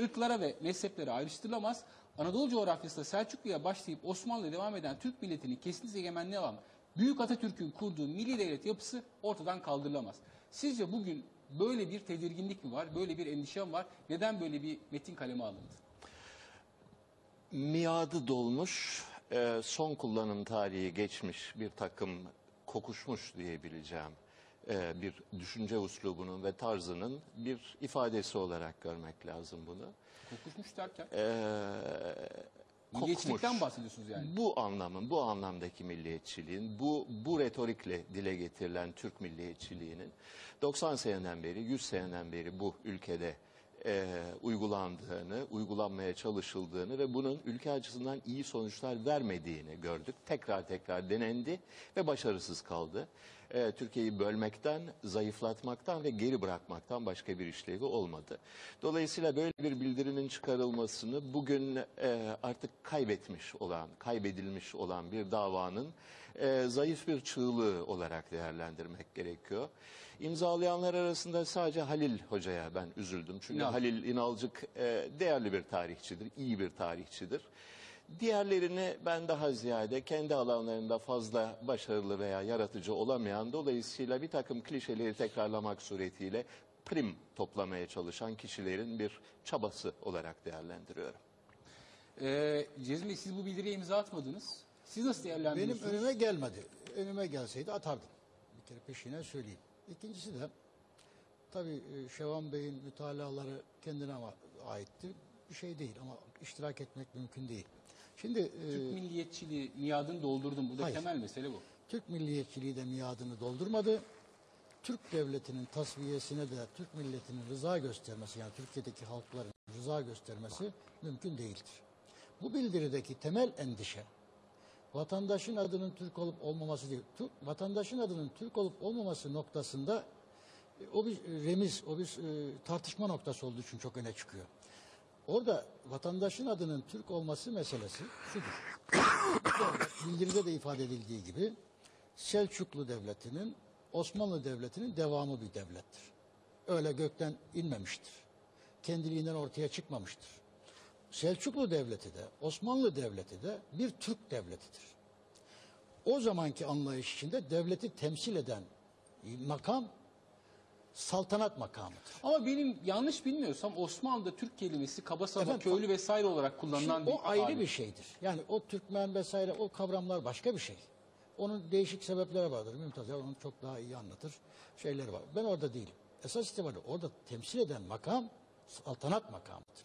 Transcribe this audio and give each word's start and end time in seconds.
ırklara 0.00 0.40
ve 0.40 0.56
mezheplere 0.60 1.10
ayrıştırılamaz. 1.10 1.84
Anadolu 2.18 2.50
coğrafyasında 2.50 3.04
Selçuklu'ya 3.04 3.64
başlayıp 3.64 4.04
Osmanlı'ya 4.04 4.52
devam 4.52 4.76
eden 4.76 4.98
Türk 4.98 5.22
milletinin 5.22 5.56
kesin 5.56 5.98
egemenliği 5.98 6.38
alan 6.38 6.54
Büyük 6.96 7.20
Atatürk'ün 7.20 7.70
kurduğu 7.70 8.06
milli 8.06 8.38
devlet 8.38 8.66
yapısı 8.66 9.02
ortadan 9.22 9.62
kaldırılamaz. 9.62 10.16
Sizce 10.50 10.92
bugün 10.92 11.24
böyle 11.60 11.90
bir 11.90 12.00
tedirginlik 12.00 12.64
mi 12.64 12.72
var, 12.72 12.94
böyle 12.94 13.18
bir 13.18 13.26
endişe 13.26 13.64
mi 13.64 13.72
var? 13.72 13.86
Neden 14.10 14.40
böyle 14.40 14.62
bir 14.62 14.78
metin 14.90 15.14
kaleme 15.14 15.44
alındı? 15.44 15.74
miadı 17.52 18.28
dolmuş, 18.28 19.04
e, 19.32 19.60
son 19.62 19.94
kullanım 19.94 20.44
tarihi 20.44 20.94
geçmiş 20.94 21.54
bir 21.56 21.70
takım 21.70 22.18
kokuşmuş 22.66 23.34
diyebileceğim 23.36 24.10
e, 24.68 25.02
bir 25.02 25.14
düşünce 25.38 25.78
uslubunun 25.78 26.44
ve 26.44 26.52
tarzının 26.52 27.20
bir 27.36 27.76
ifadesi 27.80 28.38
olarak 28.38 28.80
görmek 28.80 29.26
lazım 29.26 29.60
bunu. 29.66 29.90
Kokuşmuş 30.30 30.76
derken 30.76 31.06
E, 31.12 31.24
milliyetçilikten 32.92 33.60
bahsediyorsunuz 33.60 34.08
yani. 34.10 34.36
Bu 34.36 34.60
anlamın, 34.60 35.10
bu 35.10 35.22
anlamdaki 35.22 35.84
milliyetçiliğin, 35.84 36.78
bu, 36.78 37.06
bu 37.24 37.40
retorikle 37.40 38.04
dile 38.14 38.36
getirilen 38.36 38.92
Türk 38.92 39.20
milliyetçiliğinin 39.20 40.10
90 40.62 40.96
seneden 40.96 41.42
beri, 41.42 41.60
100 41.60 41.82
seneden 41.82 42.32
beri 42.32 42.60
bu 42.60 42.74
ülkede 42.84 43.36
e, 43.86 44.22
uygulandığını, 44.42 45.46
uygulanmaya 45.50 46.14
çalışıldığını 46.14 46.98
ve 46.98 47.14
bunun 47.14 47.40
ülke 47.44 47.70
açısından 47.70 48.22
iyi 48.26 48.44
sonuçlar 48.44 49.06
vermediğini 49.06 49.80
gördük. 49.80 50.14
Tekrar 50.26 50.68
tekrar 50.68 51.10
denendi 51.10 51.60
ve 51.96 52.06
başarısız 52.06 52.62
kaldı. 52.62 53.08
E, 53.50 53.72
Türkiye'yi 53.72 54.18
bölmekten, 54.18 54.82
zayıflatmaktan 55.04 56.04
ve 56.04 56.10
geri 56.10 56.42
bırakmaktan 56.42 57.06
başka 57.06 57.38
bir 57.38 57.46
işlevi 57.46 57.84
olmadı. 57.84 58.38
Dolayısıyla 58.82 59.36
böyle 59.36 59.52
bir 59.62 59.80
bildirinin 59.80 60.28
çıkarılmasını 60.28 61.32
bugün 61.34 61.76
e, 61.76 62.36
artık 62.42 62.70
kaybetmiş 62.84 63.54
olan, 63.54 63.88
kaybedilmiş 63.98 64.74
olan 64.74 65.12
bir 65.12 65.30
davanın 65.30 65.88
e, 66.40 66.64
zayıf 66.68 67.08
bir 67.08 67.20
çığlığı 67.20 67.86
olarak 67.86 68.30
değerlendirmek 68.30 69.14
gerekiyor. 69.14 69.68
İmzalayanlar 70.20 70.94
arasında 70.94 71.44
sadece 71.44 71.80
Halil 71.80 72.18
Hoca'ya 72.28 72.74
ben 72.74 72.88
üzüldüm. 72.96 73.38
Çünkü. 73.40 73.62
Halil 73.62 74.04
İnalcık 74.04 74.64
e, 74.76 75.08
değerli 75.20 75.52
bir 75.52 75.62
tarihçidir, 75.62 76.28
iyi 76.36 76.58
bir 76.58 76.70
tarihçidir. 76.70 77.42
Diğerlerini 78.20 78.96
ben 79.06 79.28
daha 79.28 79.52
ziyade 79.52 80.00
kendi 80.04 80.34
alanlarında 80.34 80.98
fazla 80.98 81.58
başarılı 81.62 82.18
veya 82.18 82.42
yaratıcı 82.42 82.94
olamayan, 82.94 83.52
dolayısıyla 83.52 84.22
bir 84.22 84.28
takım 84.28 84.62
klişeleri 84.62 85.14
tekrarlamak 85.14 85.82
suretiyle 85.82 86.44
prim 86.84 87.16
toplamaya 87.36 87.88
çalışan 87.88 88.34
kişilerin 88.34 88.98
bir 88.98 89.20
çabası 89.44 89.92
olarak 90.02 90.44
değerlendiriyorum. 90.44 91.20
Ee, 92.20 92.66
Cezmi 92.86 93.16
siz 93.16 93.36
bu 93.36 93.46
bildiriye 93.46 93.74
imza 93.74 93.96
atmadınız. 93.96 94.56
Siz 94.84 95.04
nasıl 95.04 95.24
Benim 95.24 95.34
değerlendiriyorsunuz? 95.44 95.92
önüme 95.92 96.12
gelmedi. 96.12 96.66
Önüme 96.96 97.26
gelseydi 97.26 97.72
atardım. 97.72 98.08
Bir 98.62 98.68
kere 98.68 98.78
peşine 98.86 99.22
söyleyeyim. 99.24 99.58
İkincisi 99.88 100.34
de 100.34 100.48
tabii 101.52 101.80
e, 101.96 102.08
Şevan 102.16 102.52
Bey'in 102.52 102.74
mütalaları 102.84 103.62
kendine 103.82 104.12
ama- 104.12 104.34
aittir. 104.66 105.10
Bir 105.50 105.54
şey 105.54 105.78
değil 105.78 105.94
ama 106.02 106.16
iştirak 106.42 106.80
etmek 106.80 107.14
mümkün 107.14 107.48
değil. 107.48 107.64
Şimdi 108.24 108.40
e, 108.40 108.50
Türk 108.70 108.92
milliyetçiliği 108.92 109.70
miadını 109.76 110.22
doldurdum. 110.22 110.70
Burada 110.70 110.84
Hayır. 110.84 110.94
temel 110.94 111.16
mesele 111.16 111.52
bu. 111.52 111.60
Türk 111.88 112.08
milliyetçiliği 112.08 112.76
de 112.76 112.84
miadını 112.84 113.40
doldurmadı. 113.40 114.02
Türk 114.82 115.12
devletinin 115.12 115.64
tasfiyesine 115.64 116.40
de 116.50 116.66
Türk 116.76 116.94
milletinin 116.94 117.42
rıza 117.50 117.78
göstermesi 117.78 118.38
yani 118.38 118.52
Türkiye'deki 118.56 119.04
halkların 119.04 119.52
rıza 119.78 120.00
göstermesi 120.00 120.64
mümkün 121.02 121.38
değildir. 121.38 121.64
Bu 122.42 122.54
bildirideki 122.54 123.14
temel 123.14 123.52
endişe 123.58 124.04
vatandaşın 124.94 125.56
adının 125.56 125.90
Türk 125.90 126.18
olup 126.18 126.34
olmaması 126.44 126.90
değil. 126.90 127.02
Türk, 127.18 127.30
vatandaşın 127.42 127.98
adının 127.98 128.30
Türk 128.38 128.58
olup 128.58 128.82
olmaması 128.82 129.32
noktasında 129.32 130.04
e, 130.80 130.84
o 130.94 131.06
bir 131.06 131.16
remiz, 131.46 131.82
o 131.86 131.98
bir 131.98 132.04
e, 132.04 132.50
tartışma 132.64 133.06
noktası 133.06 133.46
olduğu 133.46 133.60
için 133.60 133.78
çok 133.78 133.96
öne 133.96 134.12
çıkıyor. 134.12 134.44
Orada 135.28 135.66
vatandaşın 135.86 136.46
adının 136.46 136.84
Türk 136.88 137.10
olması 137.10 137.52
meselesi 137.52 138.04
şudur. 138.32 138.78
Bildiride 140.06 140.46
de 140.46 140.52
ifade 140.52 140.84
edildiği 140.84 141.24
gibi 141.24 141.52
Selçuklu 142.16 142.88
Devleti'nin 142.88 143.56
Osmanlı 143.92 144.44
Devleti'nin 144.44 144.96
devamı 144.96 145.40
bir 145.40 145.54
devlettir. 145.54 146.02
Öyle 146.66 146.92
gökten 146.92 147.34
inmemiştir. 147.54 148.12
Kendiliğinden 148.82 149.34
ortaya 149.34 149.68
çıkmamıştır. 149.68 150.28
Selçuklu 151.10 151.70
Devleti 151.70 152.14
de 152.14 152.24
Osmanlı 152.40 152.96
Devleti 152.96 153.42
de 153.42 153.58
bir 153.72 153.90
Türk 153.90 154.30
devletidir. 154.30 154.82
O 156.04 156.20
zamanki 156.20 156.66
anlayış 156.66 157.14
içinde 157.14 157.50
devleti 157.50 157.90
temsil 157.90 158.36
eden 158.36 158.62
makam 159.46 159.84
saltanat 160.94 161.58
makamıdır. 161.58 162.12
Ama 162.22 162.46
benim 162.46 162.78
yanlış 162.84 163.26
bilmiyorsam 163.26 163.78
Osmanlı'da 163.78 164.36
Türk 164.36 164.58
kelimesi 164.58 165.04
kaba 165.04 165.26
saba 165.26 165.42
Efendim, 165.42 165.60
köylü 165.60 165.88
vesaire 165.88 166.26
olarak 166.26 166.60
kullanılan 166.60 166.96
Şimdi 166.96 167.06
bir 167.06 167.12
o 167.12 167.20
ayrı 167.24 167.42
tabir. 167.42 167.58
bir 167.60 167.66
şeydir. 167.66 168.06
Yani 168.22 168.40
o 168.48 168.60
Türkmen 168.60 169.14
vesaire 169.14 169.52
o 169.52 169.68
kavramlar 169.68 170.24
başka 170.24 170.54
bir 170.54 170.58
şey. 170.58 170.76
Onun 171.38 171.70
değişik 171.70 172.04
sebepleri 172.04 172.50
vardır. 172.50 172.74
Mümtaz 172.74 173.08
Yar 173.08 173.16
onu 173.16 173.34
çok 173.42 173.62
daha 173.62 173.78
iyi 173.78 173.96
anlatır. 173.96 174.34
Şeyleri 174.76 175.12
var. 175.12 175.22
Ben 175.36 175.44
orada 175.44 175.74
değilim. 175.74 175.94
Esas 176.24 176.50
itibariyle 176.50 176.80
orada 176.88 177.10
temsil 177.28 177.58
eden 177.58 177.82
makam 177.82 178.24
saltanat 178.68 179.32
makamıdır. 179.32 179.84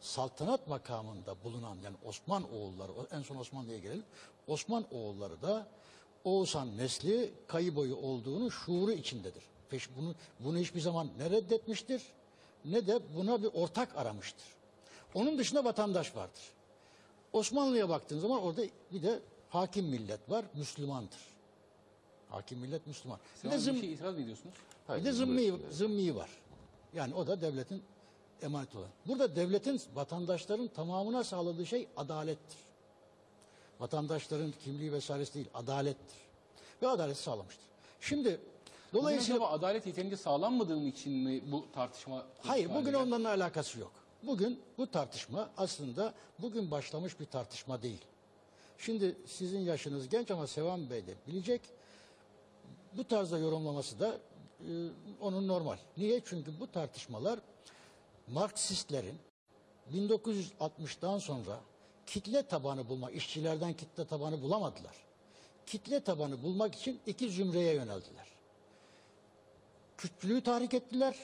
Saltanat 0.00 0.68
makamında 0.68 1.44
bulunan 1.44 1.76
yani 1.84 1.96
Osman 2.04 2.52
oğulları, 2.54 2.92
en 3.12 3.22
son 3.22 3.36
Osmanlı'ya 3.36 3.78
gelelim. 3.78 4.04
Osman 4.46 4.84
oğulları 4.90 5.42
da 5.42 5.66
Oğuzhan 6.24 6.76
nesli 6.76 7.34
kayı 7.46 7.76
boyu 7.76 7.96
olduğunu 7.96 8.50
şuuru 8.50 8.92
içindedir. 8.92 9.42
Peş 9.70 9.88
bunu, 9.96 10.14
bunu 10.40 10.58
hiçbir 10.58 10.80
zaman 10.80 11.08
ne 11.18 11.30
reddetmiştir 11.30 12.02
ne 12.64 12.86
de 12.86 13.00
buna 13.16 13.42
bir 13.42 13.48
ortak 13.54 13.96
aramıştır. 13.96 14.46
Onun 15.14 15.38
dışında 15.38 15.64
vatandaş 15.64 16.16
vardır. 16.16 16.42
Osmanlı'ya 17.32 17.88
baktığın 17.88 18.18
zaman 18.18 18.42
orada 18.42 18.62
bir 18.92 19.02
de 19.02 19.20
hakim 19.48 19.86
millet 19.86 20.30
var, 20.30 20.44
Müslümandır. 20.54 21.20
Hakim 22.28 22.58
millet 22.58 22.86
Müslüman. 22.86 23.18
Bir 23.18 23.40
Sen 23.40 23.50
de, 23.50 23.54
bir 23.54 23.60
zım, 23.60 23.76
şey 23.76 23.92
itiraz 23.92 24.14
mı 24.14 24.22
ediyorsunuz? 24.22 24.54
Hayır, 24.86 25.00
bir 25.00 25.06
de 25.06 25.12
zımmi, 25.12 25.36
buyursunlar. 25.36 25.70
zımmi 25.70 26.16
var. 26.16 26.30
Yani 26.94 27.14
o 27.14 27.26
da 27.26 27.40
devletin 27.40 27.82
emanet 28.42 28.76
olan. 28.76 28.88
Burada 29.06 29.36
devletin 29.36 29.80
vatandaşların 29.94 30.68
tamamına 30.68 31.24
sağladığı 31.24 31.66
şey 31.66 31.88
adalettir. 31.96 32.58
Vatandaşların 33.80 34.52
kimliği 34.64 34.92
vesairesi 34.92 35.34
değil, 35.34 35.48
adalettir. 35.54 36.18
Ve 36.82 36.88
adalet 36.88 37.16
sağlamıştır. 37.16 37.64
Şimdi 38.00 38.40
Dolayısıyla 38.92 39.36
acaba 39.36 39.50
adalet 39.50 39.86
yeterince 39.86 40.16
sağlanmadığım 40.16 40.86
için 40.86 41.12
mi 41.12 41.42
bu 41.52 41.72
tartışma? 41.72 42.26
Hayır 42.42 42.66
haline 42.66 42.80
bugün 42.80 42.92
geldi? 42.92 43.02
onlarla 43.02 43.28
alakası 43.28 43.78
yok. 43.78 43.92
Bugün 44.22 44.60
bu 44.78 44.90
tartışma 44.90 45.50
aslında 45.56 46.14
bugün 46.38 46.70
başlamış 46.70 47.20
bir 47.20 47.24
tartışma 47.24 47.82
değil. 47.82 48.04
Şimdi 48.78 49.16
sizin 49.26 49.60
yaşınız 49.60 50.08
genç 50.08 50.30
ama 50.30 50.46
Sevan 50.46 50.90
Bey 50.90 51.06
de 51.06 51.14
bilecek. 51.26 51.60
Bu 52.96 53.04
tarzda 53.04 53.38
yorumlaması 53.38 54.00
da 54.00 54.18
e, 54.60 54.70
onun 55.20 55.48
normal. 55.48 55.76
Niye? 55.96 56.20
Çünkü 56.24 56.60
bu 56.60 56.72
tartışmalar 56.72 57.38
Marksistlerin 58.28 59.18
1960'dan 59.94 61.18
sonra 61.18 61.60
kitle 62.06 62.42
tabanı 62.42 62.88
bulma, 62.88 63.10
işçilerden 63.10 63.72
kitle 63.72 64.06
tabanı 64.06 64.42
bulamadılar. 64.42 64.96
Kitle 65.66 66.00
tabanı 66.00 66.42
bulmak 66.42 66.74
için 66.74 67.00
iki 67.06 67.30
zümreye 67.30 67.74
yöneldiler. 67.74 68.29
Kürtlüğü 70.04 70.40
tahrik 70.42 70.74
ettiler, 70.74 71.16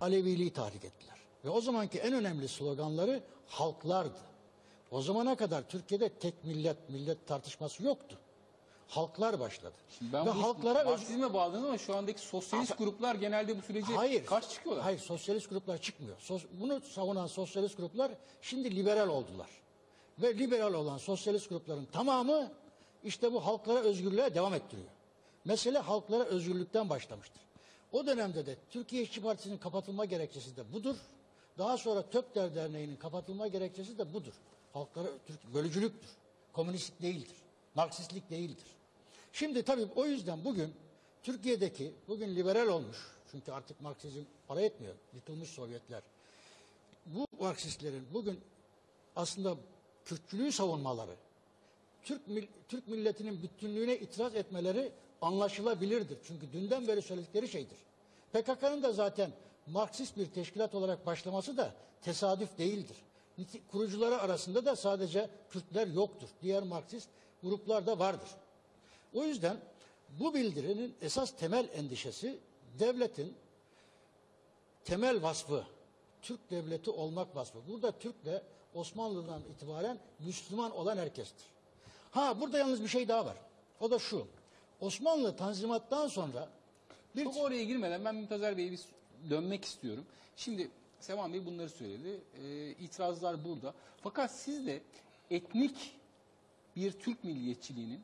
Aleviliği 0.00 0.52
tahrik 0.52 0.84
ettiler. 0.84 1.14
Ve 1.44 1.50
o 1.50 1.60
zamanki 1.60 1.98
en 1.98 2.12
önemli 2.12 2.48
sloganları 2.48 3.22
halklardı. 3.46 4.18
O 4.90 5.02
zamana 5.02 5.36
kadar 5.36 5.68
Türkiye'de 5.68 6.08
tek 6.08 6.44
millet, 6.44 6.90
millet 6.90 7.26
tartışması 7.26 7.82
yoktu. 7.84 8.18
Halklar 8.88 9.40
başladı. 9.40 9.74
Ben 10.00 10.26
Ve 10.26 10.30
bu 10.30 10.42
halklara 10.42 10.78
öz- 10.80 10.86
Marksizme 10.86 11.34
bağladınız 11.34 11.64
ama 11.64 11.78
şu 11.78 11.96
andaki 11.96 12.20
sosyalist 12.20 12.78
gruplar 12.78 13.14
genelde 13.14 13.58
bu 13.58 13.62
sürece 13.62 13.92
Hayır. 13.94 14.26
karşı 14.26 14.50
çıkıyorlar. 14.50 14.84
Hayır, 14.84 14.98
sosyalist 14.98 15.50
gruplar 15.50 15.78
çıkmıyor. 15.78 16.16
Sos- 16.18 16.46
bunu 16.60 16.80
savunan 16.80 17.26
sosyalist 17.26 17.76
gruplar 17.76 18.10
şimdi 18.42 18.76
liberal 18.76 19.08
oldular. 19.08 19.48
Ve 20.18 20.38
liberal 20.38 20.74
olan 20.74 20.98
sosyalist 20.98 21.48
grupların 21.48 21.84
tamamı 21.92 22.52
işte 23.04 23.32
bu 23.32 23.46
halklara 23.46 23.78
özgürlüğe 23.78 24.34
devam 24.34 24.54
ettiriyor. 24.54 24.88
Mesele 25.44 25.78
halklara 25.78 26.24
özgürlükten 26.24 26.90
başlamıştır. 26.90 27.44
O 27.94 28.06
dönemde 28.06 28.46
de 28.46 28.56
Türkiye 28.70 29.02
İşçi 29.02 29.22
Partisi'nin 29.22 29.58
kapatılma 29.58 30.04
gerekçesi 30.04 30.56
de 30.56 30.72
budur. 30.72 30.96
Daha 31.58 31.78
sonra 31.78 32.10
Töpter 32.10 32.54
Derneği'nin 32.54 32.96
kapatılma 32.96 33.48
gerekçesi 33.48 33.98
de 33.98 34.12
budur. 34.12 34.32
Halklara 34.72 35.08
Türk 35.26 35.54
bölücülüktür. 35.54 36.10
Komünistlik 36.52 37.02
değildir. 37.02 37.36
Marksistlik 37.74 38.30
değildir. 38.30 38.64
Şimdi 39.32 39.62
tabii 39.62 39.86
o 39.96 40.06
yüzden 40.06 40.44
bugün 40.44 40.74
Türkiye'deki 41.22 41.92
bugün 42.08 42.36
liberal 42.36 42.68
olmuş. 42.68 42.96
Çünkü 43.32 43.52
artık 43.52 43.80
Marksizm 43.80 44.22
para 44.48 44.60
etmiyor. 44.60 44.94
Yıkılmış 45.14 45.48
Sovyetler. 45.48 46.02
Marksistlerin 47.40 48.06
bugün 48.14 48.40
aslında 49.16 49.56
Kürtçülüğü 50.04 50.52
savunmaları, 50.52 51.16
Türk, 52.02 52.20
Türk 52.68 52.88
milletinin 52.88 53.42
bütünlüğüne 53.42 53.98
itiraz 53.98 54.34
etmeleri 54.34 54.92
anlaşılabilirdir. 55.24 56.18
Çünkü 56.26 56.52
dünden 56.52 56.88
beri 56.88 57.02
söyledikleri 57.02 57.48
şeydir. 57.48 57.78
PKK'nın 58.32 58.82
da 58.82 58.92
zaten 58.92 59.30
Marksist 59.66 60.16
bir 60.16 60.26
teşkilat 60.26 60.74
olarak 60.74 61.06
başlaması 61.06 61.56
da 61.56 61.74
tesadüf 62.02 62.58
değildir. 62.58 62.96
Kurucuları 63.70 64.20
arasında 64.20 64.64
da 64.64 64.76
sadece 64.76 65.30
Kürtler 65.50 65.86
yoktur. 65.86 66.28
Diğer 66.42 66.62
Marksist 66.62 67.08
gruplar 67.42 67.86
da 67.86 67.98
vardır. 67.98 68.28
O 69.14 69.24
yüzden 69.24 69.56
bu 70.20 70.34
bildirinin 70.34 70.94
esas 71.02 71.36
temel 71.36 71.68
endişesi 71.74 72.38
devletin 72.78 73.34
temel 74.84 75.22
vasfı, 75.22 75.64
Türk 76.22 76.50
devleti 76.50 76.90
olmak 76.90 77.36
vasfı. 77.36 77.58
Burada 77.68 77.92
Türk 77.92 78.24
de 78.24 78.42
Osmanlı'dan 78.74 79.42
itibaren 79.42 79.98
Müslüman 80.18 80.76
olan 80.76 80.96
herkestir. 80.96 81.46
Ha 82.10 82.40
burada 82.40 82.58
yalnız 82.58 82.82
bir 82.82 82.88
şey 82.88 83.08
daha 83.08 83.26
var. 83.26 83.36
O 83.80 83.90
da 83.90 83.98
şu. 83.98 84.26
Osmanlı 84.84 85.36
Tanzimat'tan 85.36 86.08
sonra 86.08 86.48
bir 87.16 87.24
Çok 87.24 87.36
oraya 87.36 87.64
girmeden 87.64 88.04
ben 88.04 88.14
Mümtazer 88.14 88.56
Bey'e 88.56 88.72
bir 88.72 88.80
dönmek 89.30 89.64
istiyorum. 89.64 90.04
Şimdi 90.36 90.70
Sevan 91.00 91.32
Bey 91.32 91.46
bunları 91.46 91.70
söyledi. 91.70 92.20
Ee, 92.42 92.70
itirazlar 92.70 93.44
burada. 93.44 93.74
Fakat 94.02 94.30
siz 94.30 94.66
de 94.66 94.80
etnik 95.30 95.94
bir 96.76 96.92
Türk 96.92 97.24
milliyetçiliğinin 97.24 98.00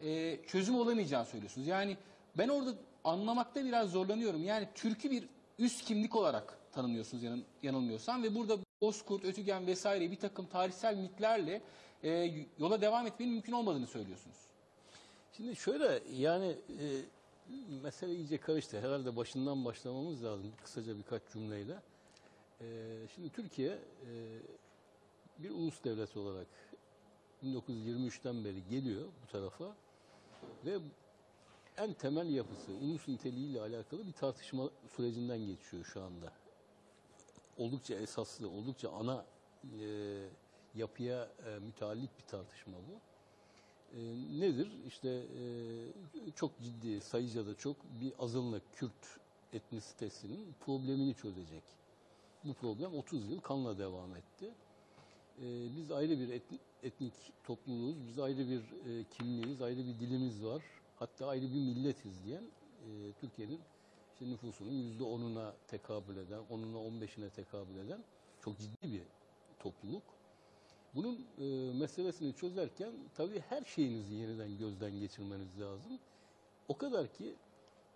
e, 0.00 0.38
çözüm 0.46 0.74
olamayacağını 0.74 1.26
söylüyorsunuz. 1.26 1.66
Yani 1.66 1.96
ben 2.38 2.48
orada 2.48 2.74
anlamakta 3.04 3.64
biraz 3.64 3.90
zorlanıyorum. 3.90 4.44
Yani 4.44 4.68
Türk'ü 4.74 5.10
bir 5.10 5.24
üst 5.58 5.84
kimlik 5.84 6.16
olarak 6.16 6.58
tanımlıyorsunuz 6.72 7.22
yanıl- 7.22 7.44
yanılmıyorsam 7.62 8.22
ve 8.22 8.34
burada 8.34 8.58
Bozkurt, 8.80 9.24
Ötügen 9.24 9.66
vesaire 9.66 10.10
bir 10.10 10.18
takım 10.18 10.46
tarihsel 10.46 10.96
mitlerle 10.96 11.60
e, 12.04 12.10
yola 12.58 12.80
devam 12.80 13.06
etmenin 13.06 13.32
mümkün 13.32 13.52
olmadığını 13.52 13.86
söylüyorsunuz. 13.86 14.51
Şimdi 15.36 15.56
şöyle 15.56 16.02
yani 16.12 16.56
e, 16.80 16.86
mesele 17.82 18.14
iyice 18.14 18.38
karıştı. 18.38 18.80
Herhalde 18.80 19.16
başından 19.16 19.64
başlamamız 19.64 20.24
lazım 20.24 20.52
kısaca 20.62 20.98
birkaç 20.98 21.22
cümleyle. 21.32 21.82
E, 22.60 22.66
şimdi 23.14 23.30
Türkiye 23.30 23.70
e, 23.70 24.38
bir 25.38 25.50
ulus 25.50 25.84
devleti 25.84 26.18
olarak 26.18 26.46
1923'ten 27.44 28.44
beri 28.44 28.64
geliyor 28.70 29.08
bu 29.22 29.32
tarafa 29.32 29.76
ve 30.64 30.78
en 31.76 31.92
temel 31.92 32.28
yapısı 32.28 32.72
ulus 32.72 33.08
niteliğiyle 33.08 33.60
alakalı 33.60 34.06
bir 34.06 34.12
tartışma 34.12 34.70
sürecinden 34.96 35.38
geçiyor 35.38 35.84
şu 35.84 36.02
anda. 36.02 36.32
Oldukça 37.58 37.94
esaslı, 37.94 38.48
oldukça 38.48 38.90
ana 38.90 39.24
e, 39.80 40.18
yapıya 40.74 41.28
e, 41.46 41.58
müteallik 41.58 42.18
bir 42.18 42.24
tartışma 42.24 42.76
bu. 42.76 43.11
E, 43.96 44.00
nedir? 44.40 44.68
İşte 44.86 45.08
e, 45.08 46.32
çok 46.36 46.50
ciddi, 46.62 47.00
sayıca 47.00 47.46
da 47.46 47.54
çok 47.54 47.76
bir 48.00 48.12
azınlık 48.18 48.62
Kürt 48.72 49.20
etnisitesinin 49.52 50.54
problemini 50.60 51.14
çözecek. 51.14 51.62
Bu 52.44 52.54
problem 52.54 52.94
30 52.94 53.30
yıl 53.30 53.40
kanla 53.40 53.78
devam 53.78 54.16
etti. 54.16 54.54
E, 55.42 55.76
biz 55.76 55.90
ayrı 55.92 56.18
bir 56.18 56.28
etni- 56.28 56.58
etnik 56.82 57.12
topluluğuz, 57.44 57.96
biz 58.08 58.18
ayrı 58.18 58.48
bir 58.48 58.60
e, 58.60 59.04
kimliğiz, 59.10 59.62
ayrı 59.62 59.78
bir 59.78 59.98
dilimiz 60.00 60.44
var. 60.44 60.62
Hatta 60.98 61.26
ayrı 61.26 61.44
bir 61.44 61.60
milletiz 61.60 62.24
diyen 62.24 62.42
e, 62.42 63.12
Türkiye'nin 63.20 63.60
işte 64.14 64.30
nüfusunun 64.30 64.72
yüzde 64.72 65.04
onuna 65.04 65.54
tekabül 65.68 66.16
eden, 66.16 66.40
onuna 66.50 66.78
15'ine 66.78 67.30
tekabül 67.30 67.76
eden 67.86 68.04
çok 68.40 68.58
ciddi 68.58 68.92
bir 68.92 69.02
topluluk. 69.58 70.02
Bunun 70.94 71.26
e, 71.38 71.44
meselesini 71.78 72.34
çözerken 72.34 72.92
tabii 73.14 73.40
her 73.40 73.64
şeyinizi 73.64 74.14
yeniden 74.14 74.58
gözden 74.58 75.00
geçirmeniz 75.00 75.60
lazım. 75.60 75.98
O 76.68 76.76
kadar 76.76 77.12
ki 77.12 77.34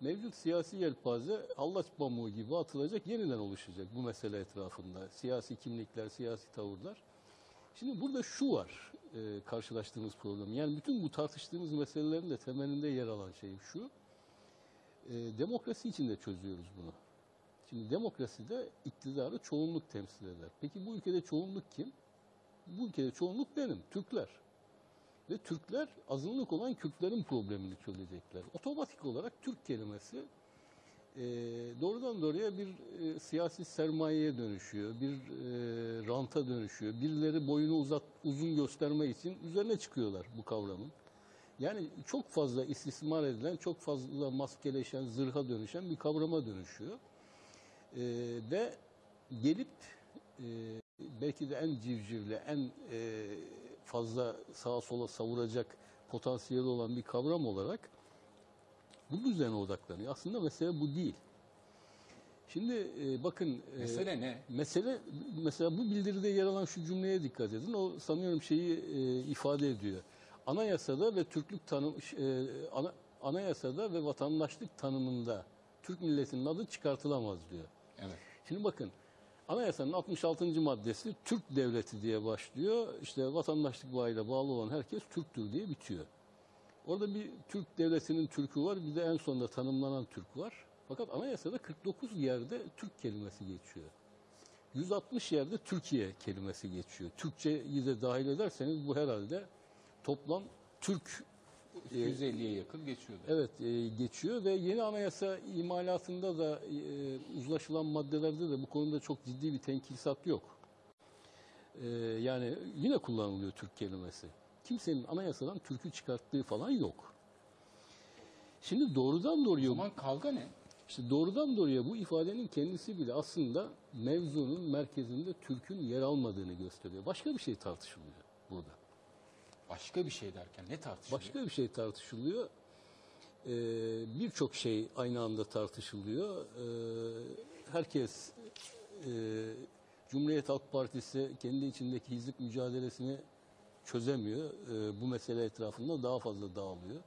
mevcut 0.01 0.35
siyasi 0.35 0.77
yelpaze 0.77 1.47
hallaç 1.55 1.85
pamuğu 1.97 2.29
gibi 2.29 2.57
atılacak, 2.57 3.07
yeniden 3.07 3.37
oluşacak 3.37 3.87
bu 3.95 4.01
mesele 4.01 4.39
etrafında. 4.39 5.09
Siyasi 5.09 5.55
kimlikler, 5.55 6.09
siyasi 6.09 6.51
tavırlar. 6.51 6.97
Şimdi 7.75 8.01
burada 8.01 8.23
şu 8.23 8.51
var 8.51 8.91
e, 9.15 9.41
karşılaştığımız 9.45 10.15
problem. 10.15 10.53
Yani 10.53 10.77
bütün 10.77 11.03
bu 11.03 11.11
tartıştığımız 11.11 11.73
meselelerin 11.73 12.29
de 12.29 12.37
temelinde 12.37 12.87
yer 12.87 13.07
alan 13.07 13.31
şey 13.31 13.57
şu. 13.57 13.89
E, 15.09 15.13
demokrasi 15.13 15.89
içinde 15.89 16.15
çözüyoruz 16.15 16.67
bunu. 16.81 16.91
Şimdi 17.69 17.89
demokraside 17.89 18.69
iktidarı 18.85 19.37
çoğunluk 19.37 19.89
temsil 19.89 20.25
eder. 20.25 20.49
Peki 20.61 20.85
bu 20.85 20.95
ülkede 20.95 21.21
çoğunluk 21.21 21.71
kim? 21.71 21.93
Bu 22.67 22.87
ülkede 22.87 23.11
çoğunluk 23.11 23.57
benim, 23.57 23.77
Türkler. 23.91 24.27
Ve 25.29 25.37
Türkler 25.37 25.87
azınlık 26.09 26.53
olan 26.53 26.73
Kürtlerin 26.73 27.23
problemini 27.23 27.73
çözecekler. 27.85 28.41
Otomatik 28.53 29.05
olarak 29.05 29.33
Türk 29.41 29.65
kelimesi 29.65 30.23
e, 31.17 31.21
doğrudan 31.81 32.21
doğruya 32.21 32.57
bir 32.57 32.67
e, 32.67 33.19
siyasi 33.19 33.65
sermayeye 33.65 34.37
dönüşüyor, 34.37 34.93
bir 35.01 35.13
e, 35.13 36.07
ranta 36.07 36.47
dönüşüyor. 36.47 36.93
Birileri 36.93 37.47
boyunu 37.47 37.75
uzat, 37.75 38.03
uzun 38.23 38.55
göstermek 38.55 39.17
için 39.17 39.37
üzerine 39.43 39.77
çıkıyorlar 39.77 40.27
bu 40.37 40.43
kavramın. 40.45 40.91
Yani 41.59 41.87
çok 42.05 42.29
fazla 42.29 42.65
istismar 42.65 43.23
edilen, 43.23 43.55
çok 43.55 43.79
fazla 43.79 44.31
maskeleşen, 44.31 45.05
zırha 45.05 45.49
dönüşen 45.49 45.89
bir 45.89 45.95
kavrama 45.95 46.45
dönüşüyor. 46.45 46.97
E, 47.95 48.01
ve 48.51 48.73
gelip 49.43 49.67
e, 50.39 50.45
belki 51.21 51.49
de 51.49 51.55
en 51.55 51.79
civcivli, 51.81 52.33
en 52.33 52.71
e, 52.91 53.27
fazla 53.85 54.35
sağa 54.53 54.81
sola 54.81 55.07
savuracak 55.07 55.77
potansiyeli 56.09 56.65
olan 56.65 56.95
bir 56.95 57.01
kavram 57.01 57.47
olarak 57.47 57.89
bunun 59.11 59.31
üzerine 59.31 59.55
odaklanıyor. 59.55 60.11
Aslında 60.11 60.39
mesele 60.39 60.79
bu 60.79 60.95
değil. 60.95 61.15
Şimdi 62.47 62.87
e, 63.03 63.23
bakın 63.23 63.61
e, 63.75 63.79
Mesele 63.79 64.21
ne? 64.21 64.37
mesele 64.49 64.97
mesela 65.43 65.77
bu 65.77 65.81
bildiride 65.81 66.27
yer 66.27 66.45
alan 66.45 66.65
şu 66.65 66.85
cümleye 66.85 67.23
dikkat 67.23 67.53
edin. 67.53 67.73
O 67.73 67.99
sanıyorum 67.99 68.41
şeyi 68.41 68.79
e, 68.79 69.19
ifade 69.19 69.69
ediyor. 69.69 70.01
Anayasada 70.47 71.15
ve 71.15 71.23
Türklük 71.23 71.67
tanım 71.67 71.95
e, 72.17 72.45
ana, 72.73 72.93
anayasada 73.21 73.93
ve 73.93 74.03
vatandaşlık 74.03 74.77
tanımında 74.77 75.45
Türk 75.83 76.01
milletinin 76.01 76.45
adı 76.45 76.65
çıkartılamaz 76.65 77.37
diyor. 77.51 77.65
Evet. 77.99 78.17
Şimdi 78.47 78.63
bakın 78.63 78.91
anayasanın 79.47 79.93
66. 79.93 80.45
maddesi 80.45 81.15
Türk 81.25 81.55
devleti 81.55 82.01
diye 82.01 82.25
başlıyor. 82.25 82.93
İşte 83.01 83.33
vatandaşlık 83.33 83.95
bağıyla 83.95 84.29
bağlı 84.29 84.51
olan 84.51 84.69
herkes 84.69 85.03
Türktür 85.09 85.51
diye 85.51 85.69
bitiyor. 85.69 86.05
Orada 86.87 87.15
bir 87.15 87.31
Türk 87.49 87.77
devletinin 87.77 88.27
Türk'ü 88.27 88.63
var 88.63 88.77
bir 88.85 88.95
de 88.95 89.03
en 89.03 89.17
sonunda 89.17 89.47
tanımlanan 89.47 90.05
Türk 90.05 90.37
var. 90.37 90.53
Fakat 90.87 91.15
anayasada 91.15 91.57
49 91.57 92.17
yerde 92.17 92.61
Türk 92.77 93.01
kelimesi 93.01 93.47
geçiyor. 93.47 93.85
160 94.73 95.31
yerde 95.31 95.57
Türkiye 95.57 96.13
kelimesi 96.19 96.71
geçiyor. 96.71 97.11
Türkçeyi 97.17 97.85
de 97.85 98.01
dahil 98.01 98.27
ederseniz 98.27 98.87
bu 98.87 98.95
herhalde 98.95 99.45
toplam 100.03 100.43
Türk 100.81 101.23
250'ye 101.93 102.51
yakın 102.51 102.85
geçiyordu. 102.85 103.23
Evet 103.27 103.49
e, 103.61 103.87
geçiyor 103.87 104.43
ve 104.43 104.51
yeni 104.51 104.83
anayasa 104.83 105.37
imalatında 105.55 106.37
da 106.37 106.59
e, 106.59 106.77
uzlaşılan 107.37 107.85
maddelerde 107.85 108.49
de 108.49 108.61
bu 108.61 108.65
konuda 108.65 108.99
çok 108.99 109.25
ciddi 109.25 109.53
bir 109.53 109.59
tenkisat 109.59 110.27
yok. 110.27 110.43
E, 111.81 111.87
yani 112.21 112.55
yine 112.75 112.97
kullanılıyor 112.97 113.51
Türk 113.51 113.77
kelimesi. 113.77 114.27
Kimsenin 114.63 115.03
anayasadan 115.03 115.59
Türk'ü 115.59 115.91
çıkarttığı 115.91 116.43
falan 116.43 116.69
yok. 116.69 117.13
Şimdi 118.61 118.95
doğrudan 118.95 119.41
O 119.41 119.45
doğruya 119.45 119.69
zaman 119.69 119.91
kavga 119.95 120.31
ne? 120.31 120.47
işte 120.89 121.09
doğrudan 121.09 121.57
doğruya 121.57 121.85
bu 121.85 121.95
ifadenin 121.95 122.47
kendisi 122.47 122.99
bile 122.99 123.13
aslında 123.13 123.67
mevzunun 123.93 124.61
merkezinde 124.61 125.33
Türk'ün 125.33 125.79
yer 125.79 126.01
almadığını 126.01 126.53
gösteriyor. 126.53 127.05
Başka 127.05 127.33
bir 127.33 127.39
şey 127.39 127.55
tartışılıyor 127.55 128.13
burada. 128.49 128.69
Başka 129.69 130.05
bir 130.05 130.11
şey 130.11 130.33
derken 130.33 130.65
ne 130.69 130.79
tartışılıyor? 130.79 131.21
Başka 131.21 131.45
bir 131.45 131.49
şey 131.49 131.67
tartışılıyor. 131.71 132.49
Ee, 133.45 133.49
Birçok 134.19 134.55
şey 134.55 134.87
aynı 134.95 135.21
anda 135.21 135.43
tartışılıyor. 135.43 136.45
Ee, 136.45 137.23
herkes 137.71 138.31
e, 139.05 139.11
Cumhuriyet 140.09 140.49
Halk 140.49 140.71
Partisi 140.71 141.31
kendi 141.41 141.65
içindeki 141.65 142.09
hizip 142.11 142.39
mücadelesini 142.39 143.17
çözemiyor. 143.85 144.49
Ee, 144.49 145.01
bu 145.01 145.07
mesele 145.07 145.45
etrafında 145.45 146.03
daha 146.03 146.19
fazla 146.19 146.55
dağılıyor. 146.55 147.01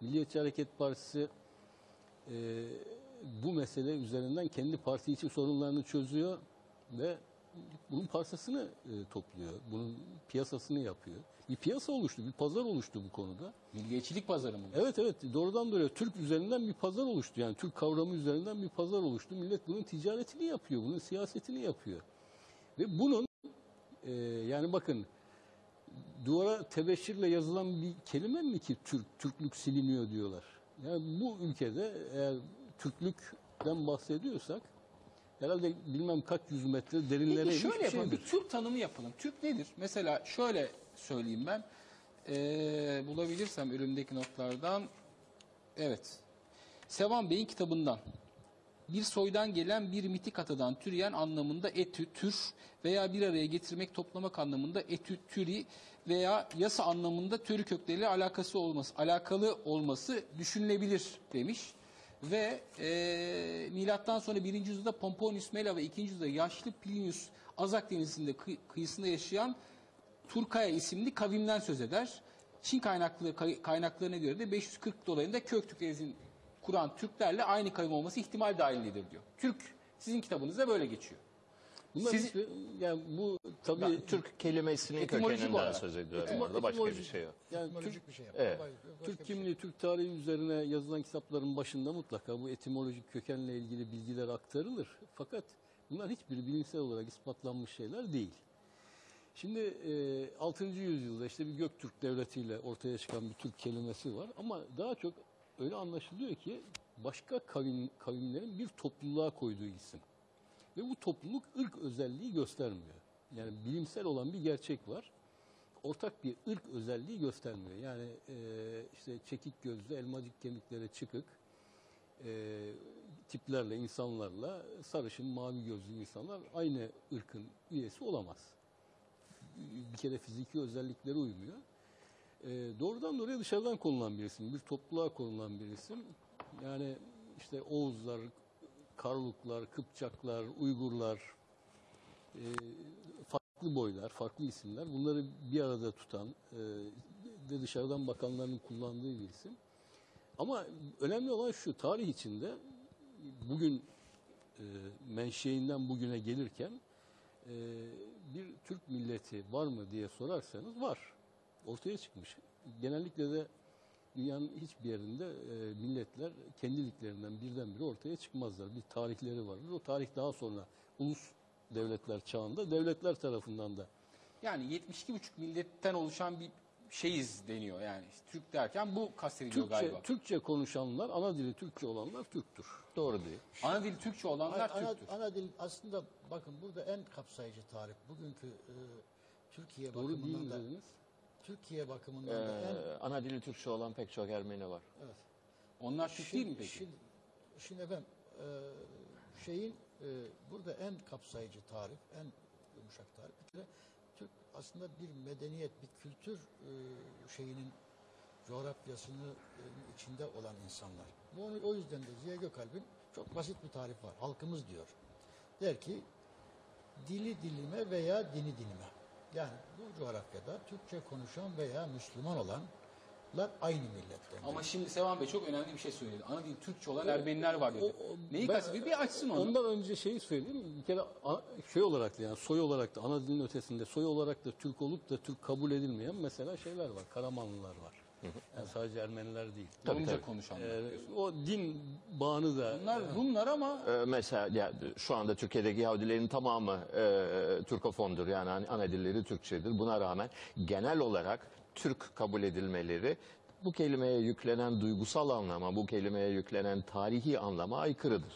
Milliyetçi 0.00 0.38
Hareket 0.38 0.78
Partisi 0.78 1.28
e, 2.30 2.64
bu 3.42 3.52
mesele 3.52 3.96
üzerinden 3.96 4.48
kendi 4.48 4.76
parti 4.76 5.12
içi 5.12 5.28
sorunlarını 5.28 5.82
çözüyor 5.82 6.38
ve 6.92 7.16
bunun 7.90 8.06
parçasını 8.06 8.68
e, 8.84 8.92
topluyor. 9.10 9.52
Bunun 9.70 9.98
piyasasını 10.28 10.78
yapıyor. 10.78 11.16
Bir 11.50 11.56
piyasa 11.56 11.92
oluştu, 11.92 12.22
bir 12.26 12.32
pazar 12.32 12.60
oluştu 12.60 13.02
bu 13.08 13.12
konuda. 13.12 13.52
Milliyetçilik 13.72 14.26
pazarı 14.26 14.58
mı? 14.58 14.64
bu? 14.74 14.78
Evet 14.80 14.98
evet 14.98 15.16
doğrudan 15.34 15.72
doğruya 15.72 15.88
Türk 15.88 16.16
üzerinden 16.16 16.68
bir 16.68 16.72
pazar 16.72 17.02
oluştu. 17.02 17.40
Yani 17.40 17.54
Türk 17.54 17.74
kavramı 17.74 18.14
üzerinden 18.14 18.62
bir 18.62 18.68
pazar 18.68 18.98
oluştu. 18.98 19.34
Millet 19.34 19.68
bunun 19.68 19.82
ticaretini 19.82 20.44
yapıyor, 20.44 20.82
bunun 20.82 20.98
siyasetini 20.98 21.62
yapıyor. 21.62 22.00
Ve 22.78 22.98
bunun 22.98 23.26
e, 24.06 24.12
yani 24.48 24.72
bakın 24.72 25.06
duvara 26.26 26.62
tebeşirle 26.62 27.28
yazılan 27.28 27.82
bir 27.82 27.94
kelime 28.06 28.42
mi 28.42 28.58
ki 28.58 28.76
Türk, 28.84 29.18
Türklük 29.18 29.56
siliniyor 29.56 30.10
diyorlar. 30.10 30.44
Yani 30.86 31.20
bu 31.20 31.38
ülkede 31.44 31.92
eğer 32.14 32.34
Türklükten 32.78 33.86
bahsediyorsak 33.86 34.62
herhalde 35.40 35.72
bilmem 35.86 36.20
kaç 36.20 36.40
yüz 36.50 36.64
metre 36.66 37.10
derinlere 37.10 37.36
Peki 37.36 37.48
inmiş 37.48 37.62
şöyle 37.62 37.78
bir 37.78 37.84
yapalım. 37.84 38.04
şeydir. 38.10 38.24
Bir 38.24 38.30
Türk 38.30 38.50
tanımı 38.50 38.78
yapalım. 38.78 39.12
Türk 39.18 39.42
nedir? 39.42 39.66
Mesela 39.76 40.22
şöyle 40.24 40.70
söyleyeyim 41.00 41.46
ben. 41.46 41.64
Ee, 42.28 43.02
bulabilirsem 43.06 43.70
önümdeki 43.70 44.14
notlardan. 44.14 44.82
Evet. 45.76 46.18
Sevan 46.88 47.30
Bey'in 47.30 47.46
kitabından. 47.46 47.98
Bir 48.88 49.02
soydan 49.02 49.54
gelen 49.54 49.92
bir 49.92 50.08
mitik 50.08 50.38
atadan 50.38 50.74
türeyen 50.74 51.12
anlamında 51.12 51.68
etü, 51.70 52.12
tür 52.12 52.34
veya 52.84 53.12
bir 53.12 53.22
araya 53.22 53.46
getirmek, 53.46 53.94
toplamak 53.94 54.38
anlamında 54.38 54.80
etü, 54.80 55.18
türi 55.28 55.66
veya 56.08 56.48
yasa 56.56 56.84
anlamında 56.84 57.38
türü 57.42 57.64
kökleriyle 57.64 58.08
alakası 58.08 58.58
olması, 58.58 58.94
alakalı 58.96 59.58
olması 59.64 60.24
düşünülebilir 60.38 61.04
demiş. 61.32 61.72
Ve 62.22 62.60
e, 62.78 63.68
milattan 63.72 64.18
sonra 64.18 64.44
1. 64.44 64.54
yüzyılda 64.54 64.92
Pomponius 64.92 65.52
Mela 65.52 65.76
ve 65.76 65.82
2. 65.82 66.00
yüzyılda 66.00 66.26
yaşlı 66.26 66.72
Plinius 66.72 67.28
Azak 67.58 67.90
Denizi'nde 67.90 68.30
kıy- 68.30 68.58
kıyısında 68.68 69.06
yaşayan 69.06 69.56
Turkaya 70.30 70.68
isimli 70.68 71.14
kavimden 71.14 71.58
söz 71.58 71.80
eder. 71.80 72.20
Çin 72.62 72.78
kaynaklı 72.78 73.36
kay- 73.36 73.62
kaynaklarına 73.62 74.16
göre 74.16 74.38
de 74.38 74.52
540 74.52 75.06
dolayında 75.06 75.44
Köktürk 75.44 75.80
devletini 75.80 76.12
kuran 76.62 76.96
Türklerle 76.96 77.44
aynı 77.44 77.72
kavim 77.72 77.92
olması 77.92 78.20
ihtimal 78.20 78.58
dahilindedir 78.58 79.10
diyor. 79.10 79.22
Türk 79.38 79.56
sizin 79.98 80.20
kitabınızda 80.20 80.68
böyle 80.68 80.86
geçiyor. 80.86 81.20
Bunlar 81.94 82.10
Siz- 82.10 82.26
hiçbir- 82.26 82.48
yani 82.80 83.02
bu 83.18 83.38
tabii 83.64 83.80
Ben 83.80 84.00
Türk 84.06 84.40
kelimesinin 84.40 85.06
kökeninden 85.06 85.52
olarak. 85.52 85.76
söz 85.76 85.96
ediyorum 85.96 86.28
Etimo- 86.28 86.42
orada. 86.42 86.62
Başka 86.62 86.86
bir 86.86 87.02
şey 87.04 87.22
yok. 87.22 87.34
yani 87.50 87.72
Türk, 87.80 88.08
bir 88.08 88.12
şey 88.12 88.26
Evet. 88.36 88.50
yapalım. 88.50 88.72
Başka 88.90 89.04
Türk 89.04 89.20
bir 89.20 89.24
şey 89.26 89.36
kimliği, 89.36 89.54
Türk 89.54 89.78
tarihi 89.78 90.08
üzerine 90.20 90.54
yazılan 90.54 91.02
kitapların 91.02 91.56
başında 91.56 91.92
mutlaka 91.92 92.40
bu 92.40 92.50
etimolojik 92.50 93.12
kökenle 93.12 93.58
ilgili 93.58 93.92
bilgiler 93.92 94.28
aktarılır. 94.28 94.88
Fakat 95.14 95.44
bunlar 95.90 96.08
hiçbiri 96.10 96.46
bilimsel 96.46 96.80
olarak 96.80 97.08
ispatlanmış 97.08 97.70
şeyler 97.70 98.12
değil. 98.12 98.30
Şimdi 99.34 99.58
e, 99.58 100.38
6. 100.38 100.64
yüzyılda 100.64 101.26
işte 101.26 101.46
bir 101.46 101.54
Göktürk 101.54 102.02
devletiyle 102.02 102.58
ortaya 102.58 102.98
çıkan 102.98 103.28
bir 103.28 103.34
Türk 103.34 103.58
kelimesi 103.58 104.16
var 104.16 104.30
ama 104.36 104.60
daha 104.78 104.94
çok 104.94 105.14
öyle 105.58 105.74
anlaşılıyor 105.74 106.34
ki 106.34 106.60
başka 107.04 107.38
kavim, 107.38 107.90
kavimlerin 107.98 108.58
bir 108.58 108.68
topluluğa 108.68 109.30
koyduğu 109.30 109.66
isim. 109.66 110.00
Ve 110.76 110.82
bu 110.90 110.96
topluluk 110.96 111.44
ırk 111.58 111.78
özelliği 111.78 112.32
göstermiyor. 112.32 112.94
Yani 113.36 113.50
bilimsel 113.66 114.04
olan 114.04 114.32
bir 114.32 114.40
gerçek 114.40 114.88
var 114.88 115.10
ortak 115.82 116.24
bir 116.24 116.36
ırk 116.48 116.62
özelliği 116.72 117.18
göstermiyor. 117.18 117.78
Yani 117.78 118.08
e, 118.28 118.34
işte 118.92 119.18
çekik 119.26 119.62
gözlü, 119.62 119.94
elmacık 119.94 120.42
kemikleri 120.42 120.88
çıkık 120.88 121.24
e, 122.24 122.72
tiplerle, 123.28 123.76
insanlarla 123.76 124.62
sarışın, 124.82 125.26
mavi 125.26 125.64
gözlü 125.64 125.92
insanlar 126.00 126.40
aynı 126.54 126.88
ırkın 127.12 127.46
üyesi 127.70 128.04
olamaz. 128.04 128.59
Bir 129.92 129.98
kere 129.98 130.18
fiziki 130.18 130.60
özellikleri 130.60 131.18
uymuyor. 131.18 131.56
E, 132.44 132.48
doğrudan 132.80 133.18
doğruya 133.18 133.38
dışarıdan 133.38 133.76
konulan 133.76 134.18
bir 134.18 134.24
isim, 134.24 134.52
bir 134.52 134.58
topluluğa 134.58 135.08
konulan 135.08 135.60
bir 135.60 135.66
isim. 135.66 135.98
Yani 136.64 136.96
işte 137.38 137.62
Oğuzlar, 137.62 138.20
Karluklar, 138.96 139.70
Kıpçaklar, 139.70 140.44
Uygurlar, 140.58 141.20
e, 142.34 142.44
farklı 143.28 143.74
boylar, 143.74 144.08
farklı 144.08 144.44
isimler. 144.44 144.92
Bunları 144.92 145.24
bir 145.52 145.60
arada 145.60 145.92
tutan 145.92 146.28
e, 146.28 146.60
ve 147.50 147.62
dışarıdan 147.62 148.06
bakanların 148.06 148.58
kullandığı 148.68 149.20
bir 149.20 149.28
isim. 149.28 149.52
Ama 150.38 150.66
önemli 151.00 151.32
olan 151.32 151.50
şu, 151.50 151.78
tarih 151.78 152.08
içinde 152.08 152.54
bugün 153.50 153.82
e, 154.58 154.64
menşeinden 155.14 155.88
bugüne 155.88 156.18
gelirken 156.18 156.80
e, 157.46 157.52
bir 158.34 158.46
Türk 158.64 158.88
milleti 158.88 159.44
var 159.52 159.66
mı 159.66 159.90
diye 159.92 160.08
sorarsanız 160.08 160.80
var. 160.80 160.98
Ortaya 161.66 161.96
çıkmış. 161.96 162.36
Genellikle 162.80 163.30
de 163.32 163.46
dünyanın 164.16 164.50
hiçbir 164.60 164.88
yerinde 164.88 165.24
e, 165.24 165.74
milletler 165.74 166.32
kendiliklerinden 166.60 167.40
birdenbire 167.40 167.84
ortaya 167.84 168.16
çıkmazlar. 168.16 168.76
Bir 168.76 168.82
tarihleri 168.82 169.48
vardır. 169.48 169.70
O 169.70 169.78
tarih 169.78 170.06
daha 170.16 170.32
sonra 170.32 170.66
ulus 170.98 171.30
devletler 171.70 172.20
çağında 172.20 172.70
devletler 172.70 173.14
tarafından 173.14 173.76
da 173.76 173.86
Yani 174.42 174.64
72,5 174.64 175.20
milletten 175.36 175.94
oluşan 175.94 176.40
bir 176.40 176.50
şeyiz 176.90 177.48
deniyor 177.48 177.80
yani. 177.80 178.04
Türk 178.30 178.52
derken 178.52 178.96
bu 178.96 179.16
kastediliyor 179.16 179.66
Türkçe, 179.66 179.86
galiba. 179.86 180.02
Türkçe 180.02 180.38
konuşanlar, 180.38 181.10
ana 181.10 181.34
dili 181.34 181.54
Türkçe 181.54 181.86
olanlar 181.86 182.24
Türktür. 182.24 182.66
Doğru 182.96 183.24
değil. 183.24 183.38
Ana 183.62 183.84
dil 183.84 183.96
Türkçe 183.98 184.28
olanlar 184.28 184.70
ana, 184.70 184.94
Türktür. 184.94 185.14
ana 185.14 185.34
dil 185.34 185.48
aslında 185.58 186.02
bakın 186.30 186.54
burada 186.62 186.82
en 186.82 187.04
kapsayıcı 187.04 187.60
tarih. 187.72 187.94
Bugünkü 188.08 188.46
e, 188.46 188.74
Türkiye 189.52 189.94
Doğru 189.94 190.08
bakımından 190.12 190.50
da 190.50 190.58
dediniz? 190.64 190.80
Türkiye 191.42 191.88
bakımından 191.88 192.48
da 192.48 192.60
en 192.60 192.74
Ee, 192.74 192.98
ana 193.00 193.24
dili 193.24 193.40
Türkçe 193.40 193.70
olan 193.70 193.92
pek 193.92 194.12
çok 194.12 194.30
Ermeni 194.30 194.68
var. 194.70 194.82
evet. 195.04 195.14
Onlar 195.80 196.16
Türk 196.16 196.32
değil 196.32 196.46
mi 196.46 196.54
peki? 196.58 196.70
Şimdi, 196.70 196.92
şimdi 197.58 197.82
efendim 197.82 198.04
e, 198.38 198.46
şeyin 199.44 199.74
e, 200.02 200.08
burada 200.50 200.72
en 200.72 200.94
kapsayıcı 201.10 201.62
tarif, 201.62 201.98
en 202.20 202.26
yumuşak 202.76 203.16
tarif. 203.16 203.32
Bir 203.46 203.52
kere 203.52 203.66
aslında 204.60 204.88
bir 205.00 205.08
medeniyet, 205.30 205.70
bir 205.82 205.88
kültür 206.02 206.38
e, 206.38 206.70
şeyinin 207.36 207.72
coğrafyasını 208.46 209.26
e, 209.28 209.64
içinde 209.94 210.26
olan 210.26 210.54
insanlar. 210.64 211.06
Bu 211.36 211.44
onu- 211.44 211.60
o 211.68 211.74
yüzden 211.74 212.02
de 212.02 212.06
Ziya 212.24 212.36
Gökalp'in 212.36 212.82
çok 213.14 213.34
basit 213.34 213.56
bir 213.64 213.68
tarif 213.68 214.04
var. 214.04 214.14
Halkımız 214.20 214.68
diyor. 214.68 214.86
Der 215.60 215.80
ki 215.80 216.00
dili 217.08 217.42
dilime 217.42 217.90
veya 217.90 218.34
dini 218.34 218.56
dinime. 218.58 218.88
Yani 219.34 219.52
bu 219.78 219.98
coğrafyada 219.98 220.58
Türkçe 220.66 221.00
konuşan 221.10 221.56
veya 221.56 221.86
Müslüman 221.86 222.36
olanlar 223.34 223.50
aynı 223.62 223.76
milletten. 223.80 224.48
Ama 224.48 224.62
şimdi 224.62 224.90
Sevan 224.90 225.20
Bey 225.20 225.26
çok 225.26 225.48
önemli 225.48 225.72
bir 225.74 225.78
şey 225.78 225.92
söyledi. 225.92 226.22
Ana 226.28 226.44
dil 226.44 226.54
Türkçe 226.64 226.90
olan 226.90 227.08
Ermeniler 227.08 227.54
var 227.54 227.74
dedi. 227.74 227.84
o- 227.84 228.04
o- 228.12 228.16
Neyi 228.32 228.48
ben- 228.48 228.54
kastediyor? 228.54 228.86
Bir 228.86 229.00
açsın 229.02 229.28
onu. 229.30 229.40
Ondan 229.40 229.64
önce 229.64 229.96
şeyi 229.96 230.20
söyleyeyim. 230.20 230.64
Bir 230.78 230.82
kere 230.82 231.00
a- 231.24 231.40
şey 231.72 231.82
olarak 231.82 232.18
da 232.18 232.22
yani 232.22 232.36
soy 232.36 232.60
olarak 232.60 232.96
da 232.96 233.00
ana 233.00 233.20
dilin 233.22 233.44
ötesinde 233.44 233.84
soy 233.84 234.06
olarak 234.06 234.44
da 234.44 234.50
Türk 234.58 234.82
olup 234.82 235.10
da 235.10 235.16
Türk 235.16 235.42
kabul 235.42 235.70
edilmeyen 235.70 236.14
mesela 236.14 236.56
şeyler 236.56 236.88
var. 236.90 237.02
Karamanlılar 237.14 237.68
var. 237.70 237.92
Yani 238.56 238.68
sadece 238.74 239.00
Ermeniler 239.00 239.56
değil. 239.56 239.66
Rumca 239.86 240.20
konuşanlar. 240.20 240.66
Ee, 240.66 241.14
o 241.16 241.32
din 241.32 241.80
bağını 242.20 242.58
da 242.58 242.76
Bunlar 242.82 243.02
Rumlar 243.14 243.46
ama 243.46 243.78
Ee, 243.88 244.04
mesela 244.06 244.48
ya, 244.58 244.72
şu 244.96 245.14
anda 245.16 245.34
Türkiye'deki 245.34 245.80
Yahudilerin 245.80 246.26
tamamı 246.28 246.78
e, 246.96 247.62
Türkofondur 247.68 248.26
yani 248.28 248.50
ana- 248.50 248.68
ana 248.68 248.88
dilleri 248.88 249.24
Türkçedir. 249.24 249.78
Buna 249.78 250.00
rağmen 250.00 250.30
genel 250.64 250.98
olarak 250.98 251.40
Türk 251.82 252.16
kabul 252.16 252.42
edilmeleri 252.42 253.16
bu 253.64 253.72
kelimeye 253.72 254.18
yüklenen 254.18 254.80
duygusal 254.80 255.30
anlama, 255.30 255.76
bu 255.76 255.86
kelimeye 255.86 256.28
yüklenen 256.28 256.82
tarihi 256.82 257.38
anlama 257.38 257.78
aykırıdır. 257.78 258.32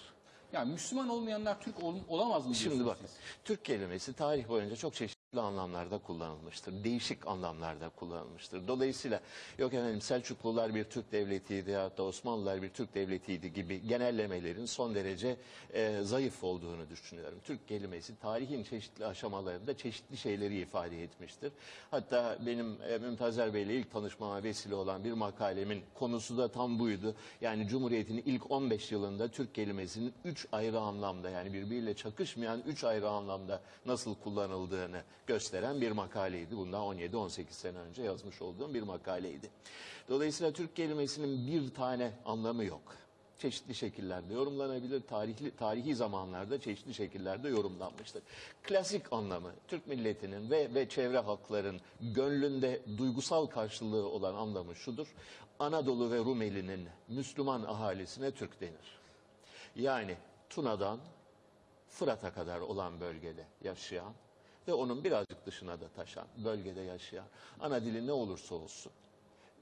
yani 0.52 0.72
Müslüman 0.72 1.08
olmayanlar 1.08 1.60
Türk 1.60 1.82
ol- 1.82 1.94
olamaz 2.08 2.46
mı 2.46 2.54
Şimdi 2.54 2.74
diyorsunuz 2.74 2.86
bak, 3.00 3.08
siz? 3.10 3.16
Türk 3.44 3.64
kelimesi 3.64 4.12
tarih 4.12 4.48
boyunca 4.48 4.76
çok 4.76 4.94
çeşitli 4.94 5.13
anlamlarda 5.40 5.98
kullanılmıştır. 5.98 6.84
Değişik 6.84 7.26
anlamlarda 7.26 7.88
kullanılmıştır. 7.88 8.68
Dolayısıyla 8.68 9.20
yok 9.58 9.74
efendim 9.74 10.00
Selçuklular 10.00 10.74
bir 10.74 10.84
Türk 10.84 11.12
devletiydi 11.12 11.72
da 11.72 12.02
Osmanlılar 12.02 12.62
bir 12.62 12.68
Türk 12.68 12.94
devletiydi 12.94 13.52
gibi 13.52 13.86
genellemelerin 13.86 14.66
son 14.66 14.94
derece 14.94 15.36
e, 15.72 16.00
zayıf 16.02 16.44
olduğunu 16.44 16.90
düşünüyorum. 16.90 17.38
Türk 17.44 17.68
kelimesi 17.68 18.18
tarihin 18.18 18.64
çeşitli 18.64 19.06
aşamalarında 19.06 19.76
çeşitli 19.76 20.16
şeyleri 20.16 20.58
ifade 20.58 21.02
etmiştir. 21.02 21.52
Hatta 21.90 22.38
benim 22.46 22.76
e, 22.88 22.98
Mümtazer 22.98 23.54
Bey 23.54 23.62
ile 23.62 23.74
ilk 23.74 23.92
tanışmama 23.92 24.42
vesile 24.42 24.74
olan 24.74 25.04
bir 25.04 25.12
makalemin 25.12 25.82
konusu 25.94 26.38
da 26.38 26.48
tam 26.48 26.78
buydu. 26.78 27.14
Yani 27.40 27.68
Cumhuriyet'in 27.68 28.22
ilk 28.26 28.50
15 28.50 28.92
yılında 28.92 29.28
Türk 29.28 29.54
kelimesinin 29.54 30.12
üç 30.24 30.46
ayrı 30.52 30.80
anlamda 30.80 31.30
yani 31.30 31.52
birbiriyle 31.52 31.94
çakışmayan 31.94 32.62
üç 32.66 32.84
ayrı 32.84 33.08
anlamda 33.08 33.60
nasıl 33.86 34.14
kullanıldığını 34.14 35.02
gösteren 35.26 35.80
bir 35.80 35.92
makaleydi. 35.92 36.56
Bundan 36.56 36.80
17-18 36.80 37.44
sene 37.50 37.78
önce 37.78 38.02
yazmış 38.02 38.42
olduğum 38.42 38.74
bir 38.74 38.82
makaleydi. 38.82 39.50
Dolayısıyla 40.08 40.52
Türk 40.52 40.76
kelimesinin 40.76 41.46
bir 41.46 41.74
tane 41.74 42.12
anlamı 42.24 42.64
yok. 42.64 42.82
Çeşitli 43.38 43.74
şekillerde 43.74 44.34
yorumlanabilir. 44.34 45.00
Tarihli, 45.00 45.56
tarihi 45.56 45.94
zamanlarda 45.94 46.60
çeşitli 46.60 46.94
şekillerde 46.94 47.48
yorumlanmıştır. 47.48 48.22
Klasik 48.62 49.12
anlamı 49.12 49.52
Türk 49.68 49.86
milletinin 49.86 50.50
ve, 50.50 50.74
ve 50.74 50.88
çevre 50.88 51.18
halkların 51.18 51.80
gönlünde 52.00 52.82
duygusal 52.98 53.46
karşılığı 53.46 54.08
olan 54.08 54.34
anlamı 54.34 54.74
şudur. 54.74 55.14
Anadolu 55.58 56.10
ve 56.10 56.18
Rumeli'nin 56.18 56.88
Müslüman 57.08 57.62
ahalisine 57.62 58.30
Türk 58.30 58.60
denir. 58.60 58.98
Yani 59.76 60.16
Tuna'dan 60.50 61.00
Fırat'a 61.88 62.32
kadar 62.32 62.60
olan 62.60 63.00
bölgede 63.00 63.46
yaşayan 63.64 64.12
ve 64.68 64.72
onun 64.74 65.04
birazcık 65.04 65.46
dışına 65.46 65.80
da 65.80 65.88
taşan, 65.96 66.26
bölgede 66.44 66.80
yaşayan, 66.80 67.26
ana 67.60 67.80
dili 67.84 68.06
ne 68.06 68.12
olursa 68.12 68.54
olsun 68.54 68.92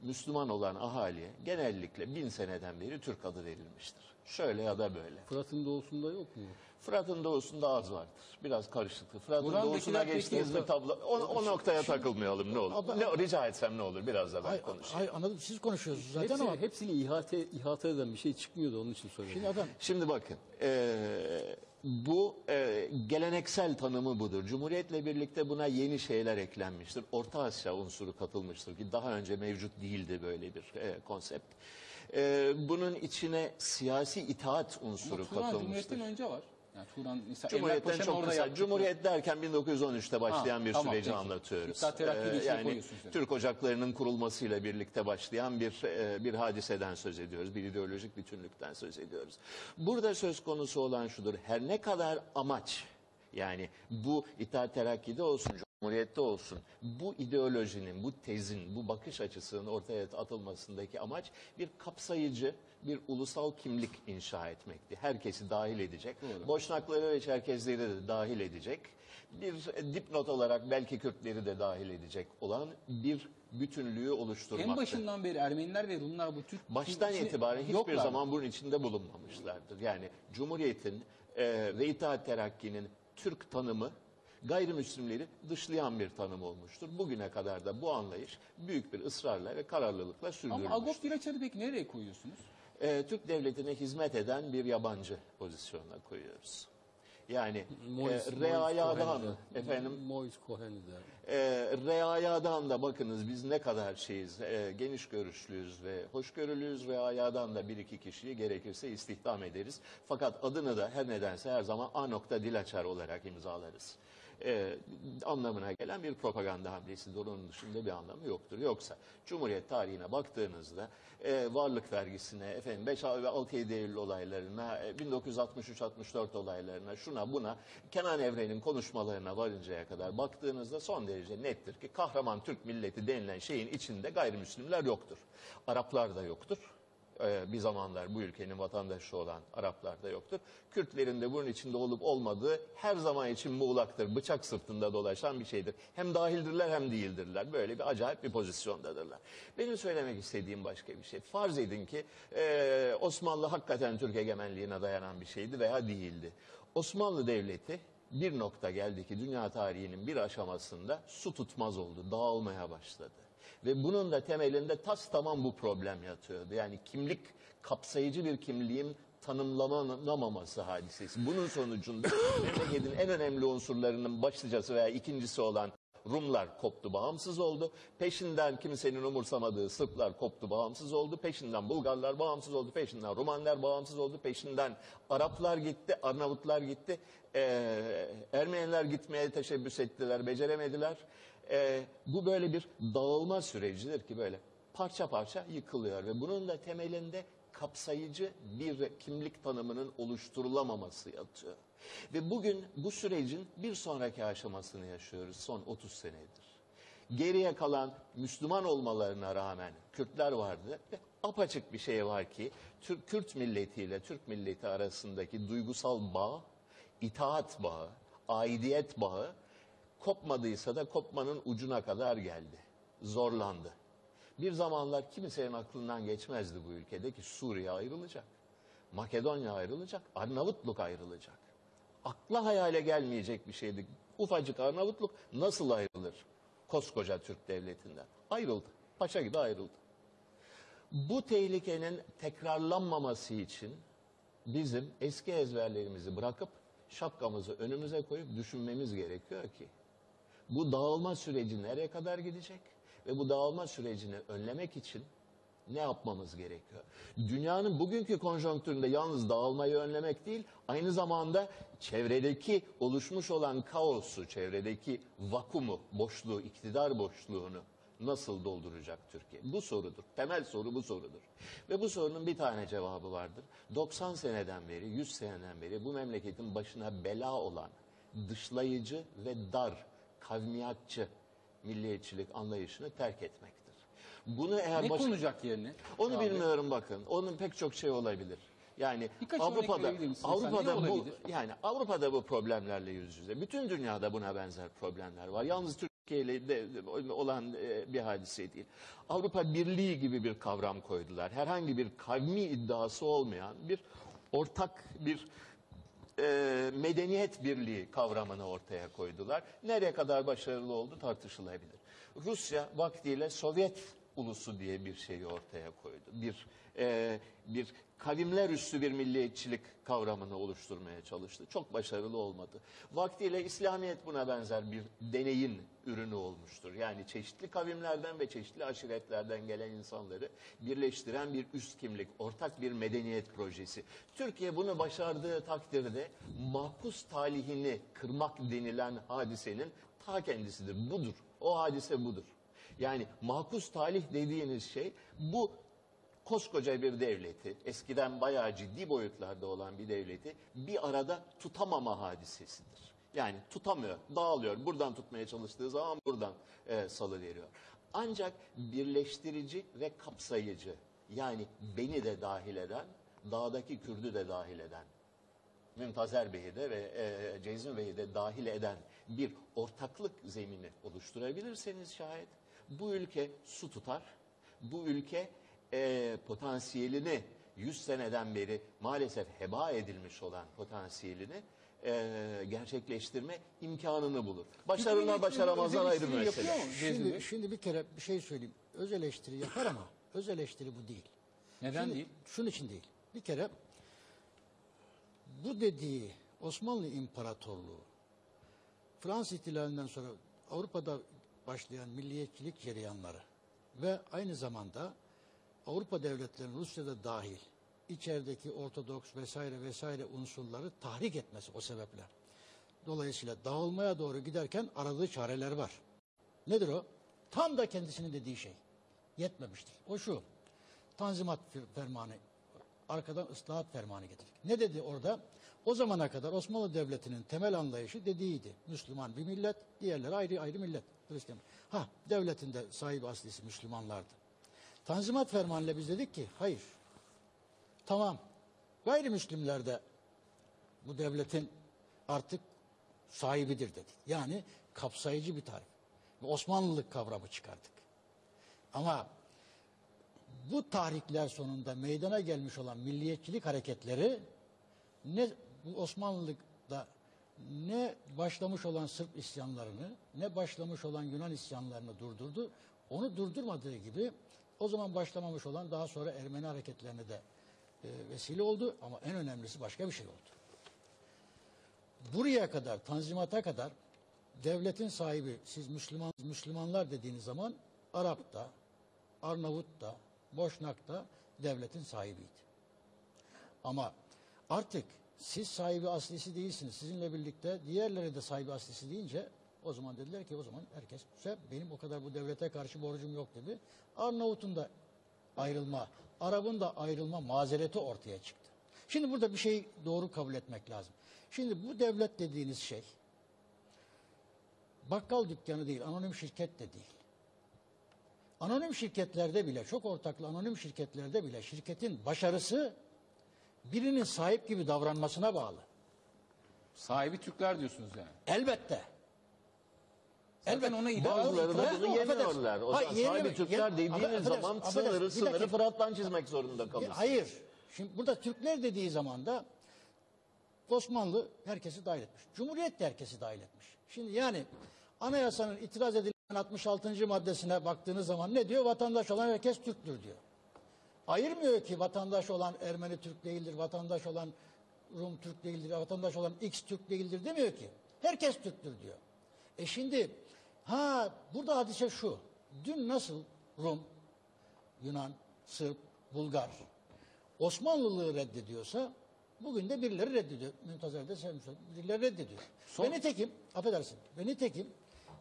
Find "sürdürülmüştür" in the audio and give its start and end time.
90.32-90.74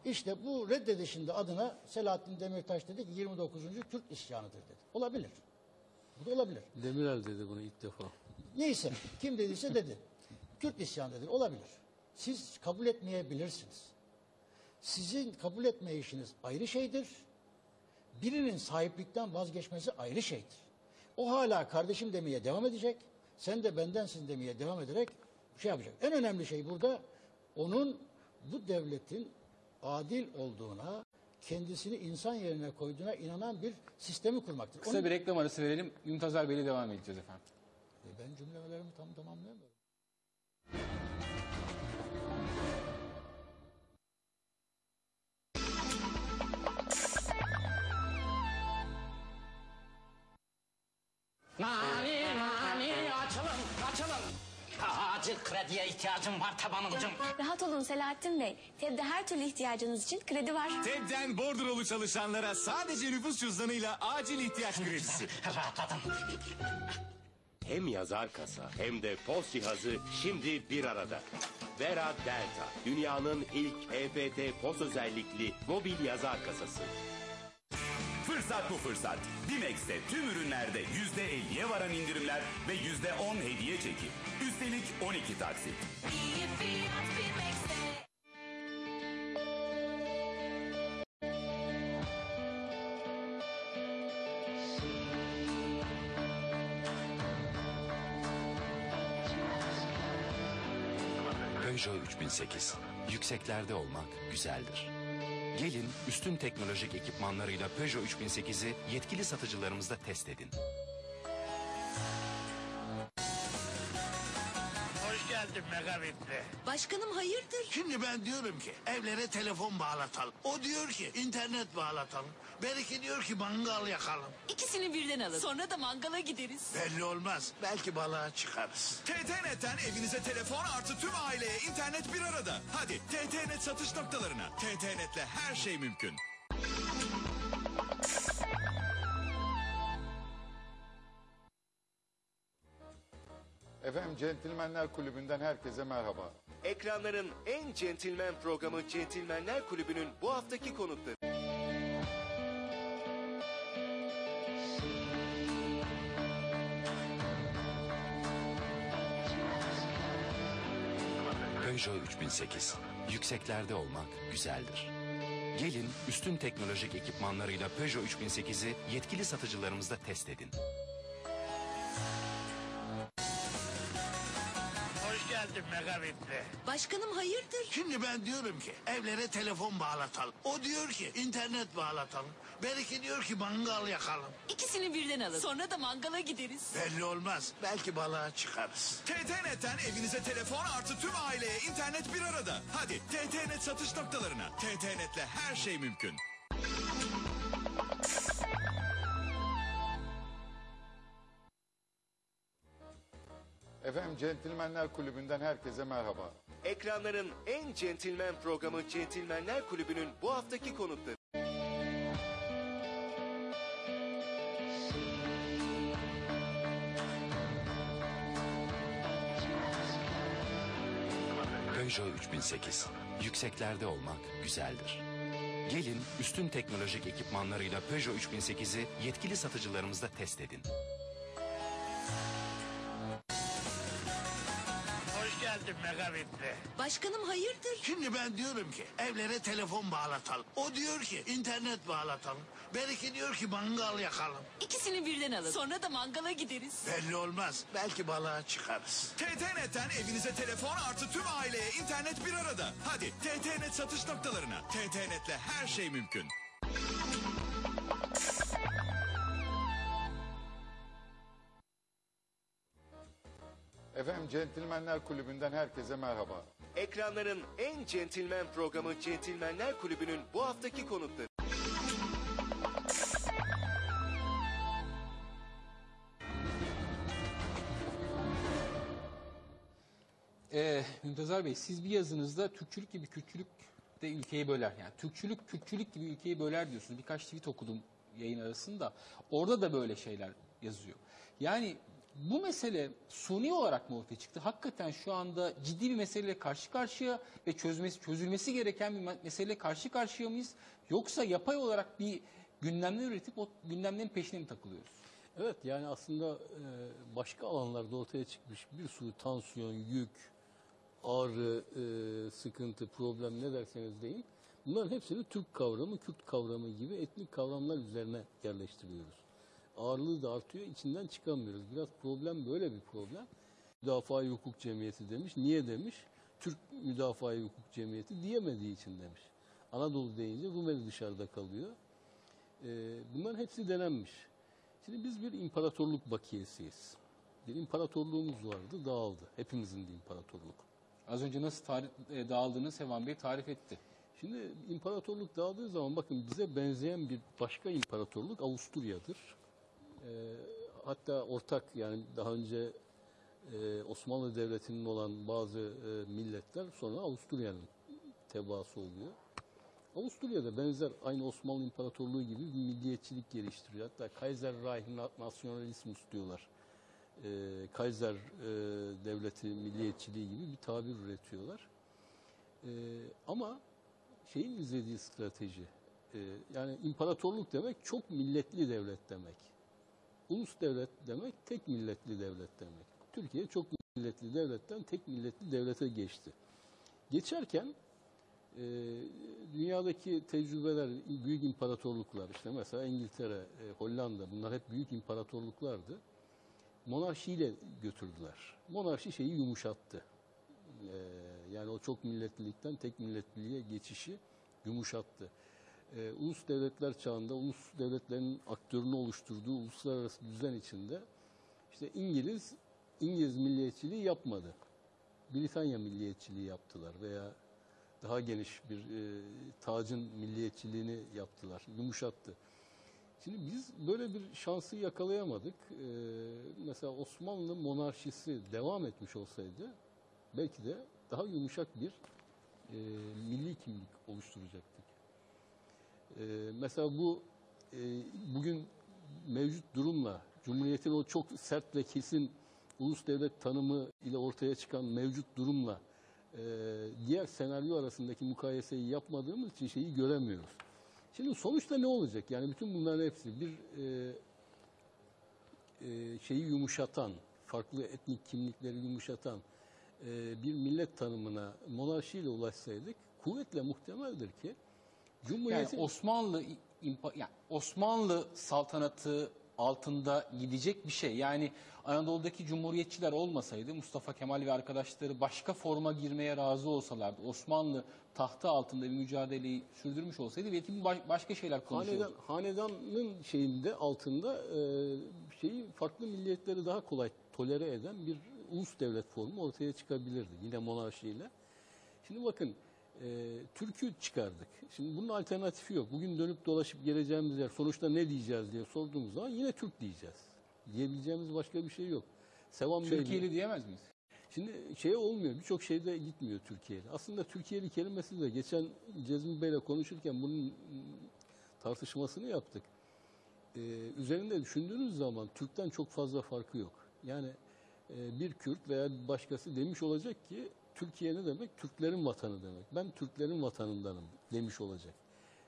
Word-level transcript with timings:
işte 0.04 0.44
bu 0.44 0.68
reddedişinde 0.70 1.32
adına 1.32 1.76
Selahattin 1.86 2.40
Demirtaş 2.40 2.88
dedi 2.88 3.04
ki 3.04 3.10
29. 3.12 3.62
Türk 3.90 4.04
isyanıdır 4.12 4.52
dedi. 4.52 4.76
Olabilir. 4.94 5.30
Bu 6.20 6.26
da 6.26 6.34
olabilir. 6.34 6.62
Demirel 6.82 7.24
dedi 7.24 7.48
bunu 7.48 7.60
ilk 7.60 7.82
defa. 7.82 8.04
Neyse 8.56 8.92
kim 9.20 9.38
dediyse 9.38 9.74
dedi. 9.74 9.98
Kürt 10.60 10.80
isyanıdır. 10.80 11.28
Olabilir. 11.28 11.68
Siz 12.16 12.58
kabul 12.60 12.86
etmeyebilirsiniz. 12.86 13.82
Sizin 14.82 15.32
kabul 15.42 15.64
etme 15.64 15.94
işiniz 15.94 16.32
ayrı 16.42 16.68
şeydir. 16.68 17.08
Birinin 18.22 18.56
sahiplikten 18.56 19.34
vazgeçmesi 19.34 19.92
ayrı 19.92 20.22
şeydir. 20.22 20.56
O 21.16 21.30
hala 21.30 21.68
kardeşim 21.68 22.12
demeye 22.12 22.44
devam 22.44 22.66
edecek. 22.66 22.96
sen 23.38 23.62
de 23.62 23.76
bendensin 23.76 24.28
demeye 24.28 24.58
devam 24.58 24.80
ederek 24.82 25.08
şey 25.58 25.68
yapacak. 25.68 25.94
En 26.02 26.12
önemli 26.12 26.46
şey 26.46 26.70
burada 26.70 26.98
onun 27.56 27.98
bu 28.52 28.68
devletin 28.68 29.28
adil 29.82 30.34
olduğuna, 30.34 31.04
kendisini 31.42 31.96
insan 31.96 32.34
yerine 32.34 32.70
koyduğuna 32.70 33.14
inanan 33.14 33.62
bir 33.62 33.74
sistemi 33.98 34.44
kurmaktır. 34.44 34.80
Kısa 34.80 34.92
Onun- 34.96 35.04
bir 35.04 35.10
reklam 35.10 35.38
arası 35.38 35.62
verelim. 35.62 35.92
Mümtaz 36.04 36.34
Bey'le 36.34 36.66
devam 36.66 36.90
edeceğiz 36.90 37.18
efendim. 37.18 37.42
E, 38.04 38.08
Ben 38.18 38.34
cümlelerimi 38.34 38.90
tam 38.96 39.14
tamamlayamıyorum. 39.14 39.72
Nani 51.58 52.36
nani 52.36 52.92
açılın 53.14 53.90
açılın. 53.92 54.22
Acil 55.18 55.34
krediye 55.44 55.86
ihtiyacım 55.88 56.40
var 56.40 56.58
tabanımcım. 56.58 57.10
Rahat 57.38 57.62
olun 57.62 57.82
Selahattin 57.82 58.40
Bey. 58.40 58.56
TEB'de 58.80 59.02
her 59.02 59.26
türlü 59.26 59.42
ihtiyacınız 59.42 60.04
için 60.04 60.20
kredi 60.26 60.54
var. 60.54 60.68
TEB'den 60.84 61.36
bordrolu 61.38 61.84
çalışanlara 61.84 62.54
sadece 62.54 63.10
nüfus 63.10 63.40
cüzdanıyla 63.40 63.98
acil 64.00 64.38
ihtiyaç 64.38 64.76
kredisi. 64.76 65.28
Rahatladım. 65.56 65.98
Hem 67.66 67.88
yazar 67.88 68.32
kasa 68.32 68.70
hem 68.76 69.02
de 69.02 69.16
POS 69.26 69.52
cihazı 69.52 69.96
şimdi 70.22 70.70
bir 70.70 70.84
arada. 70.84 71.20
Vera 71.80 72.14
Delta, 72.24 72.66
dünyanın 72.86 73.46
ilk 73.54 73.74
EFT 73.94 74.62
POS 74.62 74.80
özellikli 74.80 75.54
mobil 75.68 76.04
yazar 76.04 76.44
kasası. 76.44 76.82
Fırsat 78.42 78.70
bu 78.70 78.76
fırsat. 78.76 79.18
Dimex'te 79.50 79.94
tüm 80.10 80.30
ürünlerde 80.30 80.78
yüzde 80.78 81.22
50'ye 81.22 81.70
varan 81.70 81.90
indirimler 81.90 82.42
ve 82.68 82.74
yüzde 82.74 83.14
10 83.14 83.36
hediye 83.36 83.76
çeki. 83.76 84.06
Üstelik 84.48 84.84
12 85.02 85.38
taksit. 85.38 85.74
Peugeot 101.62 102.06
3008. 102.06 102.74
Yükseklerde 103.10 103.74
olmak 103.74 104.06
güzeldir. 104.30 105.01
Gelin 105.58 105.88
üstün 106.08 106.36
teknolojik 106.36 106.94
ekipmanlarıyla 106.94 107.68
Peugeot 107.78 108.04
3008'i 108.04 108.74
yetkili 108.94 109.24
satıcılarımızda 109.24 109.96
test 110.06 110.28
edin. 110.28 110.48
Hoş 115.52 115.58
geldin 115.58 115.70
Megabit'le. 115.70 116.66
Başkanım 116.66 117.12
hayırdır? 117.14 117.66
Şimdi 117.70 118.02
ben 118.02 118.24
diyorum 118.24 118.58
ki 118.58 118.74
evlere 118.86 119.26
telefon 119.26 119.78
bağlatalım. 119.78 120.34
O 120.44 120.62
diyor 120.62 120.88
ki 120.88 121.10
internet 121.14 121.76
bağlatalım. 121.76 122.30
Belki 122.62 123.02
diyor 123.02 123.22
ki 123.22 123.34
mangal 123.34 123.86
yakalım. 123.86 124.24
İkisini 124.48 124.94
birden 124.94 125.20
alın. 125.20 125.38
Sonra 125.38 125.70
da 125.70 125.76
mangala 125.76 126.18
gideriz. 126.20 126.62
Belli 126.74 127.04
olmaz. 127.04 127.52
Belki 127.62 127.94
balığa 127.96 128.30
çıkarız. 128.34 129.00
TTNet'ten 129.04 129.76
evinize 129.92 130.22
telefon 130.22 130.64
artı 130.64 130.98
tüm 131.00 131.10
aileye 131.26 131.58
internet 131.58 132.14
bir 132.14 132.20
arada. 132.22 132.60
Hadi 132.72 132.98
TTNet 132.98 133.62
satış 133.62 133.94
noktalarına. 133.96 134.56
TTNet'le 134.56 135.26
her 135.26 135.54
şey 135.54 135.78
mümkün. 135.78 136.16
Efendim 143.92 144.16
Centilmenler 144.18 144.92
Kulübü'nden 144.92 145.40
herkese 145.40 145.84
merhaba. 145.84 146.32
Ekranların 146.64 147.30
en 147.46 147.72
centilmen 147.74 148.34
programı 148.42 148.88
Centilmenler 148.88 149.68
Kulübü'nün 149.68 150.08
bu 150.22 150.32
haftaki 150.32 150.74
konukları. 150.74 151.16
Peugeot 161.64 162.02
3008. 162.06 162.74
Yükseklerde 163.10 163.74
olmak 163.74 164.06
güzeldir. 164.30 164.90
Gelin 165.58 165.90
üstün 166.08 166.36
teknolojik 166.36 166.94
ekipmanlarıyla 166.94 167.68
Peugeot 167.78 168.04
3008'i 168.04 168.74
yetkili 168.94 169.24
satıcılarımızda 169.24 169.96
test 169.96 170.28
edin. 170.28 170.50
Hoş 175.52 175.58
geldin 175.58 175.70
Megabit'le. 175.70 176.66
Başkanım 176.66 177.12
hayırdır? 177.14 177.66
Şimdi 177.70 178.02
ben 178.02 178.26
diyorum 178.26 178.60
ki 178.60 178.72
evlere 178.86 179.26
telefon 179.26 179.80
bağlatalım. 179.80 180.34
O 180.44 180.62
diyor 180.62 180.88
ki 180.88 181.12
internet 181.14 181.76
bağlatalım. 181.76 182.30
Belki 182.62 183.02
diyor 183.02 183.22
ki 183.22 183.34
mangal 183.34 183.88
yakalım. 183.88 184.30
İkisini 184.48 184.94
birden 184.94 185.20
alın. 185.20 185.38
Sonra 185.38 185.70
da 185.70 185.78
mangala 185.78 186.20
gideriz. 186.20 186.62
Belli 186.74 187.04
olmaz. 187.04 187.52
Belki 187.62 187.96
balığa 187.96 188.30
çıkarız. 188.34 189.00
TTNet'ten 189.04 189.78
evinize 189.92 190.22
telefon 190.22 190.64
artı 190.64 191.00
tüm 191.00 191.10
aileye 191.16 191.58
internet 191.58 192.14
bir 192.14 192.22
arada. 192.22 192.60
Hadi 192.72 192.98
TTNet 192.98 193.62
satış 193.62 193.96
noktalarına. 193.96 194.56
TTNet'le 194.56 195.26
her 195.26 195.56
şey 195.56 195.78
mümkün. 195.78 196.16
Efendim 203.92 204.16
Centilmenler 204.18 204.92
Kulübü'nden 204.92 205.40
herkese 205.40 205.84
merhaba. 205.84 206.32
Ekranların 206.64 207.28
en 207.46 207.74
centilmen 207.74 208.34
programı 208.42 208.88
Centilmenler 208.88 209.68
Kulübü'nün 209.68 210.08
bu 210.22 210.34
haftaki 210.34 210.74
konukları. 210.74 211.16
Peugeot 221.74 222.16
3008. 222.18 222.86
Yükseklerde 223.22 223.86
olmak 223.86 224.16
güzeldir. 224.42 225.00
Gelin 225.70 226.00
üstün 226.20 226.48
teknolojik 226.48 227.06
ekipmanlarıyla 227.06 227.80
Peugeot 227.90 228.16
3008'i 228.16 228.86
yetkili 229.06 229.36
satıcılarımızda 229.36 230.08
test 230.18 230.40
edin. 230.40 230.60
Geldin 235.72 235.82
Megabit'le. 235.98 236.78
Başkanım 236.78 237.24
hayırdır? 237.24 237.78
Şimdi 237.82 238.14
ben 238.14 238.36
diyorum 238.36 238.70
ki 238.70 238.86
evlere 238.98 239.38
telefon 239.38 239.90
bağlatalım. 239.90 240.46
O 240.56 240.74
diyor 240.74 241.00
ki 241.00 241.22
internet 241.26 241.88
bağlatalım. 241.88 242.42
Belki 242.74 243.14
diyor 243.14 243.34
ki 243.34 243.46
mangal 243.46 243.98
yakalım. 243.98 244.42
İkisini 244.60 245.06
birden 245.06 245.32
alın. 245.32 245.50
Sonra 245.50 245.82
da 245.82 245.88
mangala 245.88 246.32
gideriz. 246.32 246.74
Belli 246.86 247.16
olmaz. 247.16 247.64
Belki 247.74 248.06
balığa 248.06 248.42
çıkarız. 248.42 249.12
TTNet'ten 249.16 249.90
evinize 249.90 250.34
telefon 250.34 250.76
artı 250.76 251.10
tüm 251.12 251.22
aileye 251.40 251.70
internet 251.70 252.26
bir 252.26 252.32
arada. 252.32 252.72
Hadi 252.84 253.10
TTNet 253.10 253.74
satış 253.74 254.08
noktalarına. 254.08 254.60
TTNet'le 254.68 255.38
her 255.38 255.66
şey 255.66 255.90
mümkün. 255.90 256.28
Efendim 263.96 264.28
Centilmenler 264.28 265.04
Kulübü'nden 265.04 265.52
herkese 265.52 265.96
merhaba. 265.96 266.44
Ekranların 266.76 267.40
en 267.58 267.84
centilmen 267.84 268.46
programı 268.54 269.00
Centilmenler 269.00 269.78
Kulübü'nün 269.78 270.20
bu 270.34 270.42
haftaki 270.42 270.86
konukları. 270.86 271.26
Ee, 280.52 280.82
Mümtazar 281.02 281.44
Bey 281.44 281.54
siz 281.54 281.84
bir 281.84 281.90
yazınızda 281.90 282.48
Türkçülük 282.48 282.92
gibi 282.92 283.06
Kürtçülük 283.06 283.46
de 284.02 284.12
ülkeyi 284.12 284.48
böler. 284.48 284.72
Yani 284.80 284.92
Türkçülük 284.98 285.48
Kürtçülük 285.48 285.92
gibi 285.92 286.04
ülkeyi 286.04 286.40
böler 286.40 286.70
diyorsunuz. 286.70 286.98
Birkaç 286.98 287.24
tweet 287.24 287.48
okudum 287.48 287.82
yayın 288.18 288.40
arasında. 288.40 288.92
Orada 289.30 289.60
da 289.60 289.72
böyle 289.72 289.96
şeyler 289.96 290.30
yazıyor. 290.62 290.96
Yani 291.40 291.76
bu 292.14 292.40
mesele 292.40 292.90
suni 293.08 293.52
olarak 293.52 293.90
mı 293.90 293.98
ortaya 293.98 294.16
çıktı? 294.16 294.40
Hakikaten 294.40 294.90
şu 294.90 295.12
anda 295.12 295.52
ciddi 295.64 295.90
bir 295.90 295.96
meseleyle 295.96 296.38
karşı 296.38 296.70
karşıya 296.70 297.20
ve 297.46 297.52
çözmesi, 297.52 298.00
çözülmesi 298.00 298.52
gereken 298.52 298.94
bir 298.94 299.24
meseleyle 299.24 299.58
karşı 299.58 299.90
karşıya 299.90 300.30
mıyız? 300.30 300.54
Yoksa 300.90 301.24
yapay 301.24 301.56
olarak 301.56 302.00
bir 302.00 302.20
gündemler 302.60 303.06
üretip 303.06 303.38
o 303.38 303.48
gündemlerin 303.64 304.08
peşine 304.08 304.40
mi 304.40 304.46
takılıyoruz? 304.46 304.92
Evet 305.38 305.56
yani 305.64 305.86
aslında 305.86 306.32
e, 306.34 306.60
başka 307.16 307.46
alanlarda 307.46 307.96
ortaya 307.96 308.24
çıkmış 308.24 308.66
bir 308.72 308.88
sürü 308.88 309.12
tansiyon, 309.12 309.72
yük, 309.72 310.32
ağrı, 311.04 311.64
e, 311.76 311.82
sıkıntı, 312.30 312.86
problem 312.86 313.40
ne 313.40 313.52
derseniz 313.52 314.02
deyin. 314.02 314.24
Bunların 314.66 314.90
hepsini 314.96 315.24
Türk 315.24 315.54
kavramı, 315.54 315.98
Kürt 315.98 316.26
kavramı 316.26 316.68
gibi 316.68 316.94
etnik 316.94 317.32
kavramlar 317.32 317.76
üzerine 317.76 318.22
yerleştiriyoruz. 318.44 319.21
Ağırlığı 319.76 320.22
da 320.22 320.32
artıyor. 320.32 320.66
içinden 320.66 321.06
çıkamıyoruz. 321.06 321.62
Biraz 321.72 321.88
problem 322.02 322.46
böyle 322.46 322.72
bir 322.72 322.80
problem. 322.80 323.26
Müdafaa-i 323.82 324.28
Hukuk 324.28 324.58
Cemiyeti 324.58 325.10
demiş. 325.10 325.36
Niye 325.36 325.66
demiş? 325.66 325.94
Türk 326.40 326.58
Müdafaa-i 326.84 327.42
Hukuk 327.42 327.72
Cemiyeti 327.72 328.22
diyemediği 328.22 328.76
için 328.76 328.98
demiş. 328.98 329.20
Anadolu 329.72 330.16
deyince 330.16 330.48
Rumeli 330.48 330.86
dışarıda 330.86 331.26
kalıyor. 331.26 331.70
Ee, 332.64 332.98
bunların 333.14 333.38
hepsi 333.38 333.68
denenmiş. 333.68 334.10
Şimdi 334.84 335.04
biz 335.04 335.22
bir 335.22 335.32
imparatorluk 335.32 336.10
bakiyesiyiz. 336.10 336.96
Bir 337.48 337.54
imparatorluğumuz 337.54 338.46
vardı, 338.46 338.84
dağıldı. 338.84 339.28
Hepimizin 339.36 339.86
de 339.86 339.92
imparatorluk. 339.92 340.54
Az 341.08 341.22
önce 341.22 341.42
nasıl 341.42 341.64
tarih, 341.64 341.88
e, 342.10 342.28
dağıldığını 342.28 342.72
Sevan 342.72 343.06
Bey 343.06 343.14
tarif 343.14 343.48
etti. 343.48 343.78
Şimdi 344.20 344.52
imparatorluk 344.68 345.36
dağıldığı 345.36 345.68
zaman 345.68 345.96
bakın 345.96 346.26
bize 346.30 346.56
benzeyen 346.56 347.08
bir 347.08 347.20
başka 347.40 347.70
imparatorluk 347.70 348.42
Avusturya'dır. 348.42 349.16
Ee, 350.02 350.36
hatta 350.84 351.22
ortak 351.22 351.64
yani 351.74 352.02
daha 352.16 352.32
önce 352.32 352.72
e, 353.52 353.82
Osmanlı 353.82 354.36
Devleti'nin 354.36 354.84
olan 354.84 355.28
bazı 355.28 355.58
e, 355.58 356.12
milletler 356.12 356.66
sonra 356.80 357.00
Avusturya'nın 357.00 357.64
tebaası 358.28 358.80
oluyor. 358.80 359.12
Avusturya'da 359.96 360.56
benzer 360.56 360.92
aynı 361.04 361.26
Osmanlı 361.26 361.64
İmparatorluğu 361.64 362.22
gibi 362.22 362.40
bir 362.40 362.60
milliyetçilik 362.60 363.30
geliştiriyor. 363.30 363.90
Hatta 363.90 364.20
Kaiserreich 364.20 364.88
Nationalismus 365.18 365.98
diyorlar. 366.12 366.48
Ee, 367.24 367.66
Kaiser 367.72 368.14
e, 368.14 368.48
devleti 369.04 369.46
milliyetçiliği 369.46 370.30
gibi 370.30 370.52
bir 370.52 370.56
tabir 370.56 370.96
üretiyorlar. 370.96 371.68
Ee, 372.64 372.68
ama 373.26 373.60
şeyin 374.32 374.58
izlediği 374.58 374.98
strateji, 374.98 375.62
e, 376.14 376.18
yani 376.54 376.78
imparatorluk 376.84 377.52
demek 377.52 377.76
çok 377.84 378.10
milletli 378.10 378.68
devlet 378.68 379.10
demek. 379.10 379.51
Ulus 380.32 380.60
devlet 380.60 380.88
demek 381.06 381.34
tek 381.46 381.68
milletli 381.68 382.20
devlet 382.20 382.60
demek. 382.60 382.86
Türkiye 383.12 383.46
çok 383.46 383.66
milletli 383.96 384.34
devletten 384.34 384.82
tek 384.82 385.08
milletli 385.08 385.52
devlete 385.52 385.88
geçti. 385.88 386.32
Geçerken 387.10 387.74
e, 388.58 388.62
dünyadaki 389.54 390.22
tecrübeler, 390.26 390.88
büyük 391.24 391.44
imparatorluklar 391.44 392.28
işte 392.30 392.50
mesela 392.50 392.84
İngiltere, 392.84 393.38
e, 393.38 393.70
Hollanda 393.78 394.30
bunlar 394.30 394.54
hep 394.54 394.70
büyük 394.70 394.92
imparatorluklardı. 394.92 395.98
Monarşiyle 396.86 397.50
götürdüler. 397.82 398.54
Monarşi 398.68 399.12
şeyi 399.12 399.38
yumuşattı. 399.38 400.04
E, 400.82 400.96
yani 401.52 401.70
o 401.70 401.78
çok 401.78 402.04
milletlilikten 402.04 402.76
tek 402.76 402.98
milletliliğe 402.98 403.60
geçişi 403.60 404.16
yumuşattı. 404.64 405.30
E, 405.96 406.12
ulus 406.12 406.48
devletler 406.48 406.98
çağında 406.98 407.34
ulus 407.34 407.78
devletlerin 407.78 408.40
aktörünü 408.46 408.94
oluşturduğu 408.94 409.52
uluslararası 409.52 410.26
düzen 410.26 410.54
içinde 410.54 411.00
işte 411.72 411.90
İngiliz 411.94 412.54
İngiliz 413.00 413.36
milliyetçiliği 413.36 414.02
yapmadı. 414.02 414.54
Britanya 415.34 415.78
milliyetçiliği 415.78 416.46
yaptılar 416.46 416.92
veya 417.00 417.32
daha 418.02 418.20
geniş 418.20 418.60
bir 418.70 418.78
e, 418.78 419.22
tacın 419.60 420.00
milliyetçiliğini 420.00 421.00
yaptılar, 421.14 421.62
yumuşattı. 421.78 422.34
Şimdi 423.24 423.38
biz 423.52 423.88
böyle 423.88 424.14
bir 424.14 424.34
şansı 424.34 424.76
yakalayamadık. 424.76 425.54
E, 425.70 425.86
mesela 426.66 426.92
Osmanlı 426.92 427.56
monarşisi 427.56 428.40
devam 428.52 428.86
etmiş 428.86 429.16
olsaydı 429.16 429.70
belki 430.36 430.64
de 430.64 430.76
daha 431.10 431.24
yumuşak 431.24 431.80
bir 431.80 431.90
e, 431.90 432.76
milli 433.30 433.54
kimlik 433.54 433.88
oluşturacaktık. 434.08 434.71
E, 436.20 436.50
mesela 436.60 436.98
bu 436.98 437.20
e, 437.72 437.78
bugün 438.34 438.64
mevcut 439.28 439.74
durumla 439.74 440.22
Cumhuriyet'in 440.44 440.90
o 440.92 441.04
çok 441.04 441.26
sert 441.40 441.76
ve 441.76 441.82
kesin 441.82 442.30
ulus 442.80 443.06
devlet 443.06 443.40
tanımı 443.40 443.86
ile 444.04 444.16
ortaya 444.16 444.54
çıkan 444.54 444.84
mevcut 444.84 445.26
durumla 445.36 445.80
e, 446.34 446.40
diğer 447.06 447.26
senaryo 447.26 447.76
arasındaki 447.76 448.24
mukayeseyi 448.24 448.88
yapmadığımız 448.88 449.52
için 449.52 449.66
şeyi 449.66 449.94
göremiyoruz. 449.94 450.50
Şimdi 451.16 451.34
sonuçta 451.34 451.78
ne 451.78 451.86
olacak? 451.86 452.30
Yani 452.30 452.50
bütün 452.50 452.74
bunların 452.74 453.04
hepsi 453.04 453.40
bir 453.40 453.50
e, 453.78 454.12
e, 455.80 456.18
şeyi 456.18 456.46
yumuşatan, 456.46 457.12
farklı 457.46 457.82
etnik 457.82 458.26
kimlikleri 458.26 458.76
yumuşatan 458.76 459.38
e, 460.06 460.42
bir 460.42 460.54
millet 460.54 460.96
tanımına 460.96 461.52
monarşiyle 461.68 462.28
ulaşsaydık 462.28 462.96
kuvvetle 463.24 463.62
muhtemeldir 463.62 464.30
ki 464.42 464.54
Cumhuriyet'in... 465.26 465.76
Yani 465.76 465.84
Osmanlı 465.84 466.42
yani 467.16 467.30
Osmanlı 467.50 468.24
saltanatı 468.34 469.30
altında 469.58 470.30
gidecek 470.40 470.86
bir 470.86 470.92
şey. 470.92 471.16
Yani 471.16 471.52
Anadolu'daki 471.84 472.46
cumhuriyetçiler 472.46 473.12
olmasaydı 473.12 473.74
Mustafa 473.74 474.12
Kemal 474.12 474.40
ve 474.46 474.52
arkadaşları 474.52 475.20
başka 475.20 475.52
forma 475.52 475.92
girmeye 475.92 476.36
razı 476.36 476.68
olsalardı 476.68 477.22
Osmanlı 477.26 477.84
tahtı 478.14 478.48
altında 478.48 478.84
bir 478.84 478.90
mücadeleyi 478.90 479.62
sürdürmüş 479.82 480.20
olsaydı 480.20 480.52
belki 480.52 480.84
baş- 480.84 481.08
başka 481.08 481.34
şeyler 481.34 481.64
konuşulurdu. 481.64 482.12
Hanedan, 482.26 482.66
hanedanın 482.66 483.22
şeyinde 483.22 483.74
altında 483.74 484.42
e, 484.42 484.58
şeyi 485.40 485.66
farklı 485.70 486.06
milliyetleri 486.06 486.66
daha 486.66 486.80
kolay 486.80 487.10
tolere 487.32 487.72
eden 487.72 487.94
bir 488.06 488.16
ulus 488.52 488.80
devlet 488.80 489.08
formu 489.08 489.42
ortaya 489.42 489.72
çıkabilirdi 489.72 490.30
yine 490.42 490.58
monarşiyle. 490.58 491.30
Şimdi 492.06 492.24
bakın 492.24 492.54
e, 493.02 493.06
Türk'ü 493.54 493.92
çıkardık. 494.00 494.48
Şimdi 494.76 494.96
bunun 494.96 495.08
alternatifi 495.08 495.74
yok. 495.74 495.88
Bugün 495.92 496.18
dönüp 496.18 496.46
dolaşıp 496.46 496.84
geleceğimiz 496.84 497.38
yer 497.38 497.48
sonuçta 497.48 497.88
ne 497.88 498.08
diyeceğiz 498.08 498.52
diye 498.52 498.64
sorduğumuz 498.64 499.14
zaman 499.14 499.28
yine 499.28 499.52
Türk 499.52 499.80
diyeceğiz. 499.80 500.16
Diyebileceğimiz 500.72 501.34
başka 501.34 501.64
bir 501.64 501.70
şey 501.70 501.88
yok. 501.88 502.02
Sevan 502.50 502.82
Bey- 502.82 502.88
Türkiye'li 502.88 503.30
diyemez 503.30 503.64
miyiz? 503.66 503.80
Şimdi 504.30 504.52
şey 504.76 504.96
olmuyor, 504.96 505.34
birçok 505.36 505.62
şeyde 505.62 505.98
gitmiyor 505.98 506.40
Türkiye'li. 506.44 506.90
Aslında 506.92 507.24
Türkiye'li 507.24 507.68
kelimesi 507.68 508.20
de 508.20 508.30
geçen 508.30 508.64
Cezmi 509.06 509.42
Bey'le 509.42 509.58
konuşurken 509.60 510.22
bunun 510.22 510.52
tartışmasını 511.60 512.26
yaptık. 512.26 512.62
Ee, 513.56 513.60
üzerinde 513.96 514.40
düşündüğünüz 514.40 514.96
zaman 514.98 515.28
Türk'ten 515.34 515.70
çok 515.70 515.88
fazla 515.88 516.22
farkı 516.22 516.58
yok. 516.58 516.72
Yani 517.04 517.28
e, 517.90 518.20
bir 518.20 518.32
Kürt 518.32 518.68
veya 518.68 518.88
başkası 519.08 519.56
demiş 519.56 519.82
olacak 519.82 520.16
ki 520.28 520.48
Türkiye 520.74 521.14
ne 521.14 521.26
demek? 521.26 521.56
Türklerin 521.56 522.06
vatanı 522.06 522.42
demek. 522.42 522.64
Ben 522.74 522.90
Türklerin 522.90 523.42
vatanındanım 523.42 524.04
demiş 524.32 524.60
olacak. 524.60 524.94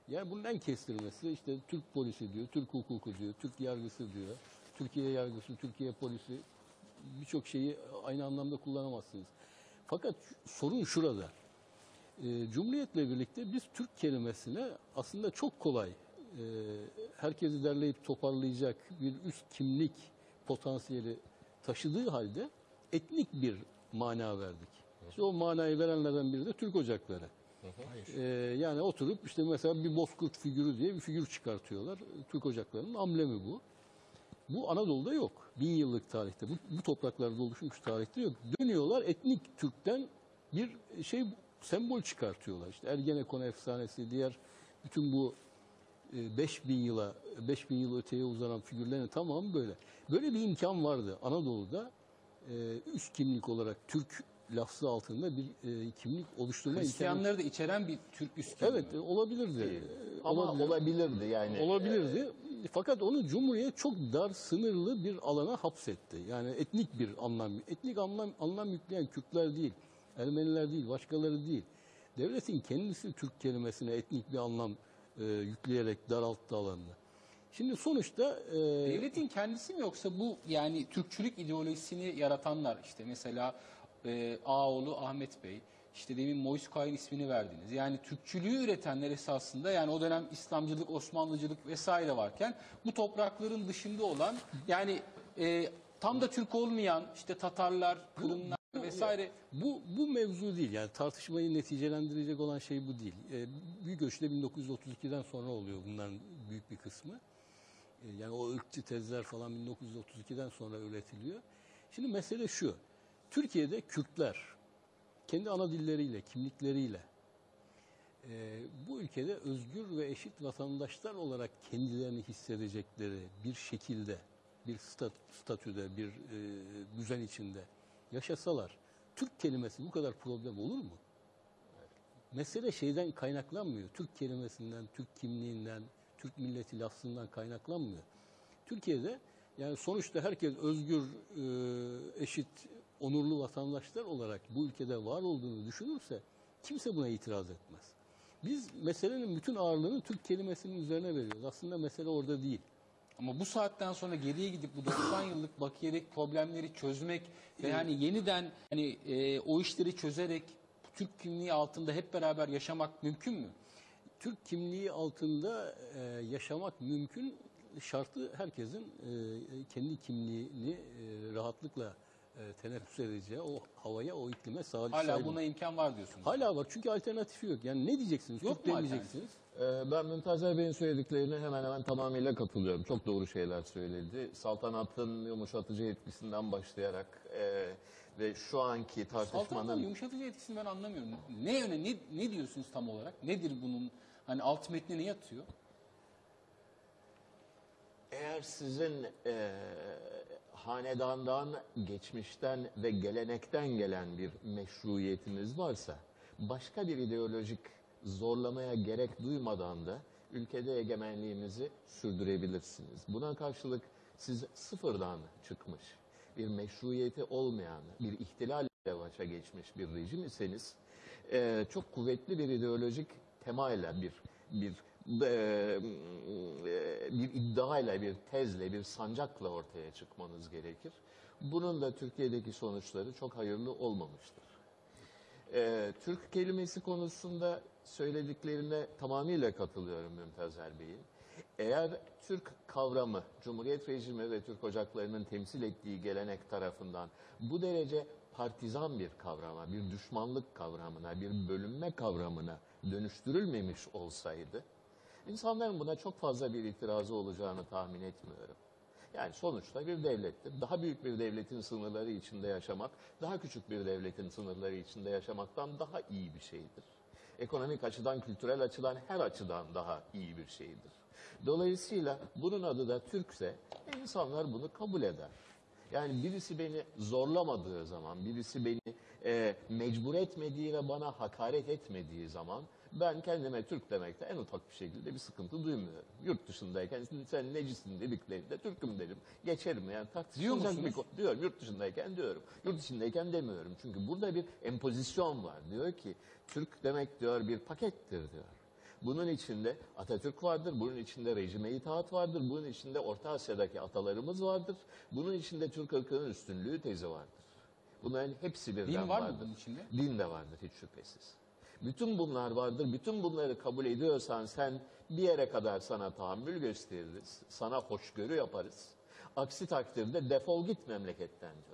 Yani 0.09 0.31
bunun 0.31 0.45
en 0.45 0.59
kestirmesi 0.59 1.31
işte 1.31 1.57
Türk 1.69 1.95
polisi 1.95 2.33
diyor, 2.33 2.47
Türk 2.53 2.75
hukuku 2.75 3.19
diyor, 3.19 3.35
Türk 3.41 3.61
yargısı 3.61 4.13
diyor, 4.13 4.37
Türkiye 4.79 5.11
yargısı, 5.11 5.57
Türkiye 5.57 5.93
polisi 5.93 6.41
birçok 7.21 7.47
şeyi 7.47 7.77
aynı 8.05 8.25
anlamda 8.25 8.57
kullanamazsınız. 8.57 9.27
Fakat 9.87 10.15
sorun 10.47 10.85
şurada. 10.85 11.31
E, 12.23 12.51
Cumhuriyetle 12.51 13.09
birlikte 13.09 13.53
biz 13.53 13.63
Türk 13.75 13.99
kelimesine 13.99 14.71
aslında 14.97 15.31
çok 15.31 15.61
kolay 15.61 15.89
e, 15.89 16.45
herkesi 17.17 17.65
derleyip 17.65 18.05
toparlayacak 18.05 18.77
bir 19.01 19.15
üst 19.25 19.45
kimlik 19.51 19.93
potansiyeli 20.47 21.17
taşıdığı 21.63 22.09
halde 22.11 22.51
etnik 22.93 23.33
bir 23.33 23.57
mana 23.93 24.41
verdik. 24.41 24.84
İşte 25.11 25.23
o 25.23 25.33
manayı 25.33 25.79
verenlerden 25.79 26.33
biri 26.33 26.47
de 26.47 26.53
Türk 26.53 26.77
Ocakları. 26.77 27.29
Ee, 28.17 28.23
yani 28.59 28.81
oturup 28.81 29.27
işte 29.27 29.45
mesela 29.45 29.85
bir 29.85 29.97
bozkurt 29.97 30.39
figürü 30.39 30.79
diye 30.79 30.95
bir 30.95 31.01
figür 31.01 31.27
çıkartıyorlar. 31.27 31.99
Türk 32.31 32.47
Ocakları'nın 32.47 32.95
amblemi 32.95 33.41
bu. 33.47 33.61
Bu 34.49 34.71
Anadolu'da 34.71 35.15
yok. 35.15 35.33
Bin 35.61 35.71
yıllık 35.71 36.11
tarihte, 36.11 36.49
bu, 36.49 36.53
bu 36.71 36.83
topraklarda 36.83 37.43
oluşmuş 37.43 37.81
tarihte 37.81 38.21
yok. 38.21 38.33
Dönüyorlar 38.61 39.03
etnik 39.03 39.59
Türk'ten 39.59 40.09
bir 40.53 40.71
şey 41.03 41.25
sembol 41.61 42.01
çıkartıyorlar. 42.01 42.69
İşte 42.69 42.89
Ergenekon 42.89 43.41
efsanesi, 43.41 44.11
diğer 44.11 44.37
bütün 44.85 45.13
bu 45.13 45.35
e, 46.13 46.37
5000 46.37 46.75
yıla, 46.75 47.15
5000 47.49 47.77
yıl 47.77 47.99
öteye 47.99 48.25
uzanan 48.25 48.61
figürlerin 48.61 49.07
tamamı 49.07 49.55
böyle. 49.55 49.73
Böyle 50.11 50.35
bir 50.35 50.41
imkan 50.41 50.85
vardı 50.85 51.19
Anadolu'da. 51.23 51.91
E, 52.51 52.79
üst 52.95 53.13
kimlik 53.13 53.49
olarak 53.49 53.77
Türk 53.89 54.25
lafzı 54.51 54.89
altında 54.89 55.31
bir 55.37 55.45
e, 55.45 55.91
kimlik 55.91 56.27
oluşturma 56.39 56.75
imkanı. 56.75 56.89
Hristiyanları 56.89 57.39
da 57.39 57.43
içeren 57.43 57.89
bir 57.89 57.99
Türk 58.13 58.39
üst 58.39 58.59
kimliği. 58.59 58.73
Evet 58.73 58.95
e, 58.95 58.99
olabilirdi. 58.99 59.63
E, 59.63 60.23
Ama 60.25 60.53
olabilirdi 60.53 61.25
yani. 61.25 61.61
Olabilirdi. 61.61 62.33
Fakat 62.73 63.03
onu 63.03 63.27
Cumhuriyet 63.27 63.77
çok 63.77 63.95
dar, 64.13 64.31
sınırlı 64.31 65.05
bir 65.05 65.17
alana 65.23 65.57
hapsetti. 65.57 66.17
Yani 66.29 66.51
etnik 66.51 66.99
bir 66.99 67.11
anlam, 67.25 67.53
etnik 67.69 67.99
anlam 67.99 68.31
anlam 68.41 68.73
yükleyen 68.73 69.07
Kürtler 69.07 69.57
değil, 69.57 69.73
Ermeniler 70.17 70.71
değil, 70.71 70.89
başkaları 70.89 71.47
değil. 71.47 71.63
Devletin 72.19 72.61
kendisi 72.61 73.13
Türk 73.13 73.41
kelimesine 73.41 73.93
etnik 73.93 74.33
bir 74.33 74.39
anlam 74.39 74.73
e, 75.19 75.25
yükleyerek 75.25 76.11
daralttı 76.11 76.57
alanını. 76.57 76.93
Şimdi 77.57 77.77
sonuçta 77.77 78.39
e, 78.51 78.55
Devletin 78.55 79.29
kendisi 79.29 79.75
mi 79.75 79.81
yoksa 79.81 80.19
bu 80.19 80.37
yani 80.47 80.87
Türkçülük 80.91 81.39
ideolojisini 81.39 82.19
yaratanlar 82.19 82.79
işte 82.85 83.05
mesela 83.07 83.55
e, 84.05 84.39
Ağoğlu 84.45 84.97
Ahmet 84.97 85.45
Bey, 85.45 85.61
işte 85.95 86.17
demin 86.17 86.37
Moise 86.37 86.71
Kayın 86.71 86.95
ismini 86.95 87.29
verdiniz. 87.29 87.73
Yani 87.73 87.99
Türkçülüğü 88.03 88.65
üretenler 88.65 89.11
esasında 89.11 89.71
yani 89.71 89.91
o 89.91 90.01
dönem 90.01 90.25
İslamcılık, 90.33 90.91
Osmanlıcılık 90.91 91.67
vesaire 91.67 92.17
varken 92.17 92.55
bu 92.85 92.95
toprakların 92.95 93.69
dışında 93.69 94.05
olan 94.05 94.37
yani 94.69 95.03
e, 95.39 95.71
tam 96.01 96.21
da 96.21 96.31
Türk 96.31 96.55
olmayan 96.55 97.05
işte 97.15 97.35
Tatarlar, 97.35 97.99
Kırımlar 98.17 98.59
vesaire 98.83 99.31
Bu 99.53 99.81
bu 99.99 100.07
mevzu 100.07 100.57
değil. 100.57 100.73
Yani 100.73 100.91
tartışmayı 100.93 101.55
neticelendirecek 101.55 102.41
olan 102.41 102.59
şey 102.59 102.83
bu 102.89 103.01
değil. 103.01 103.15
Ee, 103.33 103.47
büyük 103.85 104.03
ölçüde 104.03 104.27
1932'den 104.27 105.23
sonra 105.23 105.49
oluyor 105.49 105.79
bunların 105.87 106.19
büyük 106.51 106.71
bir 106.71 106.77
kısmı. 106.77 107.21
Ee, 108.05 108.23
yani 108.23 108.33
o 108.33 108.51
ırkçı 108.51 108.83
tezler 108.83 109.23
falan 109.23 109.53
1932'den 109.53 110.49
sonra 110.49 110.79
üretiliyor. 110.79 111.41
Şimdi 111.93 112.09
mesele 112.09 112.49
şu. 112.49 112.77
Türkiye'de 113.31 113.81
Kürtler 113.81 114.37
kendi 115.27 115.51
ana 115.51 115.71
dilleriyle, 115.71 116.21
kimlikleriyle 116.21 117.01
e, 118.29 118.61
bu 118.89 119.01
ülkede 119.01 119.35
özgür 119.35 119.97
ve 119.99 120.07
eşit 120.07 120.43
vatandaşlar 120.43 121.15
olarak 121.15 121.51
kendilerini 121.71 122.23
hissedecekleri 122.23 123.29
bir 123.45 123.55
şekilde, 123.55 124.19
bir 124.67 124.79
stat, 124.79 125.13
statüde, 125.31 125.97
bir 125.97 126.09
e, 126.09 126.17
düzen 126.97 127.21
içinde 127.21 127.65
yaşasalar 128.13 128.79
Türk 129.17 129.41
kelimesi 129.41 129.87
bu 129.87 129.91
kadar 129.91 130.15
problem 130.15 130.59
olur 130.59 130.77
mu? 130.77 130.99
Mesele 132.33 132.73
şeyden 132.73 133.13
kaynaklanmıyor. 133.13 133.89
Türk 133.95 134.17
kelimesinden, 134.17 134.89
Türk 134.97 135.17
kimliğinden, 135.17 135.83
Türk 136.25 136.39
milleti 136.39 136.81
lafzından 136.81 137.27
kaynaklanmıyor. 137.27 138.03
Türkiye'de 138.67 139.19
yani 139.59 139.77
sonuçta 139.77 140.21
herkes 140.21 140.57
özgür, 140.57 141.03
e, 141.03 142.23
eşit, 142.23 142.47
onurlu 143.01 143.41
vatandaşlar 143.41 144.03
olarak 144.03 144.41
bu 144.51 144.65
ülkede 144.65 145.05
var 145.05 145.23
olduğunu 145.23 145.67
düşünürse 145.67 146.21
kimse 146.63 146.97
buna 146.97 147.09
itiraz 147.09 147.51
etmez. 147.51 147.83
Biz 148.45 148.69
meselenin 148.83 149.37
bütün 149.37 149.55
ağırlığını 149.55 150.01
Türk 150.01 150.25
kelimesinin 150.25 150.83
üzerine 150.83 151.09
veriyoruz. 151.09 151.45
Aslında 151.45 151.79
mesele 151.79 152.09
orada 152.09 152.43
değil. 152.43 152.61
Ama 153.19 153.39
bu 153.39 153.45
saatten 153.45 153.93
sonra 153.93 154.15
geriye 154.15 154.49
gidip 154.49 154.77
bu 154.77 154.85
90 154.85 155.23
yıllık 155.23 155.61
bakiyedeki 155.61 156.07
problemleri 156.11 156.75
çözmek 156.75 157.23
ve 157.63 157.69
yani 157.69 158.05
yeniden 158.05 158.53
hani 158.71 158.99
e, 159.07 159.41
o 159.41 159.61
işleri 159.61 159.97
çözerek 159.97 160.43
Türk 160.97 161.21
kimliği 161.21 161.53
altında 161.53 161.93
hep 161.93 162.15
beraber 162.15 162.49
yaşamak 162.49 163.03
mümkün 163.03 163.35
mü? 163.35 163.49
Türk 164.25 164.45
kimliği 164.45 164.93
altında 164.93 165.75
e, 165.95 166.01
yaşamak 166.31 166.81
mümkün. 166.81 167.37
Şartı 167.81 168.33
herkesin 168.37 168.81
e, 168.83 169.11
kendi 169.75 170.01
kimliğini 170.01 170.71
e, 170.71 171.35
rahatlıkla 171.35 171.95
e, 172.39 172.53
teneffüs 172.63 172.99
edeceği 172.99 173.41
o 173.41 173.61
havaya, 173.77 174.17
o 174.17 174.31
iklime 174.31 174.63
sahip. 174.63 174.93
Hala 174.93 175.05
sahip- 175.05 175.27
buna 175.27 175.43
imkan 175.43 175.77
var 175.77 175.97
diyorsunuz. 175.97 176.27
Hala 176.27 176.57
var 176.57 176.67
çünkü 176.71 176.91
alternatifi 176.91 177.47
yok. 177.47 177.65
Yani 177.65 177.87
ne 177.87 177.99
diyeceksiniz? 177.99 178.43
Yok 178.43 178.57
Türk 178.65 178.67
mu 178.67 178.77
demeyeceksiniz. 178.77 179.31
Ee, 179.61 179.91
Ben 179.91 180.07
Mümtazer 180.07 180.59
Bey'in 180.59 180.73
söylediklerine 180.73 181.39
hemen 181.39 181.65
hemen 181.65 181.83
tamamıyla 181.83 182.35
katılıyorum. 182.35 182.83
Çok 182.83 183.07
doğru 183.07 183.27
şeyler 183.27 183.63
söyledi. 183.63 184.31
Saltanatın 184.35 185.25
yumuşatıcı 185.25 185.83
etkisinden 185.83 186.53
başlayarak 186.53 187.07
e, 187.39 187.67
ve 188.19 188.35
şu 188.35 188.61
anki 188.61 189.05
Saltanatın 189.05 189.39
tartışmanın... 189.39 189.83
yumuşatıcı 189.83 190.25
etkisini 190.25 190.57
ben 190.57 190.65
anlamıyorum. 190.65 191.09
Ne 191.43 191.59
yöne, 191.59 191.85
ne, 191.85 191.97
ne 192.15 192.31
diyorsunuz 192.31 192.67
tam 192.73 192.89
olarak? 192.91 193.25
Nedir 193.25 193.53
bunun 193.63 193.91
hani 194.27 194.43
alt 194.43 194.71
metni 194.71 194.99
ne 194.99 195.03
yatıyor? 195.03 195.45
Eğer 198.13 198.43
sizin 198.43 199.07
e, 199.27 199.53
hanedandan, 200.53 201.49
geçmişten 201.85 202.71
ve 202.77 202.91
gelenekten 202.91 203.69
gelen 203.69 204.19
bir 204.19 204.31
meşruiyetiniz 204.45 205.59
varsa, 205.59 205.99
başka 206.39 206.89
bir 206.89 206.99
ideolojik 206.99 207.61
zorlamaya 208.05 208.75
gerek 208.75 209.23
duymadan 209.23 209.87
da 209.87 209.99
ülkede 210.33 210.79
egemenliğinizi 210.79 211.71
sürdürebilirsiniz. 211.87 213.03
Buna 213.09 213.35
karşılık 213.35 213.83
siz 214.19 214.45
sıfırdan 214.55 215.19
çıkmış, 215.49 215.83
bir 216.37 216.49
meşruiyeti 216.49 217.25
olmayan, 217.25 217.83
bir 218.01 218.19
ihtilalle 218.19 218.69
başa 218.87 219.25
geçmiş 219.25 219.77
bir 219.77 219.95
rejim 219.95 220.27
iseniz, 220.27 220.75
e, 221.33 221.67
çok 221.71 221.93
kuvvetli 221.95 222.39
bir 222.39 222.49
ideolojik 222.49 223.09
temayla, 223.45 223.95
bir 224.03 224.13
bir 224.53 224.73
e, 225.23 225.81
bir 227.11 227.35
iddiayla, 227.35 228.03
bir 228.03 228.15
tezle, 228.31 228.73
bir 228.73 228.83
sancakla 228.83 229.49
ortaya 229.49 229.91
çıkmanız 229.91 230.51
gerekir. 230.51 230.93
Bunun 231.41 231.83
da 231.83 231.91
Türkiye'deki 231.91 232.53
sonuçları 232.53 233.13
çok 233.13 233.37
hayırlı 233.37 233.73
olmamıştır. 233.73 234.45
E, 235.55 235.93
Türk 236.05 236.33
kelimesi 236.33 236.81
konusunda 236.81 237.61
söylediklerine 237.85 238.87
tamamıyla 239.01 239.53
katılıyorum 239.53 240.13
Mümtazer 240.13 240.79
Bey'in. 240.79 241.01
Eğer 241.59 241.91
Türk 242.27 242.53
kavramı, 242.67 243.23
Cumhuriyet 243.45 243.89
rejimi 243.89 244.31
ve 244.31 244.41
Türk 244.41 244.65
ocaklarının 244.65 245.25
temsil 245.25 245.63
ettiği 245.63 246.03
gelenek 246.03 246.51
tarafından 246.51 247.09
bu 247.41 247.63
derece 247.63 248.07
partizan 248.37 248.99
bir 248.99 249.11
kavrama, 249.19 249.67
bir 249.69 249.91
düşmanlık 249.93 250.55
kavramına, 250.55 251.21
bir 251.21 251.49
bölünme 251.49 251.91
kavramına 251.91 252.59
dönüştürülmemiş 252.91 253.89
olsaydı, 253.95 254.65
insanların 255.29 255.81
buna 255.81 255.97
çok 255.97 256.21
fazla 256.21 256.55
bir 256.55 256.65
itirazı 256.65 257.15
olacağını 257.15 257.65
tahmin 257.65 258.03
etmiyorum. 258.03 258.57
Yani 259.15 259.33
sonuçta 259.33 259.87
bir 259.87 260.05
devlettir. 260.05 260.61
Daha 260.61 260.83
büyük 260.83 261.05
bir 261.05 261.19
devletin 261.19 261.61
sınırları 261.61 262.11
içinde 262.11 262.47
yaşamak, 262.49 262.91
daha 263.23 263.39
küçük 263.39 263.71
bir 263.71 263.87
devletin 263.87 264.29
sınırları 264.29 264.75
içinde 264.75 265.11
yaşamaktan 265.11 265.71
daha 265.79 266.01
iyi 266.11 266.35
bir 266.35 266.41
şeydir. 266.41 266.85
Ekonomik 267.39 267.85
açıdan, 267.85 268.21
kültürel 268.21 268.61
açıdan, 268.61 268.97
her 269.09 269.21
açıdan 269.21 269.67
daha 269.75 270.03
iyi 270.15 270.37
bir 270.37 270.49
şeydir. 270.49 270.93
Dolayısıyla 271.47 272.19
bunun 272.37 272.63
adı 272.63 272.89
da 272.89 272.99
Türkse 272.99 273.55
insanlar 274.03 274.53
bunu 274.53 274.73
kabul 274.73 275.03
eder. 275.03 275.29
Yani 275.93 276.23
birisi 276.23 276.59
beni 276.59 276.83
zorlamadığı 276.99 277.87
zaman, 277.87 278.25
birisi 278.25 278.65
beni 278.65 278.95
e, 279.25 279.57
mecbur 279.69 280.15
etmediği 280.15 280.73
ve 280.73 280.89
bana 280.89 281.21
hakaret 281.21 281.69
etmediği 281.69 282.29
zaman 282.29 282.63
ben 283.01 283.21
kendime 283.21 283.63
Türk 283.63 283.91
demekte 283.91 284.25
en 284.25 284.37
ufak 284.37 284.71
bir 284.71 284.77
şekilde 284.77 285.15
bir 285.15 285.19
sıkıntı 285.19 285.65
duymuyorum. 285.65 286.09
Yurt 286.25 286.49
dışındayken 286.49 287.07
sen 287.31 287.55
necisin 287.55 288.01
dediklerinde 288.01 288.59
Türk'üm 288.59 288.99
derim. 288.99 289.17
Geçerim 289.45 289.91
yani 289.91 290.07
tartışılacak 290.15 290.73
Diyor 290.73 290.85
bir 290.85 290.93
konu. 290.93 291.07
Diyorum 291.17 291.43
yurt 291.43 291.61
dışındayken 291.61 292.17
diyorum. 292.17 292.43
Yurt 292.65 292.83
içindeyken 292.83 293.33
demiyorum. 293.33 293.73
Çünkü 293.83 294.09
burada 294.09 294.35
bir 294.35 294.45
empozisyon 294.63 295.45
var. 295.45 295.57
Diyor 295.71 295.93
ki 295.93 296.15
Türk 296.47 296.85
demek 296.85 297.21
diyor 297.21 297.49
bir 297.49 297.59
pakettir 297.59 298.31
diyor. 298.33 298.45
Bunun 299.05 299.29
içinde 299.29 299.77
Atatürk 299.99 300.43
vardır, 300.43 300.75
bunun 300.81 300.97
içinde 300.97 301.37
rejime 301.37 301.71
itaat 301.71 302.13
vardır, 302.13 302.41
bunun 302.51 302.67
içinde 302.67 302.99
Orta 302.99 303.31
Asya'daki 303.31 303.81
atalarımız 303.81 304.43
vardır, 304.43 304.77
bunun 305.13 305.33
içinde 305.33 305.69
Türk 305.69 305.93
ırkının 305.93 306.31
üstünlüğü 306.31 306.81
tezi 306.81 307.09
vardır. 307.09 307.45
Bunların 308.03 308.35
hepsi 308.41 308.77
birden 308.77 308.93
Din 308.93 309.09
var 309.09 309.21
mı 309.21 309.27
vardır. 309.27 309.37
bunun 309.41 309.55
içinde? 309.55 309.81
Din 309.93 310.19
de 310.19 310.31
vardır 310.31 310.59
hiç 310.63 310.73
şüphesiz. 310.73 311.35
Bütün 311.83 312.19
bunlar 312.19 312.51
vardır. 312.51 312.93
Bütün 312.93 313.23
bunları 313.23 313.59
kabul 313.59 313.85
ediyorsan 313.87 314.47
sen 314.47 314.81
bir 315.11 315.23
yere 315.23 315.49
kadar 315.49 315.81
sana 315.81 316.11
tahammül 316.11 316.59
gösteririz. 316.61 317.43
Sana 317.49 317.77
hoşgörü 317.81 318.35
yaparız. 318.35 318.89
Aksi 319.37 319.67
takdirde 319.67 320.31
defol 320.31 320.67
git 320.67 320.89
memleketten 320.89 321.53
diyorlar. 321.53 321.74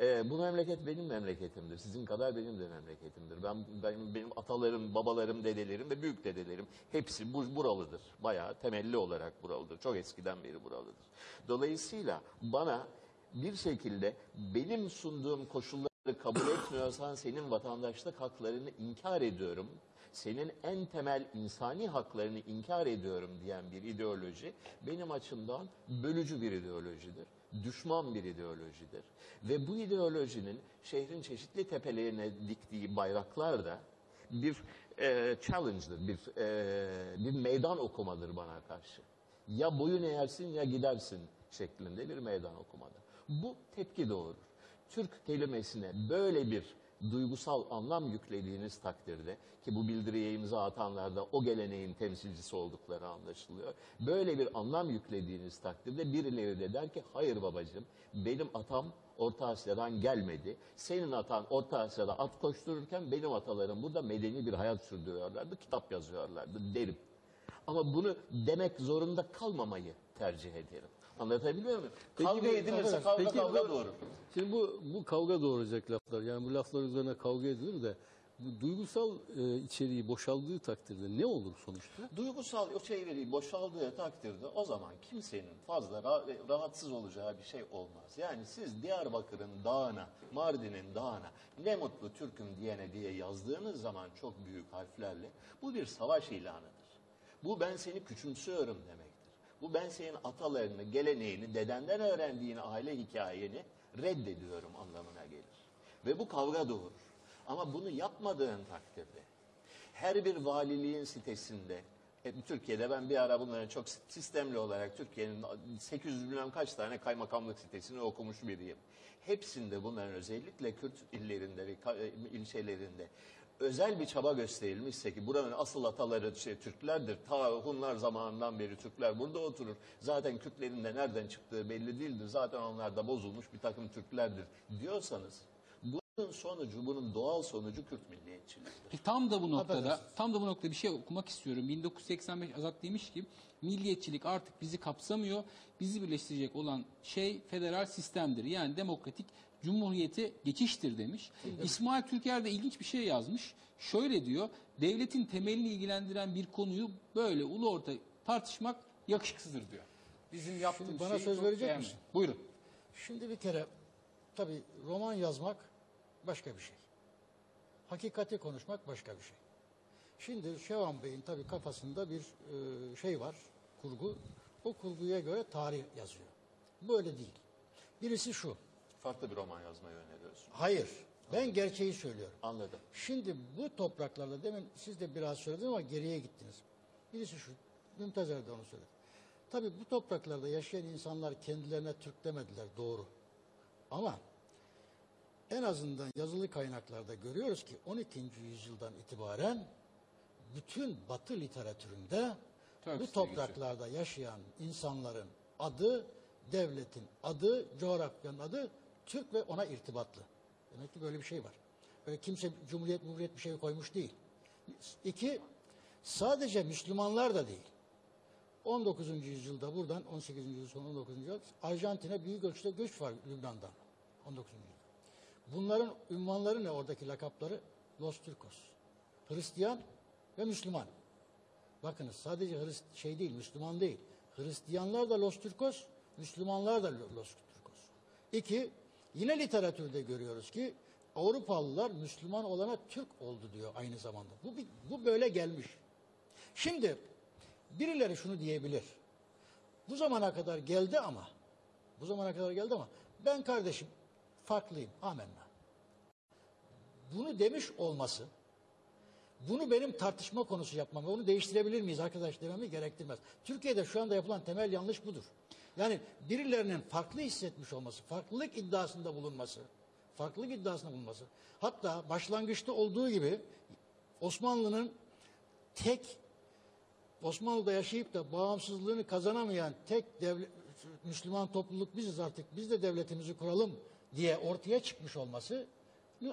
Ee, 0.00 0.30
bu 0.30 0.38
memleket 0.38 0.86
benim 0.86 1.06
memleketimdir. 1.06 1.76
Sizin 1.78 2.04
kadar 2.04 2.36
benim 2.36 2.60
de 2.60 2.68
memleketimdir. 2.68 3.42
Ben, 3.42 3.56
benim, 3.82 4.14
benim 4.14 4.28
atalarım, 4.36 4.94
babalarım, 4.94 5.44
dedelerim 5.44 5.90
ve 5.90 6.02
büyük 6.02 6.24
dedelerim 6.24 6.66
hepsi 6.92 7.34
bu, 7.34 7.56
buralıdır. 7.56 8.00
Bayağı 8.18 8.54
temelli 8.54 8.96
olarak 8.96 9.42
buralıdır. 9.42 9.78
Çok 9.78 9.96
eskiden 9.96 10.44
beri 10.44 10.64
buralıdır. 10.64 11.04
Dolayısıyla 11.48 12.20
bana 12.42 12.86
bir 13.34 13.56
şekilde 13.56 14.16
benim 14.54 14.90
sunduğum 14.90 15.46
koşulları 15.46 16.18
kabul 16.22 16.48
etmiyorsan 16.48 17.14
senin 17.14 17.50
vatandaşlık 17.50 18.20
haklarını 18.20 18.70
inkar 18.78 19.22
ediyorum. 19.22 19.68
Senin 20.12 20.52
en 20.62 20.86
temel 20.86 21.28
insani 21.34 21.88
haklarını 21.88 22.38
inkar 22.38 22.86
ediyorum 22.86 23.30
diyen 23.44 23.72
bir 23.72 23.82
ideoloji 23.82 24.52
benim 24.86 25.10
açımdan 25.10 25.68
bölücü 26.02 26.42
bir 26.42 26.52
ideolojidir. 26.52 27.26
Düşman 27.64 28.14
bir 28.14 28.24
ideolojidir. 28.24 29.02
Ve 29.42 29.66
bu 29.66 29.74
ideolojinin 29.74 30.60
şehrin 30.82 31.22
çeşitli 31.22 31.68
tepelerine 31.68 32.48
diktiği 32.48 32.96
bayraklar 32.96 33.64
da 33.64 33.78
bir 34.30 34.56
e, 34.98 35.36
challenge'dır, 35.42 36.08
bir, 36.08 36.36
e, 36.36 37.24
bir 37.24 37.40
meydan 37.40 37.78
okumadır 37.78 38.36
bana 38.36 38.60
karşı. 38.60 39.02
Ya 39.48 39.78
boyun 39.78 40.02
eğersin 40.02 40.48
ya 40.48 40.64
gidersin 40.64 41.20
şeklinde 41.50 42.08
bir 42.08 42.18
meydan 42.18 42.56
okumadır. 42.56 43.02
Bu 43.28 43.56
tepki 43.74 44.08
doğurur. 44.08 44.36
Türk 44.88 45.26
kelimesine 45.26 45.92
böyle 46.08 46.50
bir 46.50 46.74
duygusal 47.10 47.64
anlam 47.70 48.12
yüklediğiniz 48.12 48.78
takdirde 48.78 49.36
ki 49.64 49.74
bu 49.74 49.88
bildiriye 49.88 50.32
imza 50.32 50.64
atanlarda 50.64 51.26
o 51.32 51.44
geleneğin 51.44 51.94
temsilcisi 51.94 52.56
oldukları 52.56 53.06
anlaşılıyor. 53.06 53.74
Böyle 54.06 54.38
bir 54.38 54.58
anlam 54.58 54.90
yüklediğiniz 54.90 55.58
takdirde 55.58 56.12
birileri 56.12 56.60
de 56.60 56.72
der 56.72 56.92
ki 56.92 57.02
hayır 57.12 57.42
babacığım 57.42 57.84
benim 58.14 58.48
atam 58.54 58.86
Orta 59.18 59.46
Asya'dan 59.46 60.00
gelmedi. 60.00 60.56
Senin 60.76 61.12
atan 61.12 61.46
Orta 61.50 61.78
Asya'da 61.78 62.18
at 62.18 62.40
koştururken 62.40 63.10
benim 63.10 63.32
atalarım 63.32 63.82
burada 63.82 64.02
medeni 64.02 64.46
bir 64.46 64.52
hayat 64.52 64.84
sürdürüyorlardı. 64.84 65.56
Kitap 65.56 65.92
yazıyorlardı 65.92 66.74
derim. 66.74 66.96
Ama 67.66 67.94
bunu 67.94 68.16
demek 68.30 68.80
zorunda 68.80 69.26
kalmamayı 69.32 69.94
tercih 70.18 70.50
ederim. 70.50 70.88
Anlatabiliyor 71.22 71.78
muyum? 71.78 71.92
kavga 72.16 72.42
bu- 72.48 72.52
edilirse 72.52 73.02
kavga 73.02 73.24
peki 73.24 73.36
kavga 73.38 73.64
bu- 73.64 73.68
doğurur. 73.68 73.92
Şimdi 74.34 74.52
bu 74.52 74.80
bu 74.94 75.04
kavga 75.04 75.42
doğuracak 75.42 75.90
laflar. 75.90 76.22
Yani 76.22 76.46
bu 76.46 76.54
laflar 76.54 76.82
üzerine 76.82 77.14
kavga 77.18 77.48
edilir 77.48 77.82
de 77.82 77.96
bu 78.38 78.60
duygusal 78.60 79.10
e, 79.38 79.56
içeriği 79.56 80.08
boşaldığı 80.08 80.58
takdirde 80.58 81.20
ne 81.22 81.26
olur 81.26 81.52
sonuçta? 81.66 82.02
Duygusal 82.16 82.68
o 82.74 82.78
çevreyi 82.80 83.32
boşaldığı 83.32 83.96
takdirde 83.96 84.46
o 84.46 84.64
zaman 84.64 84.92
kimsenin 85.10 85.54
fazla 85.66 85.98
ra- 85.98 86.48
rahatsız 86.48 86.92
olacağı 86.92 87.38
bir 87.38 87.44
şey 87.44 87.62
olmaz. 87.72 88.12
Yani 88.16 88.46
siz 88.46 88.82
Diyarbakır'ın 88.82 89.50
dağına, 89.64 90.08
Mardin'in 90.32 90.94
dağına 90.94 91.30
ne 91.64 91.76
mutlu 91.76 92.12
Türk'üm 92.12 92.46
diyene 92.60 92.92
diye 92.92 93.12
yazdığınız 93.12 93.80
zaman 93.80 94.08
çok 94.20 94.46
büyük 94.46 94.72
harflerle 94.72 95.30
bu 95.62 95.74
bir 95.74 95.86
savaş 95.86 96.30
ilanıdır. 96.32 96.72
Bu 97.44 97.60
ben 97.60 97.76
seni 97.76 98.04
küçümsüyorum 98.04 98.76
demektir. 98.88 99.01
Bu 99.62 99.74
ben 99.74 99.88
senin 99.88 100.16
atalarını, 100.24 100.82
geleneğini, 100.82 101.54
dedenden 101.54 102.00
öğrendiğin 102.00 102.58
aile 102.62 102.98
hikayeni 102.98 103.62
reddediyorum 103.98 104.76
anlamına 104.76 105.24
gelir. 105.24 105.44
Ve 106.06 106.18
bu 106.18 106.28
kavga 106.28 106.68
doğurur. 106.68 106.92
Ama 107.46 107.72
bunu 107.72 107.90
yapmadığın 107.90 108.64
takdirde 108.64 109.22
her 109.92 110.24
bir 110.24 110.36
valiliğin 110.36 111.04
sitesinde 111.04 111.82
hep 112.22 112.46
Türkiye'de 112.46 112.90
ben 112.90 113.10
bir 113.10 113.22
ara 113.22 113.40
bunların 113.40 113.68
çok 113.68 113.88
sistemli 114.08 114.58
olarak 114.58 114.96
Türkiye'nin 114.96 115.44
800 115.78 116.30
bilmem 116.30 116.50
kaç 116.50 116.74
tane 116.74 116.98
kaymakamlık 116.98 117.58
sitesini 117.58 118.00
okumuş 118.00 118.36
biriyim. 118.42 118.76
Hepsinde 119.26 119.82
bunların 119.82 120.14
özellikle 120.14 120.72
Kürt 120.72 120.92
illerinde 121.12 121.76
e, 121.86 122.08
ilçelerinde 122.32 123.06
özel 123.62 124.00
bir 124.00 124.06
çaba 124.06 124.32
gösterilmişse 124.32 125.14
ki 125.14 125.26
buranın 125.26 125.52
asıl 125.52 125.84
ataları 125.84 126.36
şey, 126.36 126.56
Türklerdir. 126.58 127.16
Ta 127.28 127.50
Hunlar 127.52 127.96
zamanından 127.96 128.58
beri 128.58 128.76
Türkler 128.76 129.18
burada 129.18 129.38
oturur. 129.38 129.76
Zaten 130.00 130.38
Kürtlerin 130.38 130.84
de 130.84 130.94
nereden 130.94 131.28
çıktığı 131.28 131.70
belli 131.70 132.00
değildir. 132.00 132.26
Zaten 132.26 132.60
onlar 132.60 132.96
da 132.96 133.08
bozulmuş 133.08 133.52
bir 133.52 133.58
takım 133.58 133.88
Türklerdir 133.88 134.44
diyorsanız 134.80 135.40
bunun 135.82 136.32
sonucu, 136.32 136.86
bunun 136.86 137.14
doğal 137.14 137.42
sonucu 137.42 137.86
Kürt 137.88 138.10
milliyetçiliğidir. 138.10 138.92
E, 138.92 138.96
Tam 139.04 139.30
da 139.30 139.42
bu 139.42 139.50
noktada, 139.50 139.78
Affedersiniz. 139.78 140.10
tam 140.16 140.34
da 140.34 140.40
bu 140.40 140.46
noktada 140.46 140.70
bir 140.70 140.76
şey 140.76 140.90
okumak 140.90 141.28
istiyorum. 141.28 141.68
1985 141.68 142.50
Azat 142.58 142.82
demiş 142.82 143.10
ki 143.10 143.24
milliyetçilik 143.62 144.26
artık 144.26 144.62
bizi 144.62 144.78
kapsamıyor. 144.78 145.44
Bizi 145.80 146.02
birleştirecek 146.02 146.56
olan 146.56 146.84
şey 147.02 147.40
federal 147.40 147.86
sistemdir. 147.86 148.44
Yani 148.44 148.76
demokratik 148.76 149.26
cumhuriyete 149.62 150.32
geçiştir 150.44 150.98
demiş. 150.98 151.30
İsmail 151.62 152.02
Türker 152.02 152.44
de 152.44 152.50
ilginç 152.50 152.80
bir 152.80 152.84
şey 152.84 153.04
yazmış. 153.04 153.54
Şöyle 153.78 154.24
diyor, 154.24 154.48
devletin 154.80 155.24
temelini 155.24 155.68
ilgilendiren 155.68 156.34
bir 156.34 156.46
konuyu 156.46 156.90
böyle 157.14 157.44
ulu 157.44 157.70
orta 157.70 157.92
tartışmak 158.26 158.76
yakışıksızdır 159.08 159.70
diyor. 159.70 159.82
Bizim 160.32 160.60
yaptığımız 160.60 161.00
bana 161.00 161.08
şeyi 161.08 161.24
söz 161.24 161.36
çok 161.36 161.44
verecek 161.44 161.60
beğenmedim. 161.60 161.90
misin? 161.90 161.98
Buyurun. 162.14 162.38
Şimdi 163.06 163.28
bir 163.28 163.36
kere 163.36 163.66
tabii 164.36 164.62
roman 164.86 165.12
yazmak 165.12 165.56
başka 166.26 166.56
bir 166.56 166.60
şey. 166.60 166.74
Hakikati 167.88 168.38
konuşmak 168.38 168.88
başka 168.88 169.12
bir 169.16 169.22
şey. 169.22 169.36
Şimdi 170.18 170.58
Şevan 170.68 171.02
Bey'in 171.02 171.20
tabii 171.20 171.46
kafasında 171.46 172.10
bir 172.10 172.20
e, 172.20 172.96
şey 172.96 173.20
var, 173.20 173.36
kurgu. 173.82 174.16
O 174.64 174.72
kurguya 174.72 175.20
göre 175.20 175.44
tarih 175.50 175.82
yazıyor. 175.98 176.26
Böyle 176.82 177.18
değil. 177.18 177.30
Birisi 178.02 178.34
şu. 178.34 178.56
Farklı 179.02 179.30
bir 179.30 179.36
roman 179.36 179.62
yazmayı 179.62 179.96
öneriyorsun. 179.96 180.48
Hayır. 180.52 180.88
Ben 181.32 181.54
gerçeği 181.54 181.92
söylüyorum. 181.92 182.34
Anladım. 182.42 182.80
Şimdi 182.94 183.36
bu 183.58 183.76
topraklarda 183.76 184.42
demin 184.42 184.68
siz 184.76 185.00
de 185.00 185.14
biraz 185.14 185.38
söylediniz 185.38 185.68
ama 185.68 185.80
geriye 185.80 186.18
gittiniz. 186.18 186.56
Birisi 187.12 187.38
şu. 187.38 187.52
Mümtaz 187.98 188.28
de 188.28 188.34
onu 188.34 188.64
söyledi. 188.64 188.88
Tabii 189.50 189.70
bu 189.80 189.84
topraklarda 189.84 190.48
yaşayan 190.48 190.84
insanlar 190.84 191.40
kendilerine 191.40 191.92
Türk 191.92 192.24
demediler 192.24 192.66
doğru. 192.76 193.06
Ama 193.90 194.18
en 195.50 195.62
azından 195.62 196.10
yazılı 196.16 196.50
kaynaklarda 196.50 197.14
görüyoruz 197.14 197.64
ki 197.64 197.76
12. 197.86 198.20
yüzyıldan 198.40 198.94
itibaren 198.94 199.66
bütün 200.54 200.96
Batı 201.08 201.34
literatüründe 201.34 202.32
Türk 202.84 203.00
bu 203.00 203.12
topraklarda 203.12 203.88
yaşayan 203.88 204.40
insanların 204.60 205.28
adı, 205.58 206.06
devletin 206.52 207.04
adı, 207.22 207.78
coğrafyanın 207.78 208.38
adı 208.38 208.70
Türk 209.06 209.34
ve 209.34 209.42
ona 209.42 209.64
irtibatlı. 209.64 210.22
Demek 210.76 210.92
ki 210.92 211.00
böyle 211.00 211.18
bir 211.18 211.24
şey 211.24 211.44
var. 211.44 211.52
Böyle 212.06 212.16
kimse 212.20 212.50
cumhuriyet, 212.70 213.02
cumhuriyet 213.02 213.36
bir 213.36 213.40
şey 213.40 213.58
koymuş 213.58 213.94
değil. 213.94 214.10
İki, 215.04 215.40
sadece 216.02 216.62
Müslümanlar 216.62 217.34
da 217.34 217.48
değil. 217.48 217.72
19. 218.64 219.26
yüzyılda 219.26 219.76
buradan 219.76 220.06
18. 220.06 220.46
yüzyıl 220.46 220.68
sonu 220.68 220.88
19. 220.88 221.16
yüzyıl 221.18 221.38
Arjantin'e 221.62 222.24
büyük 222.24 222.44
ölçüde 222.44 222.70
göç 222.70 223.00
var 223.00 223.12
Lübnan'dan 223.26 223.70
19. 224.26 224.52
yüzyılda. 224.52 224.72
Bunların 225.54 225.94
ünvanları 226.10 226.64
ne 226.64 226.70
oradaki 226.70 227.08
lakapları? 227.08 227.60
Los 228.00 228.18
Turcos. 228.18 228.54
Hristiyan 229.28 229.78
ve 230.38 230.44
Müslüman. 230.44 230.86
Bakınız 231.82 232.16
sadece 232.16 232.64
Hrist 232.64 232.84
şey 232.94 233.18
değil, 233.18 233.30
Müslüman 233.30 233.80
değil. 233.80 233.98
Hristiyanlar 234.36 235.10
da 235.10 235.20
Los 235.20 235.40
Turcos, 235.40 235.84
Müslümanlar 236.16 236.82
da 236.82 236.92
Los 237.16 237.34
Turcos. 237.54 237.78
İki, 238.32 238.70
yine 239.14 239.38
literatürde 239.38 240.02
görüyoruz 240.02 240.50
ki 240.50 240.74
Avrupalılar 241.16 241.90
Müslüman 241.90 242.44
olana 242.44 242.76
Türk 242.90 243.08
oldu 243.20 243.50
diyor 243.54 243.72
aynı 243.74 243.98
zamanda. 243.98 244.30
Bu, 244.44 244.54
bu 244.90 245.04
böyle 245.04 245.28
gelmiş. 245.28 245.66
Şimdi 246.54 246.98
birileri 247.70 248.16
şunu 248.16 248.38
diyebilir. 248.38 248.82
Bu 249.88 249.96
zamana 249.96 250.34
kadar 250.34 250.58
geldi 250.58 250.98
ama, 250.98 251.28
bu 252.00 252.06
zamana 252.06 252.34
kadar 252.34 252.52
geldi 252.52 252.74
ama 252.74 252.88
ben 253.24 253.44
kardeşim 253.44 253.88
farklıyım. 254.44 254.90
Amenna. 255.02 255.42
Bunu 257.14 257.38
demiş 257.38 257.70
olması, 257.78 258.24
bunu 259.48 259.70
benim 259.70 259.92
tartışma 259.92 260.42
konusu 260.42 260.76
yapmam, 260.76 261.06
onu 261.06 261.26
değiştirebilir 261.26 261.82
miyiz 261.82 262.00
arkadaş 262.00 262.40
dememi 262.40 262.70
gerektirmez. 262.70 263.18
Türkiye'de 263.44 263.84
şu 263.84 264.02
anda 264.02 264.14
yapılan 264.14 264.44
temel 264.44 264.72
yanlış 264.72 265.06
budur. 265.06 265.24
Yani 265.76 266.00
birilerinin 266.28 266.80
farklı 266.80 267.20
hissetmiş 267.20 267.72
olması, 267.72 268.02
farklılık 268.02 268.58
iddiasında 268.58 269.16
bulunması, 269.16 269.60
farklılık 270.16 270.52
iddiasında 270.52 270.92
bulunması. 270.92 271.24
Hatta 271.60 272.08
başlangıçta 272.08 272.72
olduğu 272.72 273.10
gibi 273.10 273.40
Osmanlı'nın 274.20 274.92
tek 275.74 276.18
Osmanlı'da 277.22 277.72
yaşayıp 277.72 278.14
da 278.14 278.32
bağımsızlığını 278.32 279.06
kazanamayan 279.06 279.74
tek 279.88 280.20
devlet, 280.20 280.48
Müslüman 281.04 281.52
topluluk 281.52 281.96
biziz 281.96 282.20
artık. 282.20 282.56
Biz 282.56 282.70
de 282.70 282.82
devletimizi 282.82 283.36
kuralım 283.36 283.76
diye 284.16 284.38
ortaya 284.38 284.82
çıkmış 284.82 285.16
olması 285.16 285.66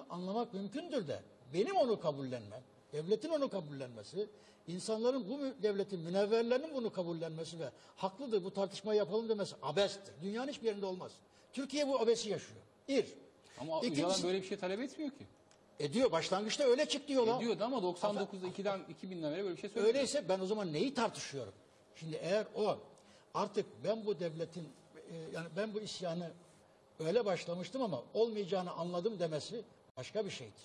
anlamak 0.10 0.54
mümkündür 0.54 1.08
de 1.08 1.22
benim 1.54 1.76
onu 1.76 2.00
kabullenmem, 2.00 2.62
devletin 2.94 3.30
onu 3.30 3.50
kabullenmesi, 3.50 4.28
insanların 4.68 5.30
bu 5.30 5.64
devletin 5.64 6.00
münevverlerinin 6.00 6.74
bunu 6.76 6.94
kabullenmesi 6.94 7.60
ve 7.60 7.70
haklıdır 7.96 8.44
bu 8.44 8.52
tartışmayı 8.54 8.98
yapalım 8.98 9.30
demesi 9.30 9.56
abestir. 9.62 10.14
Dünyanın 10.22 10.48
hiçbir 10.52 10.68
yerinde 10.68 10.86
olmaz. 10.86 11.12
Türkiye 11.54 11.88
bu 11.88 12.00
abesi 12.00 12.30
yaşıyor. 12.30 12.62
Bir. 12.88 13.06
Ama 13.60 13.80
İkincisi- 13.80 13.92
Öcalan 14.06 14.24
böyle 14.24 14.42
bir 14.42 14.48
şey 14.48 14.58
talep 14.58 14.80
etmiyor 14.82 15.12
ki. 15.12 15.26
Ediyor. 15.80 16.12
Başlangıçta 16.12 16.64
öyle 16.64 16.86
çıktı 16.86 17.14
yola. 17.14 17.38
Ediyordu 17.38 17.64
ama 17.64 17.78
99'da 17.78 18.48
2'den 18.48 18.80
2000'den 18.80 19.34
beri 19.34 19.44
böyle 19.44 19.56
bir 19.56 19.62
şey 19.62 19.70
söylemiyor. 19.70 19.96
Öyleyse 19.96 20.30
ben 20.30 20.40
o 20.40 20.46
zaman 20.46 20.74
neyi 20.74 20.94
tartışıyorum? 20.94 21.54
Şimdi 21.96 22.16
eğer 22.16 22.46
o 22.56 22.78
artık 23.34 23.66
ben 23.84 24.06
bu 24.06 24.20
devletin 24.20 24.70
e, 25.12 25.16
yani 25.34 25.48
ben 25.58 25.74
bu 25.74 25.80
isyanı 25.82 26.32
öyle 27.00 27.26
başlamıştım 27.26 27.82
ama 27.82 28.04
olmayacağını 28.14 28.72
anladım 28.72 29.20
demesi 29.20 29.62
başka 29.98 30.26
bir 30.26 30.30
şeydir. 30.32 30.64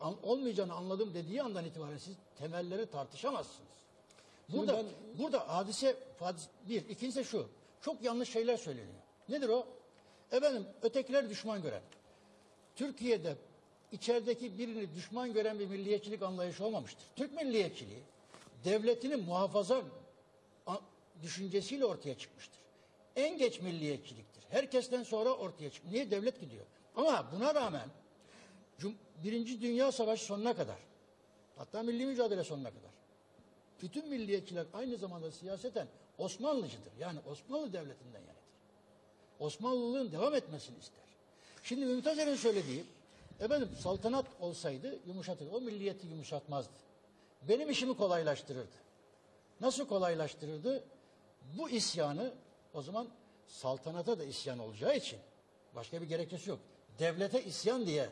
An- 0.00 0.16
olmayacağını 0.22 0.74
anladım 0.74 1.14
dediği 1.14 1.42
andan 1.42 1.64
itibaren 1.64 1.96
siz 1.98 2.14
temelleri 2.38 2.86
tartışamazsınız. 2.86 3.68
Burada 4.48 4.82
burada 5.18 5.48
hadise 5.48 5.96
hadis- 6.20 6.48
bir, 6.68 6.88
ikincisi 6.88 7.24
şu. 7.24 7.48
Çok 7.80 8.02
yanlış 8.02 8.28
şeyler 8.32 8.56
söyleniyor. 8.56 9.00
Nedir 9.28 9.48
o? 9.48 9.66
Efendim 10.32 10.66
ötekiler 10.82 11.30
düşman 11.30 11.62
gören. 11.62 11.82
Türkiye'de 12.76 13.36
içerideki 13.92 14.58
birini 14.58 14.94
düşman 14.94 15.32
gören 15.32 15.58
bir 15.58 15.66
milliyetçilik 15.66 16.22
anlayışı 16.22 16.64
olmamıştır. 16.64 17.04
Türk 17.16 17.32
milliyetçiliği 17.34 18.02
devletinin 18.64 19.24
muhafaza 19.24 19.82
düşüncesiyle 21.22 21.84
ortaya 21.84 22.18
çıkmıştır. 22.18 22.58
En 23.16 23.38
geç 23.38 23.60
milliyetçiliktir. 23.60 24.44
Herkesten 24.50 25.02
sonra 25.02 25.30
ortaya 25.30 25.70
çık. 25.70 25.84
Niye 25.84 26.10
devlet 26.10 26.40
gidiyor? 26.40 26.64
Ama 26.96 27.28
buna 27.32 27.54
rağmen 27.54 27.88
Birinci 29.24 29.60
Dünya 29.60 29.92
Savaşı 29.92 30.24
sonuna 30.24 30.56
kadar 30.56 30.76
hatta 31.56 31.82
milli 31.82 32.06
mücadele 32.06 32.44
sonuna 32.44 32.68
kadar 32.68 32.90
bütün 33.82 34.08
milliyetçiler 34.08 34.66
aynı 34.72 34.96
zamanda 34.96 35.30
siyaseten 35.30 35.86
Osmanlıcıdır. 36.18 36.92
Yani 37.00 37.18
Osmanlı 37.30 37.72
Devleti'nden 37.72 38.20
yanıdır. 38.20 38.34
Osmanlılığın 39.40 40.12
devam 40.12 40.34
etmesini 40.34 40.78
ister. 40.78 41.04
Şimdi 41.62 41.84
Mümtaz 41.84 42.18
Er'in 42.18 42.34
söylediği, 42.34 42.84
efendim 43.40 43.68
saltanat 43.80 44.26
olsaydı 44.40 44.98
yumuşatır. 45.06 45.52
O 45.52 45.60
milliyeti 45.60 46.06
yumuşatmazdı. 46.06 46.72
Benim 47.48 47.70
işimi 47.70 47.96
kolaylaştırırdı. 47.96 48.76
Nasıl 49.60 49.86
kolaylaştırırdı? 49.86 50.84
Bu 51.58 51.70
isyanı 51.70 52.32
o 52.74 52.82
zaman 52.82 53.08
saltanata 53.46 54.18
da 54.18 54.24
isyan 54.24 54.58
olacağı 54.58 54.96
için 54.96 55.18
başka 55.74 56.02
bir 56.02 56.06
gerekçesi 56.06 56.50
yok. 56.50 56.58
Devlete 56.98 57.44
isyan 57.44 57.86
diye, 57.86 58.08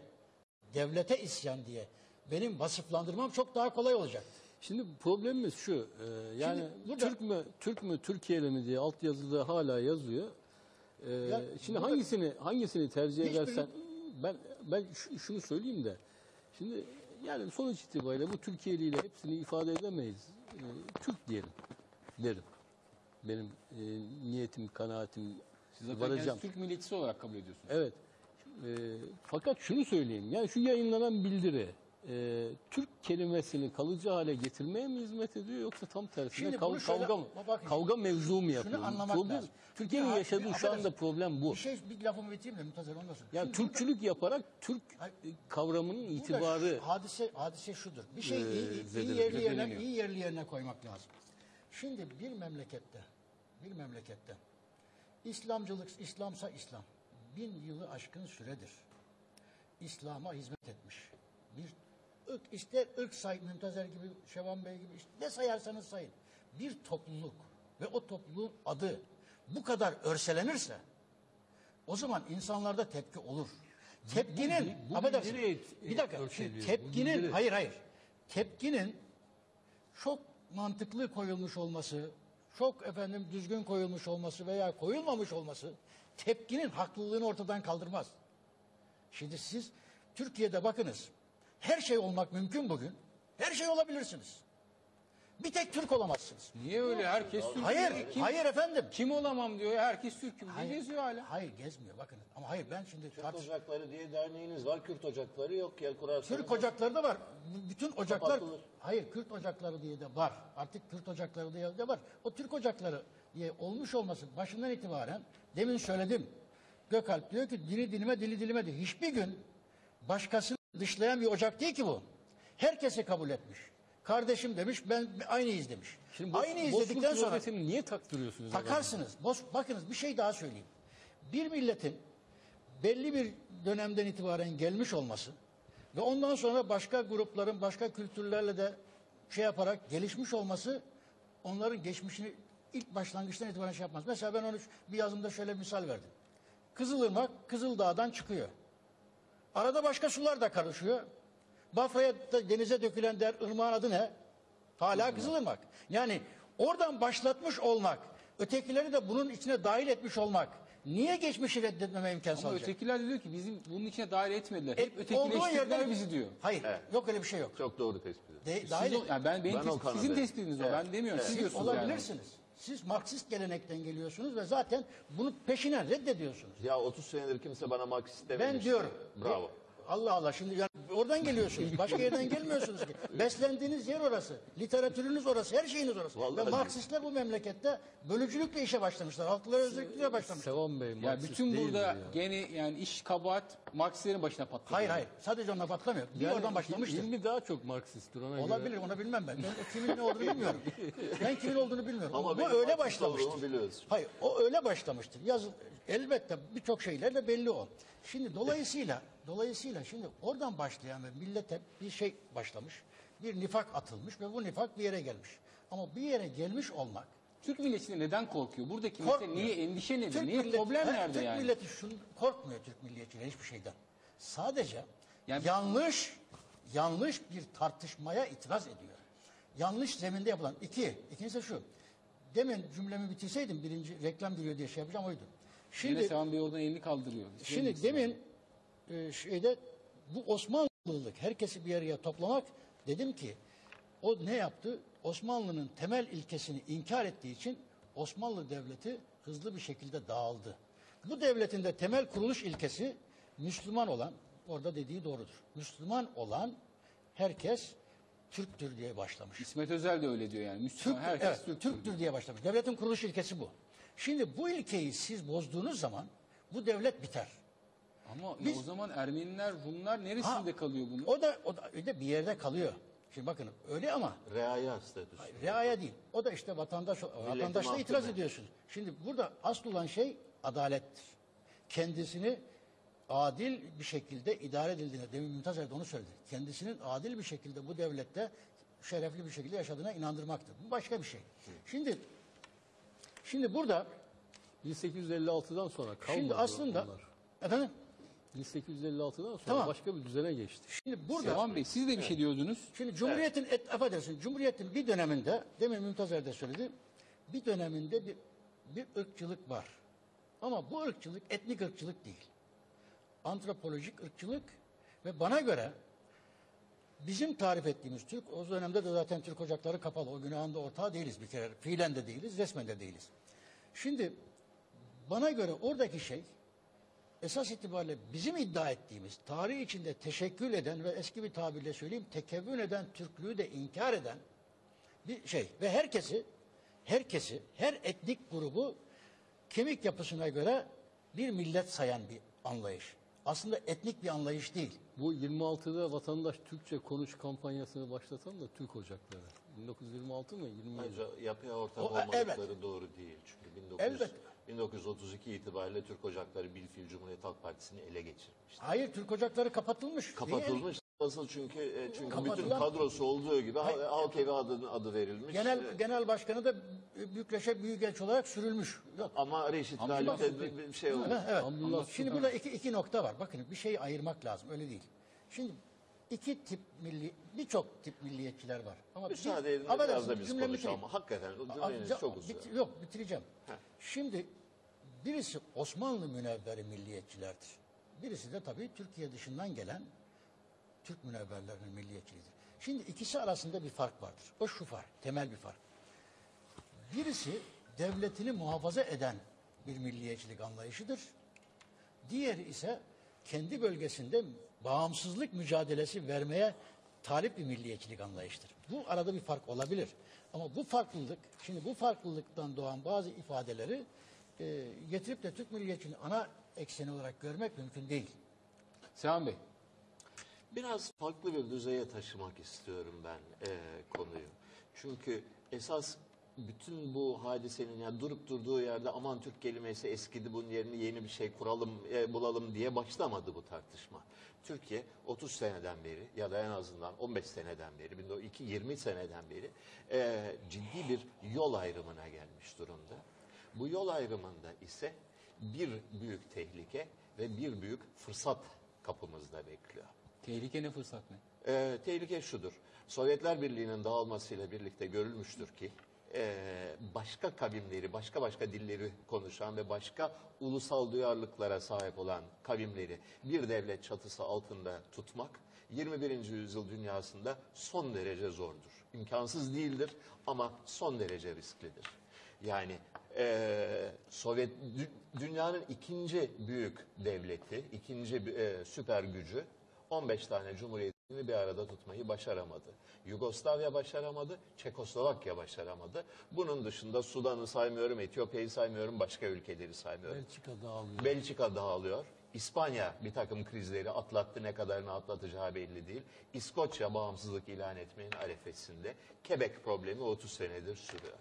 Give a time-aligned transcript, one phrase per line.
[0.75, 1.87] devlete isyan diye
[2.31, 4.29] benim vasıflandırmam çok daha kolay olacaktı.
[4.61, 5.73] Şimdi problemimiz şu.
[5.73, 6.07] e,
[6.39, 10.27] yani Şimdi burada- Türk mü Türk mü Türkiye'li mi diye altyazıda hala yazıyor.
[11.07, 13.67] E, Ya şimdi burada- hangisini hangisini tercih Hiçbiri- edersen
[14.23, 15.97] ben ben şu- şunu söyleyeyim de
[16.59, 16.85] şimdi
[17.27, 20.29] yani sonuç itibariyle bu Türkiye'li ile hepsini ifade edemeyiz.
[20.53, 20.59] E,
[21.03, 21.51] Türk diyelim
[22.19, 22.43] derim.
[23.25, 23.45] Benim
[23.79, 23.83] e,
[24.25, 25.23] niyetim, kanaatim
[25.79, 26.19] Siz zaten varacağım.
[26.25, 27.69] kendinizi Türk milliyetçisi olarak kabul ediyorsunuz.
[27.71, 27.93] Evet.
[28.67, 28.69] E,
[29.25, 30.31] fakat şunu söyleyeyim.
[30.31, 31.69] Yani şu yayınlanan bildiri
[32.09, 36.99] e, Türk kelimesini kalıcı hale getirmeye mi hizmet ediyor yoksa tam tersine Şimdi kav- şöyle-
[37.07, 37.27] kavga mı?
[37.49, 38.75] bakın, kavga mevzu mu yapıyor?
[38.77, 39.51] Şunu anlamak Problem- lazım.
[39.75, 41.51] Türkiye'nin Ya, yaşadığı şu anda problem bu.
[41.53, 43.29] Bir şey bir lafımı bitireyim de Mümtaz Er ondan sonra.
[43.33, 45.15] Yani Şimdi Türkçülük yaparak Türk Hayır.
[45.25, 48.03] e, kavramının burada itibarı şu hadise hadise şudur.
[48.17, 51.07] Bir şey Ee, iyi, iyi, zedeler- yerli yerine iyi yerli yerine koymak lazım.
[51.73, 53.01] Şimdi bir memlekette
[53.65, 54.37] bir memlekette
[55.25, 56.83] İslamcılık İslamsa İslam
[57.37, 58.71] bin yılı aşkın süredir.
[59.81, 60.97] İslam'a hizmet etmiş.
[61.57, 61.73] Bir
[62.35, 66.11] ırk, ister ırk say, Mümtazer gibi, Şevan Bey gibi, işte ne sayarsanız sayın.
[66.59, 67.35] Bir topluluk
[67.81, 69.01] ve o topluluğun adı
[69.49, 70.77] bu kadar örselenirse
[71.87, 73.49] o zaman insanlarda tepki olur.
[74.15, 77.33] Tepkinin, bu affedersin, bildiri, e, bir dakika, şimdi Bu tepkinin, bildiri.
[77.33, 77.73] hayır hayır,
[78.29, 78.97] tepkinin
[79.95, 80.19] çok
[80.55, 82.11] mantıklı koyulmuş olması,
[82.59, 85.73] çok efendim düzgün koyulmuş olması veya koyulmamış olması
[86.17, 88.07] tepkinin haklılığını ortadan kaldırmaz.
[89.13, 89.71] Şimdi siz
[90.15, 91.09] Türkiye'de bakınız.
[91.61, 92.93] Her şey olmak mümkün bugün.
[93.39, 94.37] Her şey olabilirsiniz.
[95.45, 96.53] Bir tek Türk olamazsınız.
[96.55, 97.07] Niye öyle?
[97.09, 97.65] Herkes Türk.
[97.65, 98.85] Hayır, Kim, hayır efendim.
[98.93, 99.77] kim olamam diyor.
[99.77, 100.49] Herkes Türk'üm.
[100.57, 101.31] Ne geziyor hala?
[101.31, 102.23] Hayır gezmiyor bakınız.
[102.37, 104.85] Ama hayır ben şimdi Kürt tartış- Ocakları diye derneğiniz var.
[104.85, 106.29] Kürt Ocakları yok ya kurarsanız.
[106.41, 107.17] Türk ocakları da var.
[107.71, 108.61] Bütün ocaklar Kapatılır.
[108.79, 110.33] hayır Kürt ocakları diye de var.
[110.57, 111.99] Artık Kürt ocakları diye de var.
[112.25, 113.03] O Türk ocakları
[113.35, 115.23] diye olmuş olması başından itibaren
[115.57, 116.27] demin söyledim.
[116.91, 118.77] Gökalp diyor ki dini dilime dili dilime diyor.
[118.77, 119.39] Hiçbir gün
[120.09, 122.03] başkasını dışlayan bir ocak değil ki bu.
[122.57, 123.59] Herkesi kabul etmiş.
[124.05, 125.99] Kardeşim demiş ben aynıyız demiş.
[126.13, 128.53] Şimdi Bos- aynıyız Bosfor dedikten sonra niye taktırıyorsunuz?
[128.53, 129.13] Takarsınız.
[129.25, 130.67] Bos, bakınız bir şey daha söyleyeyim.
[131.33, 131.97] Bir milletin
[132.83, 133.33] belli bir
[133.65, 135.31] dönemden itibaren gelmiş olması
[135.97, 138.75] ve ondan sonra başka grupların, başka kültürlerle de
[139.31, 140.83] şey yaparak gelişmiş olması
[141.45, 142.33] onların geçmişini
[142.73, 144.05] ilk başlangıçtan itibaren şey yapmaz.
[144.07, 144.57] Mesela ben onu
[144.89, 146.11] bir yazımda şöyle bir misal verdim.
[146.75, 148.49] Kızılırmak Kızıldağ'dan çıkıyor.
[149.55, 151.01] Arada başka sular da karışıyor.
[151.73, 154.11] Bafra'ya da denize dökülen der ırmağın adı ne?
[154.79, 155.59] Hala Kızılırmak.
[155.91, 156.21] Yani
[156.59, 157.99] oradan başlatmış olmak,
[158.39, 160.49] ötekileri de bunun içine dahil etmiş olmak
[160.87, 162.69] niye geçmişi reddetmeme imkan Ama sağlayacak?
[162.69, 164.79] ötekiler de diyor ki bizim bunun içine dahil etmiyorlar.
[164.79, 166.27] E, Hep ötekileştirdiler bizi diyor.
[166.41, 166.63] Hayır,
[166.93, 167.51] yok öyle bir şey yok.
[167.59, 168.47] Çok doğru tespit.
[168.47, 170.01] De, Siz dahil o- yani ben, benim Ben o tespit- kanadayım.
[170.01, 170.65] sizin tespitiniz o.
[170.65, 171.21] Ben demiyorum.
[171.21, 171.79] Siz Siz diyorsunuz yani.
[171.79, 172.27] olabilirsiniz.
[172.63, 176.65] Siz Marksist gelenekten geliyorsunuz ve zaten bunu peşinen reddediyorsunuz.
[176.65, 178.57] Ya 30 senedir kimse bana Marksist dememişti.
[178.59, 178.91] Ben diyorum.
[179.25, 179.51] Bravo.
[179.89, 181.79] Allah Allah şimdi yani oradan geliyorsunuz.
[181.79, 182.87] Başka yerden gelmiyorsunuz ki.
[183.19, 184.37] Beslendiğiniz yer orası.
[184.59, 185.57] Literatürünüz orası.
[185.57, 186.21] Her şeyiniz orası.
[186.21, 189.29] Vallahi Ve Marksistler bu memlekette bölücülükle işe başlamışlar.
[189.29, 190.53] Halklara özgürlükle başlamışlar.
[190.53, 191.97] Sevan Bey Ya Marksist bütün burada ya.
[192.15, 194.75] gene yani iş kabahat Marksistlerin başına patladı.
[194.75, 195.07] Hayır hayır.
[195.21, 196.07] Sadece onunla patlamıyor.
[196.15, 196.99] Bir Yani oradan başlamıştır.
[196.99, 198.81] İlmi daha çok Marksisttir ona Olabilir göre.
[198.81, 199.37] onu bilmem ben.
[199.43, 200.61] Ben kimin ne olduğunu bilmiyorum.
[201.21, 202.17] ben kimin olduğunu bilmiyorum.
[202.17, 203.43] Ama bu benim öyle olduğumu başlamıştır.
[203.43, 203.83] biliyoruz.
[203.89, 205.21] Hayır o öyle başlamıştır.
[205.25, 205.49] Yazı,
[205.89, 207.69] elbette birçok şeyler de belli o.
[208.05, 212.83] Şimdi dolayısıyla dolayısıyla şimdi oradan başlayan ve millete bir şey başlamış.
[213.23, 215.31] Bir nifak atılmış ve bu nifak bir yere gelmiş.
[215.71, 217.09] Ama bir yere gelmiş olmak
[217.43, 218.69] Türk milleti neden korkuyor?
[218.69, 219.37] Buradaki mesele Korkmuyor.
[219.47, 220.13] niye endişe nedir?
[220.13, 221.43] Türk niye milleti- problem Hayır, nerede Türk yani?
[221.43, 223.73] milleti şunu korkmuyor Türk milliyetçileri hiçbir şeyden.
[224.19, 224.85] Sadece
[225.29, 226.17] Yani- yanlış
[226.75, 228.93] yanlış bir tartışmaya itiraz ediyor.
[229.59, 230.57] Yanlış zeminde yapılan.
[230.63, 230.95] iki.
[231.13, 231.63] İkincisi şu.
[232.35, 235.21] Demin cümlemi bitirseydim birinci reklam giriyor diye şey yapacağım oydu.
[235.73, 237.27] Şimdi, Şimdi Sevan Bey oradan elini kaldırıyor.
[237.43, 238.17] Şimdi demin
[238.91, 239.57] e, şeyde
[240.15, 242.45] bu Osmanlılık herkesi bir araya toplamak
[242.87, 243.35] dedim ki
[244.03, 244.79] o ne yaptı?
[245.05, 247.59] Osmanlı'nın temel ilkesini inkar ettiği için
[247.97, 250.57] Osmanlı Devleti hızlı bir şekilde dağıldı.
[251.05, 252.97] Bu devletin de temel kuruluş ilkesi
[253.39, 254.13] Müslüman olan,
[254.49, 255.43] orada dediği doğrudur.
[255.55, 256.55] Müslüman olan
[257.15, 257.73] herkes
[258.31, 259.41] Türktür diye başlamış.
[259.41, 260.63] İsmet Özel de öyle diyor yani.
[260.63, 261.71] Müslüman Türk, herkes evet, Türktür.
[261.71, 262.45] Türktür diye başlamış.
[262.45, 263.49] Devletin kuruluş ilkesi bu.
[263.97, 266.07] Şimdi bu ilkeyi siz bozduğunuz zaman
[266.53, 267.29] bu devlet biter.
[268.13, 271.05] Ama Biz- o zaman Ermeniler, Rumlar neresinde Ha, kalıyor bunun?
[271.05, 272.73] O da, o da öyle bir yerde kalıyor.
[273.15, 275.23] Şimdi bakın öyle ama Reaya statüsü.
[275.43, 275.93] reaya değil.
[276.13, 278.13] O da işte vatandaş vatandaşla itiraz et.
[278.13, 278.45] ediyorsun.
[278.69, 281.05] Şimdi burada asıl olan şey adalettir.
[281.69, 282.39] Kendisini
[283.09, 286.11] adil bir şekilde idare edildiğine, demin Mümtaz Erdoğan onu söyledi.
[286.31, 288.31] Kendisinin adil bir şekilde bu devlette
[288.83, 290.55] şerefli bir şekilde yaşadığına inandırmaktır.
[290.67, 291.21] Bu başka bir şey.
[291.67, 291.99] Şimdi
[293.25, 293.87] şimdi burada
[294.65, 297.01] 1856'dan sonra kalmadı Şimdi aslında- onlar.
[297.43, 297.71] efendim
[298.37, 299.67] 1856'dan sonra Tamam.
[299.67, 300.65] başka bir düzene geçti.
[300.85, 302.59] şimdi burada Sevan Bey siz de bir şey diyordunuz.
[302.75, 306.73] Şimdi Cumhuriyet'in et, affedersin Cumhuriyet'in bir döneminde demin Mümtaz Er de söyledi.
[307.33, 308.17] Bir döneminde bir
[308.77, 309.65] bir ırkçılık var.
[310.43, 312.25] Ama bu ırkçılık etnik ırkçılık değil.
[313.25, 314.43] Antropolojik ırkçılık
[315.05, 315.73] ve bana göre
[317.07, 320.11] bizim tarif ettiğimiz Türk o dönemde de zaten Türk ocakları kapalı.
[320.11, 321.49] O günahında ortağı değiliz bir kere.
[321.61, 323.09] Fiilen de değiliz, resmen de değiliz.
[323.75, 324.13] Şimdi
[325.11, 326.25] bana göre oradaki şey
[327.23, 332.59] esas itibariyle bizim iddia ettiğimiz tarih içinde teşekkül eden ve eski bir tabirle söyleyeyim tekevvün
[332.59, 334.19] eden Türklüğü de inkar eden
[335.07, 336.25] bir şey ve herkesi
[336.85, 338.75] herkesi her etnik grubu
[339.51, 340.67] kemik yapısına göre
[341.17, 342.95] bir millet sayan bir anlayış.
[343.27, 344.79] Aslında etnik bir anlayış değil.
[344.97, 349.23] Bu 26'da vatandaş Türkçe konuş kampanyasını başlatan da Türk ocakları.
[349.57, 350.47] 1926 mı?
[350.47, 350.83] 27.
[350.83, 352.63] Ayrıca yapıya ortak O, olmadıkları evet.
[352.63, 353.19] doğru değil.
[353.27, 354.32] Çünkü 1900, Elbette.
[354.59, 358.59] 1932 itibariyle Türk Ocakları Bilfil Cumhuriyet Halk Partisi'ni ele geçirmişti.
[358.63, 360.15] Hayır Türk ocakları kapatılmış.
[360.15, 360.79] Kapatılmış.
[361.01, 363.79] Nasıl çünkü e, çünkü bütün Kapatılan- kadrosu olduğu gibi Hayır.
[363.81, 365.33] halk evi adı, adı verilmiş.
[365.33, 366.55] Genel E, genel başkanı da
[367.15, 368.81] Büyükleşe Büyükelç olarak sürülmüş.
[368.99, 369.11] Yok.
[369.17, 371.11] ama Reşit Galip'te bir, bir şey oldu.
[371.11, 371.87] Ha, evet.
[371.91, 373.15] Şimdi burada iki, iki nokta var.
[373.21, 374.49] Bakın bir şeyi ayırmak lazım.
[374.51, 374.83] Öyle değil.
[375.31, 375.53] Şimdi
[376.11, 378.77] iki tip milli, birçok tip milliyetçiler var.
[378.95, 380.53] Ama bir- Müsaade edin biraz da biz konuşalım.
[380.55, 380.81] bitireyim.
[380.83, 383.23] Hakikaten cümleniz çok bit- yok bitireceğim.
[383.81, 384.27] Şimdi
[385.05, 387.49] birisi Osmanlı münevveri milliyetçilerdir.
[388.03, 389.83] Birisi de tabii Türkiye dışından gelen
[390.85, 392.33] Türk münevverlerinin milliyetçiliğidir.
[392.61, 394.25] Şimdi ikisi arasında bir fark vardır.
[394.41, 395.57] O şu fark, temel bir fark.
[396.97, 397.39] Birisi
[397.79, 399.17] devletini muhafaza eden
[399.67, 401.01] bir milliyetçilik anlayışıdır.
[402.11, 402.81] Diğeri ise
[403.25, 404.25] kendi bölgesinde
[404.65, 406.55] bağımsızlık mücadelesi vermeye
[407.03, 408.51] talip bir milliyetçilik anlayıştır.
[408.71, 409.89] Bu arada bir fark olabilir.
[410.35, 413.85] Ama bu farklılık, şimdi bu farklılıktan doğan bazı ifadeleri
[414.43, 418.11] e, getirip de Türk milliyetçiliğini ana ekseni olarak görmek mümkün değil.
[418.95, 419.35] Sevan Bey.
[420.53, 423.51] Biraz farklı bir düzeye taşımak istiyorum ben e,
[423.97, 424.29] konuyu.
[424.75, 425.97] Çünkü esas
[426.39, 431.09] bütün bu hadisenin yani durup durduğu yerde aman Türk kelimesi eskidi bunun yerine yeni bir
[431.09, 434.05] şey kuralım e, bulalım diye başlamadı bu tartışma.
[434.45, 437.97] Türkiye 30 seneden beri ya da en azından 15 seneden beri
[438.39, 439.51] 20 seneden beri
[439.91, 441.01] e, ciddi bir
[441.35, 443.12] yol ayrımına gelmiş durumda.
[443.55, 444.93] Bu yol ayrımında ise
[445.41, 446.89] bir büyük tehlike
[447.19, 448.39] ve bir büyük fırsat
[448.83, 449.87] kapımızda bekliyor.
[450.23, 451.17] Tehlike ne fırsat ne?
[451.47, 452.53] Ee, tehlike şudur.
[452.89, 455.71] Sovyetler Birliği'nin dağılmasıyla birlikte görülmüştür ki
[456.15, 463.49] e, başka kavimleri, başka başka dilleri konuşan ve başka ulusal duyarlılıklara sahip olan kavimleri bir
[463.49, 465.31] devlet çatısı altında tutmak
[465.71, 466.11] 21.
[466.11, 468.85] yüzyıl dünyasında son derece zordur.
[468.95, 469.91] İmkansız değildir
[470.27, 471.85] ama son derece risklidir.
[472.45, 472.79] Yani
[473.17, 479.45] e, Sovyet dü- dünyanın ikinci büyük devleti, ikinci e, süper gücü
[479.91, 482.71] 15 tane cumhuriyetini bir arada tutmayı başaramadı.
[483.07, 486.05] Yugoslavya başaramadı, Çekoslovakya başaramadı.
[486.33, 490.19] Bunun dışında Sudan'ı saymıyorum, Etiyopya'yı saymıyorum, başka ülkeleri saymıyorum.
[490.19, 491.05] Belçika dağılıyor.
[491.05, 492.05] Belçika dağılıyor.
[492.35, 496.03] İspanya bir takım krizleri atlattı ne kadarını atlatacağı belli değil.
[496.35, 498.95] İskoçya bağımsızlık ilan etmenin arefesinde.
[499.29, 501.17] Quebec problemi 30 senedir sürüyor.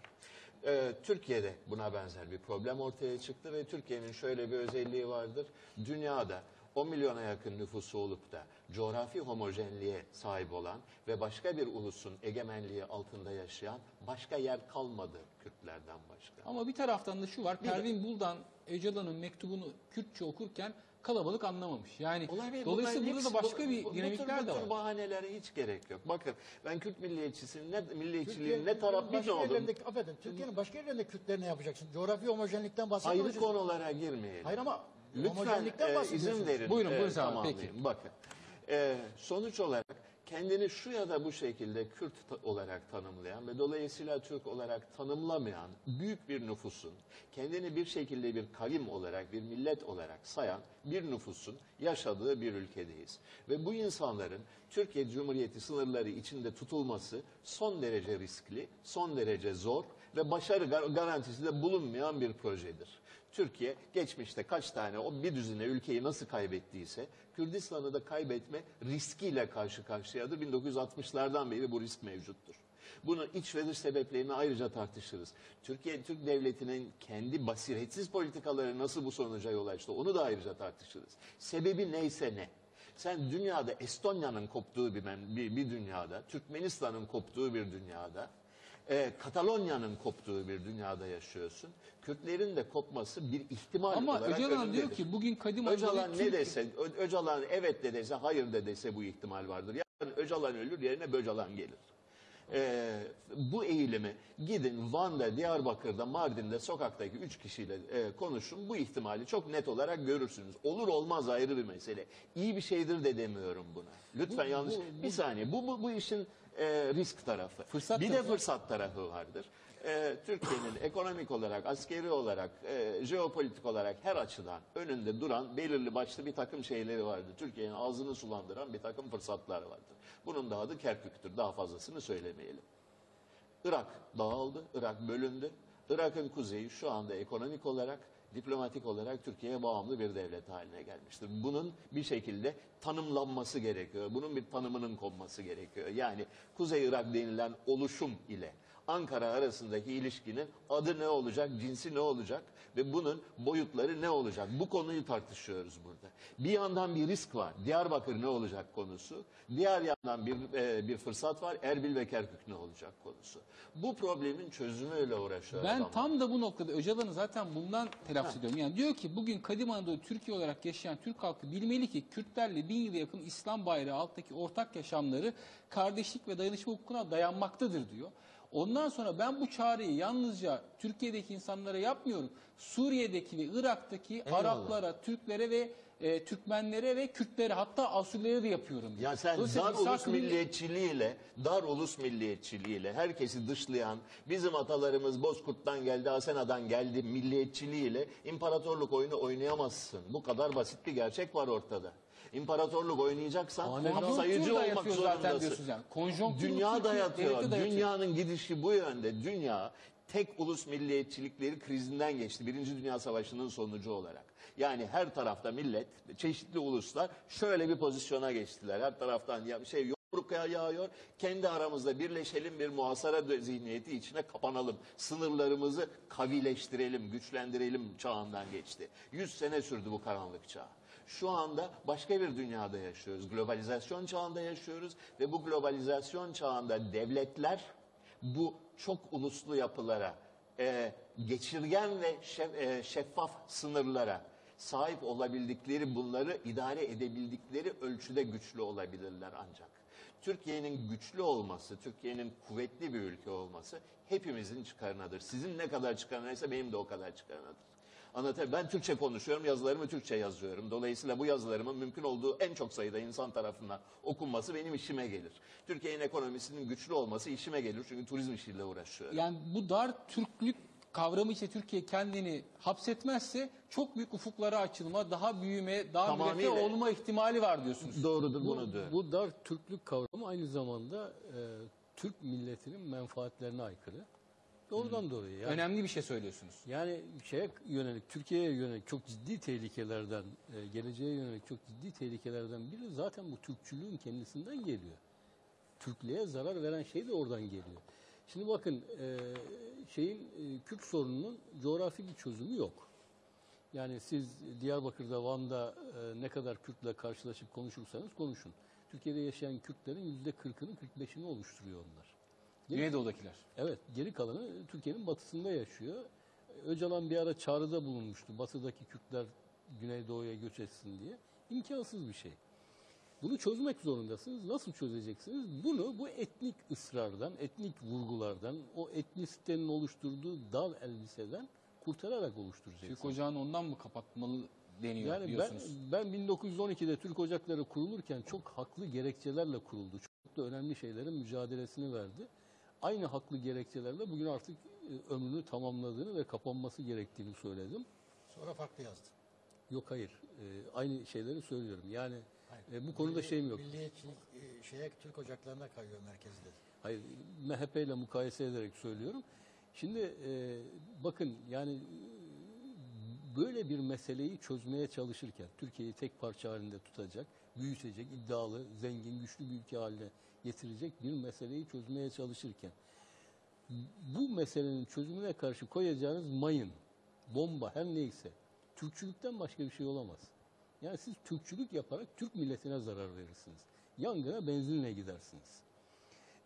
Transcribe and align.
Ee, 0.66 0.94
Türkiye'de 1.04 1.54
buna 1.68 1.94
benzer 1.94 2.32
bir 2.32 2.38
problem 2.38 2.82
ortaya 2.82 3.20
çıktı 3.20 3.54
ve 3.54 3.64
Türkiye'nin 3.64 4.12
şöyle 4.12 4.52
bir 4.52 4.58
özelliği 4.58 5.08
vardır. 5.08 5.46
Dünyada 5.86 6.44
10 6.76 6.88
milyona 6.88 7.22
yakın 7.22 7.60
nüfusu 7.60 7.98
olup 7.98 8.32
da 8.32 8.44
coğrafi 8.72 9.20
homojenliğe 9.20 10.06
sahip 10.12 10.54
olan 10.54 10.80
ve 11.08 11.20
başka 11.22 11.58
bir 11.58 11.68
ulusun 11.68 12.14
egemenliği 12.24 12.86
altında 12.86 13.32
yaşayan 13.32 13.80
başka 14.08 14.38
yer 14.38 14.68
kalmadı 14.68 15.18
Kürtlerden 15.44 15.98
başka. 16.10 16.50
Ama 16.50 16.68
bir 16.68 16.74
taraftan 16.74 17.22
da 17.22 17.28
şu 17.28 17.44
var. 17.44 17.60
Pervin 17.62 18.04
Buldan 18.04 18.38
Öcalan'ın 18.68 19.16
mektubunu 19.16 19.68
Kürtçe 19.92 20.26
okurken 20.26 20.74
kalabalık 21.04 21.44
anlamamış. 21.44 22.00
Yani 22.00 22.28
Olabilir. 22.32 22.66
dolayısıyla 22.66 23.02
Bunların 23.02 23.24
burada 23.24 23.34
da 23.34 23.38
hepsi- 23.38 23.44
başka 23.44 23.64
bu- 23.66 23.70
bir 23.70 23.84
bu- 23.86 23.90
bu 23.90 23.94
dinamikler 23.96 24.40
tür, 24.40 24.48
de 24.48 24.52
Bu 24.52 24.56
tür 24.56 24.62
var. 24.62 24.70
bahanelere 24.70 25.36
hiç 25.40 25.54
gerek 25.54 25.90
yok. 25.90 26.02
Bakın 26.06 26.34
ben 26.66 26.80
Kürt 26.80 27.00
milliyetçisinin 27.00 27.72
ne, 27.72 27.82
milliyetçiliğin 27.96 28.66
ne 28.66 28.80
taraflı 28.80 29.14
başka 29.14 29.34
oldum. 29.34 29.42
yerlerindeki, 29.44 29.86
affedin, 29.86 30.16
Türkiye'nin 30.24 30.56
başka 30.56 30.78
yerlerinde 30.78 31.04
Kürtler 31.04 31.42
ne 31.42 31.46
yapacaksın? 31.46 31.88
Coğrafi 31.94 32.28
homojenlikten 32.28 32.84
Ayrı 32.84 32.92
bahsediyoruz. 32.92 33.40
konulara 33.40 33.92
girmeyelim. 33.92 34.44
Hayır 34.46 34.58
ama 34.58 34.80
Lütfen 35.16 35.30
homojenlikten 35.30 35.90
e, 35.92 35.96
bahsediyorsunuz. 35.96 36.36
izin 36.38 36.48
verin. 36.48 36.70
Buyurun, 36.70 36.92
e, 36.92 36.96
buyurun 36.98 37.10
Sami, 37.14 37.30
tamamlayayım. 37.30 37.62
peki. 37.72 37.84
Bakın 37.84 38.10
e, 38.70 38.96
sonuç 39.18 39.60
olarak 39.60 39.86
kendini 40.32 40.70
şu 40.70 40.92
ya 40.92 41.10
da 41.10 41.26
bu 41.26 41.32
şekilde 41.32 41.88
Kürt 41.88 42.14
olarak 42.44 42.92
tanımlayan 42.92 43.48
ve 43.48 43.58
dolayısıyla 43.58 44.20
Türk 44.20 44.48
olarak 44.48 44.98
tanımlamayan 44.98 45.70
büyük 45.88 46.30
bir 46.30 46.48
nüfusun 46.48 46.92
kendini 47.36 47.76
bir 47.76 47.86
şekilde 47.86 48.36
bir 48.36 48.46
kavim 48.54 48.90
olarak, 48.90 49.34
bir 49.34 49.42
millet 49.42 49.84
olarak 49.84 50.20
sayan 50.24 50.62
bir 50.86 51.12
nüfusun 51.12 51.56
yaşadığı 51.80 52.42
bir 52.42 52.54
ülkedeyiz. 52.54 53.20
Ve 53.50 53.66
bu 53.66 53.74
insanların 53.74 54.42
Türkiye 54.70 55.10
Cumhuriyeti 55.10 55.62
sınırları 55.62 56.10
içinde 56.10 56.54
tutulması 56.54 57.22
son 57.44 57.82
derece 57.82 58.20
riskli, 58.20 58.68
son 58.84 59.18
derece 59.18 59.54
zor 59.54 59.84
ve 60.16 60.32
başarı 60.32 60.64
gar- 60.64 60.94
garantisi 60.94 61.46
de 61.46 61.62
bulunmayan 61.62 62.22
bir 62.22 62.34
projedir. 62.34 63.01
Türkiye 63.32 63.76
geçmişte 63.94 64.44
kaç 64.44 64.72
tane 64.72 65.00
o 65.00 65.24
bir 65.24 65.36
düzine 65.36 65.64
ülkeyi 65.64 66.04
nasıl 66.04 66.26
kaybettiyse 66.26 67.08
Kürdistan'ı 67.36 67.94
da 67.94 68.04
kaybetme 68.04 68.62
riskiyle 68.86 69.50
karşı 69.50 69.84
karşıyadır. 69.84 70.42
1960'lardan 70.42 71.52
beri 71.52 71.72
bu 71.72 71.82
risk 71.82 72.04
mevcuttur. 72.04 72.56
Bunun 73.04 73.28
iç 73.34 73.56
ve 73.56 73.68
dış 73.68 73.78
sebeplerini 73.78 74.34
ayrıca 74.34 74.70
tartışırız. 74.70 75.34
Türkiye 75.64 76.04
Türk 76.04 76.26
devletinin 76.26 76.92
kendi 77.00 77.48
basiretsiz 77.48 78.10
politikaları 78.10 78.80
nasıl 78.80 79.06
bu 79.06 79.12
sonuca 79.12 79.52
yol 79.52 79.68
açtı 79.68 79.92
onu 79.92 80.16
da 80.16 80.24
ayrıca 80.24 80.54
tartışırız. 80.54 81.10
Sebebi 81.40 81.92
neyse 81.92 82.36
ne. 82.36 82.50
Sen 82.98 83.32
dünyada 83.32 83.72
Estonya'nın 83.72 84.48
koptuğu 84.48 84.96
bir, 84.96 85.04
bir, 85.36 85.56
bir 85.56 85.70
dünyada, 85.70 86.24
Türkmenistan'ın 86.28 87.06
koptuğu 87.06 87.54
bir 87.54 87.72
dünyada, 87.72 88.30
e, 88.90 89.12
Katalonya'nın 89.20 89.96
koptuğu 90.04 90.48
bir 90.48 90.66
dünyada 90.66 91.08
yaşıyorsun. 91.08 91.70
Kürtlerin 92.02 92.56
de 92.56 92.70
kopması 92.70 93.32
bir 93.32 93.42
ihtimal 93.50 93.98
Ama 93.98 94.12
olarak 94.12 94.40
Öcalan 94.40 94.50
diyor 94.74 94.84
önündedir. 94.84 94.96
ki 94.96 95.12
bugün 95.12 95.36
Kadim 95.36 95.68
Öcalan 95.68 96.12
ne 96.12 96.18
Türk- 96.18 96.34
dese, 96.34 96.68
Ö- 96.78 97.04
Öcalan 97.04 97.42
evet 97.50 97.84
de 97.84 97.94
dese, 97.94 98.16
hayır 98.16 98.54
de 98.54 98.66
dese 98.66 98.96
bu 98.96 99.04
ihtimal 99.04 99.48
vardır. 99.48 99.76
Yani 99.76 100.14
Öcalan 100.18 100.56
ölür 100.56 100.82
yerine 100.82 101.12
Böcalan 101.12 101.56
gelir. 101.56 101.76
Ee, 102.54 103.00
bu 103.52 103.64
eğilimi 103.66 104.16
gidin 104.48 104.94
Van'da, 104.94 105.38
Diyarbakır'da, 105.38 106.06
Mardin'de 106.06 106.60
sokaktaki 106.60 107.18
üç 107.18 107.38
kişiyle 107.40 107.74
e, 107.76 108.12
konuşun. 108.20 108.70
Bu 108.70 108.78
ihtimali 108.78 109.26
çok 109.26 109.50
net 109.50 109.68
olarak 109.68 110.06
görürsünüz. 110.06 110.56
Olur 110.64 110.88
olmaz 110.88 111.30
ayrı 111.30 111.58
bir 111.58 111.64
mesele. 111.64 112.06
İyi 112.36 112.56
bir 112.56 112.62
şeydir 112.62 113.04
de 113.04 113.18
demiyorum 113.18 113.66
buna. 113.76 113.90
Lütfen 114.16 114.46
Bu- 114.46 114.50
yanlış. 114.52 114.76
bu- 114.76 115.04
bir 115.04 115.10
saniye. 115.10 115.52
Bu, 115.52 115.68
bu, 115.68 115.84
bu 115.84 115.92
işin 115.92 116.28
e, 116.58 116.94
risk 116.94 117.26
tarafı. 117.26 117.64
Fırsat 117.64 118.00
bir 118.00 118.10
de 118.10 118.12
tarafı. 118.12 118.30
fırsat 118.30 118.70
tarafı 118.70 119.10
vardır. 119.10 119.46
E, 119.86 120.18
Türkiye'nin 120.26 120.76
ekonomik 120.82 121.32
olarak, 121.32 121.66
askeri 121.66 122.10
olarak, 122.10 122.52
e, 122.64 123.06
jeopolitik 123.06 123.66
olarak 123.66 123.96
her 124.04 124.16
açıdan 124.16 124.62
önünde 124.76 125.22
duran 125.22 125.58
belirli 125.58 125.96
başlı 125.96 126.26
bir 126.26 126.34
takım 126.34 126.64
şeyleri 126.64 127.06
vardır. 127.06 127.34
Türkiye'nin 127.38 127.74
ağzını 127.74 128.16
sulandıran 128.16 128.74
bir 128.74 128.80
takım 128.80 129.10
fırsatlar 129.10 129.62
vardır. 129.62 129.98
Bunun 130.26 130.52
da 130.52 130.58
adı 130.58 130.78
Kerkük'tür. 130.78 131.38
Daha 131.38 131.52
fazlasını 131.52 132.02
söylemeyelim. 132.02 132.64
Irak 133.66 133.86
dağıldı, 134.18 134.64
Irak 134.74 135.08
bölündü. 135.08 135.52
Irak'ın 135.90 136.30
kuzeyi 136.30 136.70
şu 136.70 136.92
anda 136.92 137.16
ekonomik 137.16 137.66
olarak, 137.66 138.00
diplomatik 138.36 138.86
olarak 138.86 139.26
Türkiye'ye 139.26 139.64
bağımlı 139.64 140.00
bir 140.00 140.16
devlet 140.16 140.50
haline 140.50 140.84
gelmiştir. 140.84 141.30
Bunun 141.44 141.74
bir 141.92 142.04
şekilde 142.04 142.56
tanımlanması 142.82 143.60
gerekiyor. 143.60 144.10
Bunun 144.14 144.36
bir 144.36 144.44
tanımının 144.52 144.96
konması 144.96 145.42
gerekiyor. 145.42 145.88
Yani 145.88 146.26
Kuzey 146.58 146.86
Irak 146.86 147.06
denilen 147.14 147.54
oluşum 147.68 148.12
ile 148.30 148.54
Ankara 148.88 149.28
arasındaki 149.28 149.92
ilişkinin 149.94 150.48
adı 150.70 151.00
ne 151.00 151.08
olacak, 151.08 151.50
cinsi 151.62 151.96
ne 151.96 152.00
olacak 152.00 152.44
ve 152.78 152.94
bunun 152.94 153.22
boyutları 153.38 154.02
ne 154.02 154.10
olacak? 154.10 154.50
Bu 154.60 154.70
konuyu 154.70 155.06
tartışıyoruz 155.06 155.80
burada. 155.86 156.14
Bir 156.40 156.50
yandan 156.50 156.96
bir 156.96 157.08
risk 157.08 157.36
var. 157.36 157.54
Diyarbakır 157.66 158.22
ne 158.22 158.28
olacak 158.28 158.66
konusu. 158.76 159.24
Diğer 159.50 159.82
yandan 159.82 160.26
bir 160.26 160.36
e, 160.54 160.88
bir 160.88 160.98
fırsat 160.98 161.42
var. 161.44 161.58
Erbil 161.64 161.96
ve 161.96 162.08
Kerkük 162.08 162.48
ne 162.48 162.56
olacak 162.56 162.94
konusu. 163.04 163.40
Bu 163.76 163.96
problemin 163.96 164.50
çözümüyle 164.50 165.16
uğraşıyor. 165.16 165.64
Ben 165.64 165.76
adamlar. 165.76 165.92
tam 165.92 166.20
da 166.20 166.30
bu 166.32 166.42
noktada 166.42 166.72
Öcalan'ı 166.72 167.14
zaten 167.14 167.56
bundan 167.56 167.90
telaffuz 168.08 168.38
ediyorum. 168.38 168.58
Yani 168.60 168.76
diyor 168.76 168.96
ki 168.96 169.16
bugün 169.16 169.40
Kadim 169.40 169.72
Anadolu 169.72 170.00
Türkiye 170.00 170.38
olarak 170.38 170.66
yaşayan 170.66 170.98
Türk 171.04 171.24
halkı 171.24 171.52
bilmeli 171.52 171.90
ki 171.90 172.08
Kürtlerle 172.10 172.70
bin 172.70 172.76
yıla 172.76 172.98
yakın 172.98 173.20
İslam 173.26 173.66
bayrağı 173.66 173.98
alttaki 173.98 174.34
ortak 174.34 174.76
yaşamları 174.76 175.34
kardeşlik 175.70 176.28
ve 176.28 176.38
dayanışma 176.38 176.74
hukukuna 176.74 177.12
dayanmaktadır 177.12 177.90
diyor. 177.92 178.12
Ondan 178.52 178.90
sonra 178.90 179.20
ben 179.20 179.42
bu 179.42 179.50
çağrıyı 179.50 179.96
yalnızca 179.96 180.62
Türkiye'deki 180.80 181.34
insanlara 181.34 181.78
yapmıyorum. 181.78 182.30
Suriye'deki 182.58 183.38
ve 183.38 183.44
Irak'taki 183.44 184.24
Eyvallah. 184.26 184.40
Araplara, 184.40 185.02
Türklere 185.02 185.50
ve 185.50 185.72
e, 186.02 186.26
Türkmenlere 186.26 186.96
ve 186.96 187.08
Kürtlere 187.08 187.54
hatta 187.54 187.92
Asurilere 187.92 188.44
de 188.44 188.48
yapıyorum. 188.48 188.94
Ya 189.00 189.16
sen 189.16 189.40
dar 189.40 189.74
ulus 189.74 190.08
milliyetçiliğiyle, 190.08 191.18
dar 191.46 191.64
ulus 191.64 191.98
milliyetçiliğiyle, 191.98 192.94
herkesi 192.94 193.48
dışlayan, 193.48 193.98
bizim 194.30 194.56
atalarımız 194.56 195.24
Bozkurt'tan 195.24 195.84
geldi, 195.84 196.10
Asena'dan 196.10 196.70
geldi 196.70 197.04
milliyetçiliğiyle 197.04 198.08
imparatorluk 198.26 198.94
oyunu 198.94 199.22
oynayamazsın. 199.22 200.02
Bu 200.14 200.24
kadar 200.24 200.56
basit 200.56 200.88
bir 200.88 200.92
gerçek 200.92 201.36
var 201.36 201.48
ortada. 201.48 201.92
İmparatorluk 202.34 203.00
oynayacaksan 203.00 203.84
kapsayıcı 203.84 204.50
Konjonktür 204.54 204.72
olmak 204.72 204.86
zaten 204.86 204.96
zorundasın. 204.96 205.40
diyorsunuz 205.42 205.70
yani. 205.70 205.82
Konjonktür 205.90 206.50
Dünya 206.50 206.84
dayatıyor. 206.84 207.30
dayatıyor. 207.38 207.66
Dünyanın 207.66 208.16
gidişi 208.16 208.64
bu 208.64 208.74
yönde. 208.74 209.24
Dünya 209.24 209.72
tek 210.08 210.28
ulus 210.40 210.68
milliyetçilikleri 210.68 211.60
krizinden 211.60 212.18
geçti. 212.18 212.48
Birinci 212.48 212.78
Dünya 212.82 213.00
Savaşı'nın 213.00 213.50
sonucu 213.50 213.92
olarak. 213.92 214.26
Yani 214.58 214.88
her 214.92 215.16
tarafta 215.16 215.52
millet, 215.52 215.88
çeşitli 216.18 216.60
uluslar 216.60 217.10
şöyle 217.30 217.70
bir 217.70 217.76
pozisyona 217.76 218.32
geçtiler. 218.32 218.80
Her 218.80 219.00
taraftan 219.00 219.46
ya 219.46 219.66
şey 219.66 219.82
yumruk 219.82 220.32
yağıyor. 220.32 220.90
Kendi 221.18 221.50
aramızda 221.50 222.00
birleşelim 222.00 222.60
bir 222.60 222.70
muhasara 222.70 223.22
zihniyeti 223.22 223.96
içine 223.98 224.22
kapanalım. 224.22 224.76
Sınırlarımızı 224.98 225.90
kavileştirelim, 226.10 227.12
güçlendirelim 227.12 227.98
çağından 227.98 228.52
geçti. 228.52 228.90
Yüz 229.12 229.34
sene 229.38 229.62
sürdü 229.62 229.92
bu 229.92 230.04
karanlık 230.04 230.50
çağ. 230.50 230.68
Şu 231.08 231.30
anda 231.30 231.70
başka 231.88 232.22
bir 232.22 232.38
dünyada 232.38 232.78
yaşıyoruz. 232.78 233.30
Globalizasyon 233.30 234.06
çağında 234.06 234.42
yaşıyoruz 234.42 234.94
ve 235.20 235.32
bu 235.32 235.44
globalizasyon 235.44 236.34
çağında 236.34 236.94
devletler 236.94 237.64
bu 238.22 238.54
çok 238.78 238.98
uluslu 239.12 239.56
yapılara, 239.56 240.16
e, 240.60 240.94
geçirgen 241.28 242.02
ve 242.02 242.16
şef- 242.16 242.56
e, 242.58 242.84
şeffaf 242.84 243.32
sınırlara 243.48 244.22
sahip 244.58 245.04
olabildikleri, 245.04 245.96
bunları 245.96 246.38
idare 246.46 246.86
edebildikleri 246.86 247.74
ölçüde 247.82 248.24
güçlü 248.24 248.62
olabilirler 248.62 249.32
ancak. 249.38 249.70
Türkiye'nin 250.22 250.90
güçlü 250.90 251.22
olması, 251.22 251.78
Türkiye'nin 251.78 252.34
kuvvetli 252.48 252.94
bir 252.94 253.00
ülke 253.00 253.30
olması 253.30 253.80
hepimizin 254.10 254.64
çıkarınadır. 254.64 255.20
Sizin 255.20 255.58
ne 255.58 255.68
kadar 255.68 255.98
çıkarınaysa 255.98 256.52
benim 256.52 256.72
de 256.72 256.78
o 256.78 256.88
kadar 256.88 257.16
çıkarınadır. 257.16 257.71
Anlatabiliyor 258.16 258.52
Ben 258.64 258.70
Türkçe 258.70 258.96
konuşuyorum, 258.96 259.46
yazılarımı 259.46 259.88
Türkçe 259.88 260.16
yazıyorum. 260.16 260.72
Dolayısıyla 260.72 261.20
bu 261.20 261.26
yazılarımın 261.26 261.78
mümkün 261.78 262.04
olduğu 262.04 262.38
en 262.40 262.54
çok 262.54 262.74
sayıda 262.74 263.00
insan 263.00 263.32
tarafından 263.32 263.80
okunması 264.04 264.56
benim 264.56 264.74
işime 264.74 265.08
gelir. 265.08 265.32
Türkiye'nin 265.68 266.00
ekonomisinin 266.04 266.70
güçlü 266.70 266.94
olması 266.94 267.30
işime 267.30 267.62
gelir 267.62 267.86
çünkü 267.90 268.06
turizm 268.06 268.34
işiyle 268.34 268.64
uğraşıyorum. 268.64 269.18
Yani 269.18 269.38
bu 269.56 269.70
dar 269.70 270.08
Türklük 270.08 270.56
kavramı 270.94 271.32
içinde 271.32 271.50
Türkiye 271.52 271.86
kendini 271.86 272.44
hapsetmezse 272.60 273.50
çok 273.70 273.96
büyük 273.96 274.14
ufuklara 274.14 274.58
açılma, 274.60 275.12
daha 275.12 275.42
büyüme, 275.42 275.94
daha 275.94 276.08
Tamamıyla. 276.08 276.52
olma 276.52 276.90
ihtimali 276.90 277.42
var 277.42 277.66
diyorsunuz. 277.66 278.04
Doğrudur 278.04 278.42
Bu, 278.42 278.46
bunu 278.48 278.74
diyorum. 278.74 278.90
bu 278.94 279.12
dar 279.12 279.30
Türklük 279.44 279.86
kavramı 279.86 280.28
aynı 280.28 280.48
zamanda 280.48 281.14
e, 281.28 281.40
Türk 281.96 282.22
milletinin 282.24 282.82
menfaatlerine 282.82 283.62
aykırı. 283.64 284.06
Doğrudan 284.72 285.12
doğruya. 285.12 285.38
Yani, 285.40 285.54
Önemli 285.54 285.84
bir 285.84 285.88
şey 285.88 286.04
söylüyorsunuz. 286.04 286.56
yani 286.68 287.02
şeye 287.24 287.50
yönelik, 287.68 288.10
Türkiye'ye 288.10 288.52
yönelik 288.52 288.88
çok 288.88 289.06
ciddi 289.08 289.40
tehlikelerden, 289.40 290.24
e, 290.56 290.68
geleceğe 290.68 291.16
yönelik 291.16 291.48
çok 291.48 291.60
ciddi 291.68 291.92
tehlikelerden 291.92 292.72
biri 292.72 292.94
zaten 292.96 293.32
bu 293.32 293.38
Türkçülüğün 293.42 293.98
kendisinden 293.98 294.58
geliyor. 294.58 294.98
Türklüğe 295.80 296.26
zarar 296.26 296.64
veren 296.64 296.84
şey 296.84 297.08
de 297.08 297.14
oradan 297.14 297.42
geliyor. 297.42 297.82
Şimdi 298.28 298.48
bakın 298.48 298.84
e, 299.00 299.18
şeyin 299.90 300.20
e, 300.20 300.60
Kürt 300.66 300.84
sorununun 300.84 301.38
coğrafi 301.62 302.08
bir 302.08 302.14
çözümü 302.14 302.58
yok. 302.58 302.88
Yani 303.74 304.00
siz 304.00 304.28
Diyarbakır'da, 304.62 305.24
Van'da 305.24 305.76
ne 306.20 306.30
kadar 306.30 306.64
Kürt'le 306.64 306.98
karşılaşıp 306.98 307.54
konuşursanız 307.54 308.14
konuşun. 308.18 308.54
Türkiye'de 308.92 309.20
yaşayan 309.20 309.60
Kürtlerin 309.60 310.00
yüzde 310.00 310.30
40'ını 310.30 310.76
45'ini 310.98 311.26
oluşturuyor 311.26 311.80
onlar. 311.80 312.21
Güneydoğu'dakiler. 312.76 313.34
Evet, 313.58 313.80
geri 313.96 314.12
kalanı 314.12 314.48
Türkiye'nin 314.68 315.08
batısında 315.08 315.52
yaşıyor. 315.52 316.04
Öcalan 316.66 317.10
bir 317.10 317.18
ara 317.18 317.38
çağrıda 317.38 317.86
bulunmuştu. 317.86 318.38
Batıdaki 318.40 318.86
Kürtler 318.86 319.26
Güneydoğu'ya 319.82 320.36
göç 320.36 320.60
etsin 320.60 321.00
diye. 321.00 321.18
İmkansız 321.50 322.08
bir 322.08 322.14
şey. 322.14 322.32
Bunu 323.22 323.38
çözmek 323.38 323.82
zorundasınız. 323.82 324.46
Nasıl 324.46 324.72
çözeceksiniz? 324.72 325.64
Bunu 325.64 326.00
bu 326.00 326.10
etnik 326.10 326.56
ısrardan, 326.72 327.34
etnik 327.40 327.84
vurgulardan, 327.84 328.56
o 328.76 328.90
etnisitenin 328.90 329.68
oluşturduğu 329.68 330.38
dal 330.54 330.74
elbiseden 330.82 331.50
kurtararak 331.86 332.38
oluşturacaksınız. 332.38 332.96
Türk 332.96 333.06
Ocağı'nı 333.06 333.40
ondan 333.40 333.66
mı 333.66 333.78
kapatmalı 333.78 334.42
deniyor 334.84 335.14
Yani 335.14 335.22
ben, 335.22 335.28
diyorsunuz. 335.28 335.92
ben 335.92 336.08
1912'de 336.08 336.96
Türk 336.96 337.20
Ocakları 337.20 337.64
kurulurken 337.64 338.22
çok 338.22 338.50
haklı 338.50 338.86
gerekçelerle 338.86 339.60
kuruldu. 339.60 340.00
Çok 340.00 340.38
da 340.38 340.42
önemli 340.42 340.76
şeylerin 340.76 341.14
mücadelesini 341.14 341.94
verdi. 341.94 342.28
Aynı 342.82 343.06
haklı 343.06 343.38
gerekçelerle 343.38 344.00
bugün 344.12 344.26
artık 344.26 344.56
e, 344.90 345.14
ömrünü 345.14 345.46
tamamladığını 345.46 346.18
ve 346.18 346.24
kapanması 346.24 346.82
gerektiğini 346.82 347.34
söyledim. 347.34 347.86
Sonra 348.36 348.54
farklı 348.54 348.84
yazdı. 348.84 349.08
Yok 349.72 349.92
hayır. 349.92 350.10
E, 350.10 350.46
aynı 350.74 351.06
şeyleri 351.06 351.42
söylüyorum. 351.42 351.84
Yani 351.90 352.16
e, 352.74 352.88
bu 352.88 352.96
konuda 352.96 353.20
Milli- 353.20 353.24
şeyim 353.30 353.50
yok. 353.50 353.60
Milliyetçilik 353.60 354.16
e, 354.42 354.64
şeye 354.64 354.92
Türk 355.02 355.18
ocaklarına 355.18 355.68
kayıyor 355.68 356.02
merkezde. 356.02 356.50
Hayır, 356.84 357.02
MHP 357.46 357.76
ile 357.76 357.94
mukayese 357.94 358.44
ederek 358.46 358.78
söylüyorum. 358.78 359.24
Şimdi 359.74 360.00
e, 360.26 360.62
bakın 361.04 361.36
yani 361.50 361.80
böyle 363.38 363.70
bir 363.70 363.80
meseleyi 363.80 364.38
çözmeye 364.38 364.88
çalışırken 364.88 365.48
Türkiye'yi 365.58 365.94
tek 365.94 366.20
parça 366.20 366.52
halinde 366.52 366.80
tutacak, 366.80 367.28
büyütecek, 367.58 368.08
iddialı, 368.14 368.64
zengin, 368.82 369.22
güçlü 369.22 369.50
bir 369.50 369.60
ülke 369.60 369.78
haline 369.78 370.10
getirecek 370.44 371.04
bir 371.04 371.24
meseleyi 371.24 371.68
çözmeye 371.68 372.10
çalışırken 372.10 372.72
bu 374.16 374.30
meselenin 374.30 374.86
çözümüne 374.86 375.34
karşı 375.34 375.68
koyacağınız 375.68 376.30
mayın, 376.32 376.72
bomba 377.28 377.76
her 377.76 377.86
neyse 377.86 378.32
Türkçülükten 378.76 379.40
başka 379.40 379.64
bir 379.64 379.72
şey 379.72 379.88
olamaz. 379.88 380.20
Yani 380.82 380.98
siz 380.98 381.14
Türkçülük 381.26 381.74
yaparak 381.74 382.18
Türk 382.18 382.36
milletine 382.36 382.80
zarar 382.80 383.18
verirsiniz. 383.18 383.60
Yangına 383.98 384.48
benzinle 384.48 384.94
gidersiniz. 384.94 385.62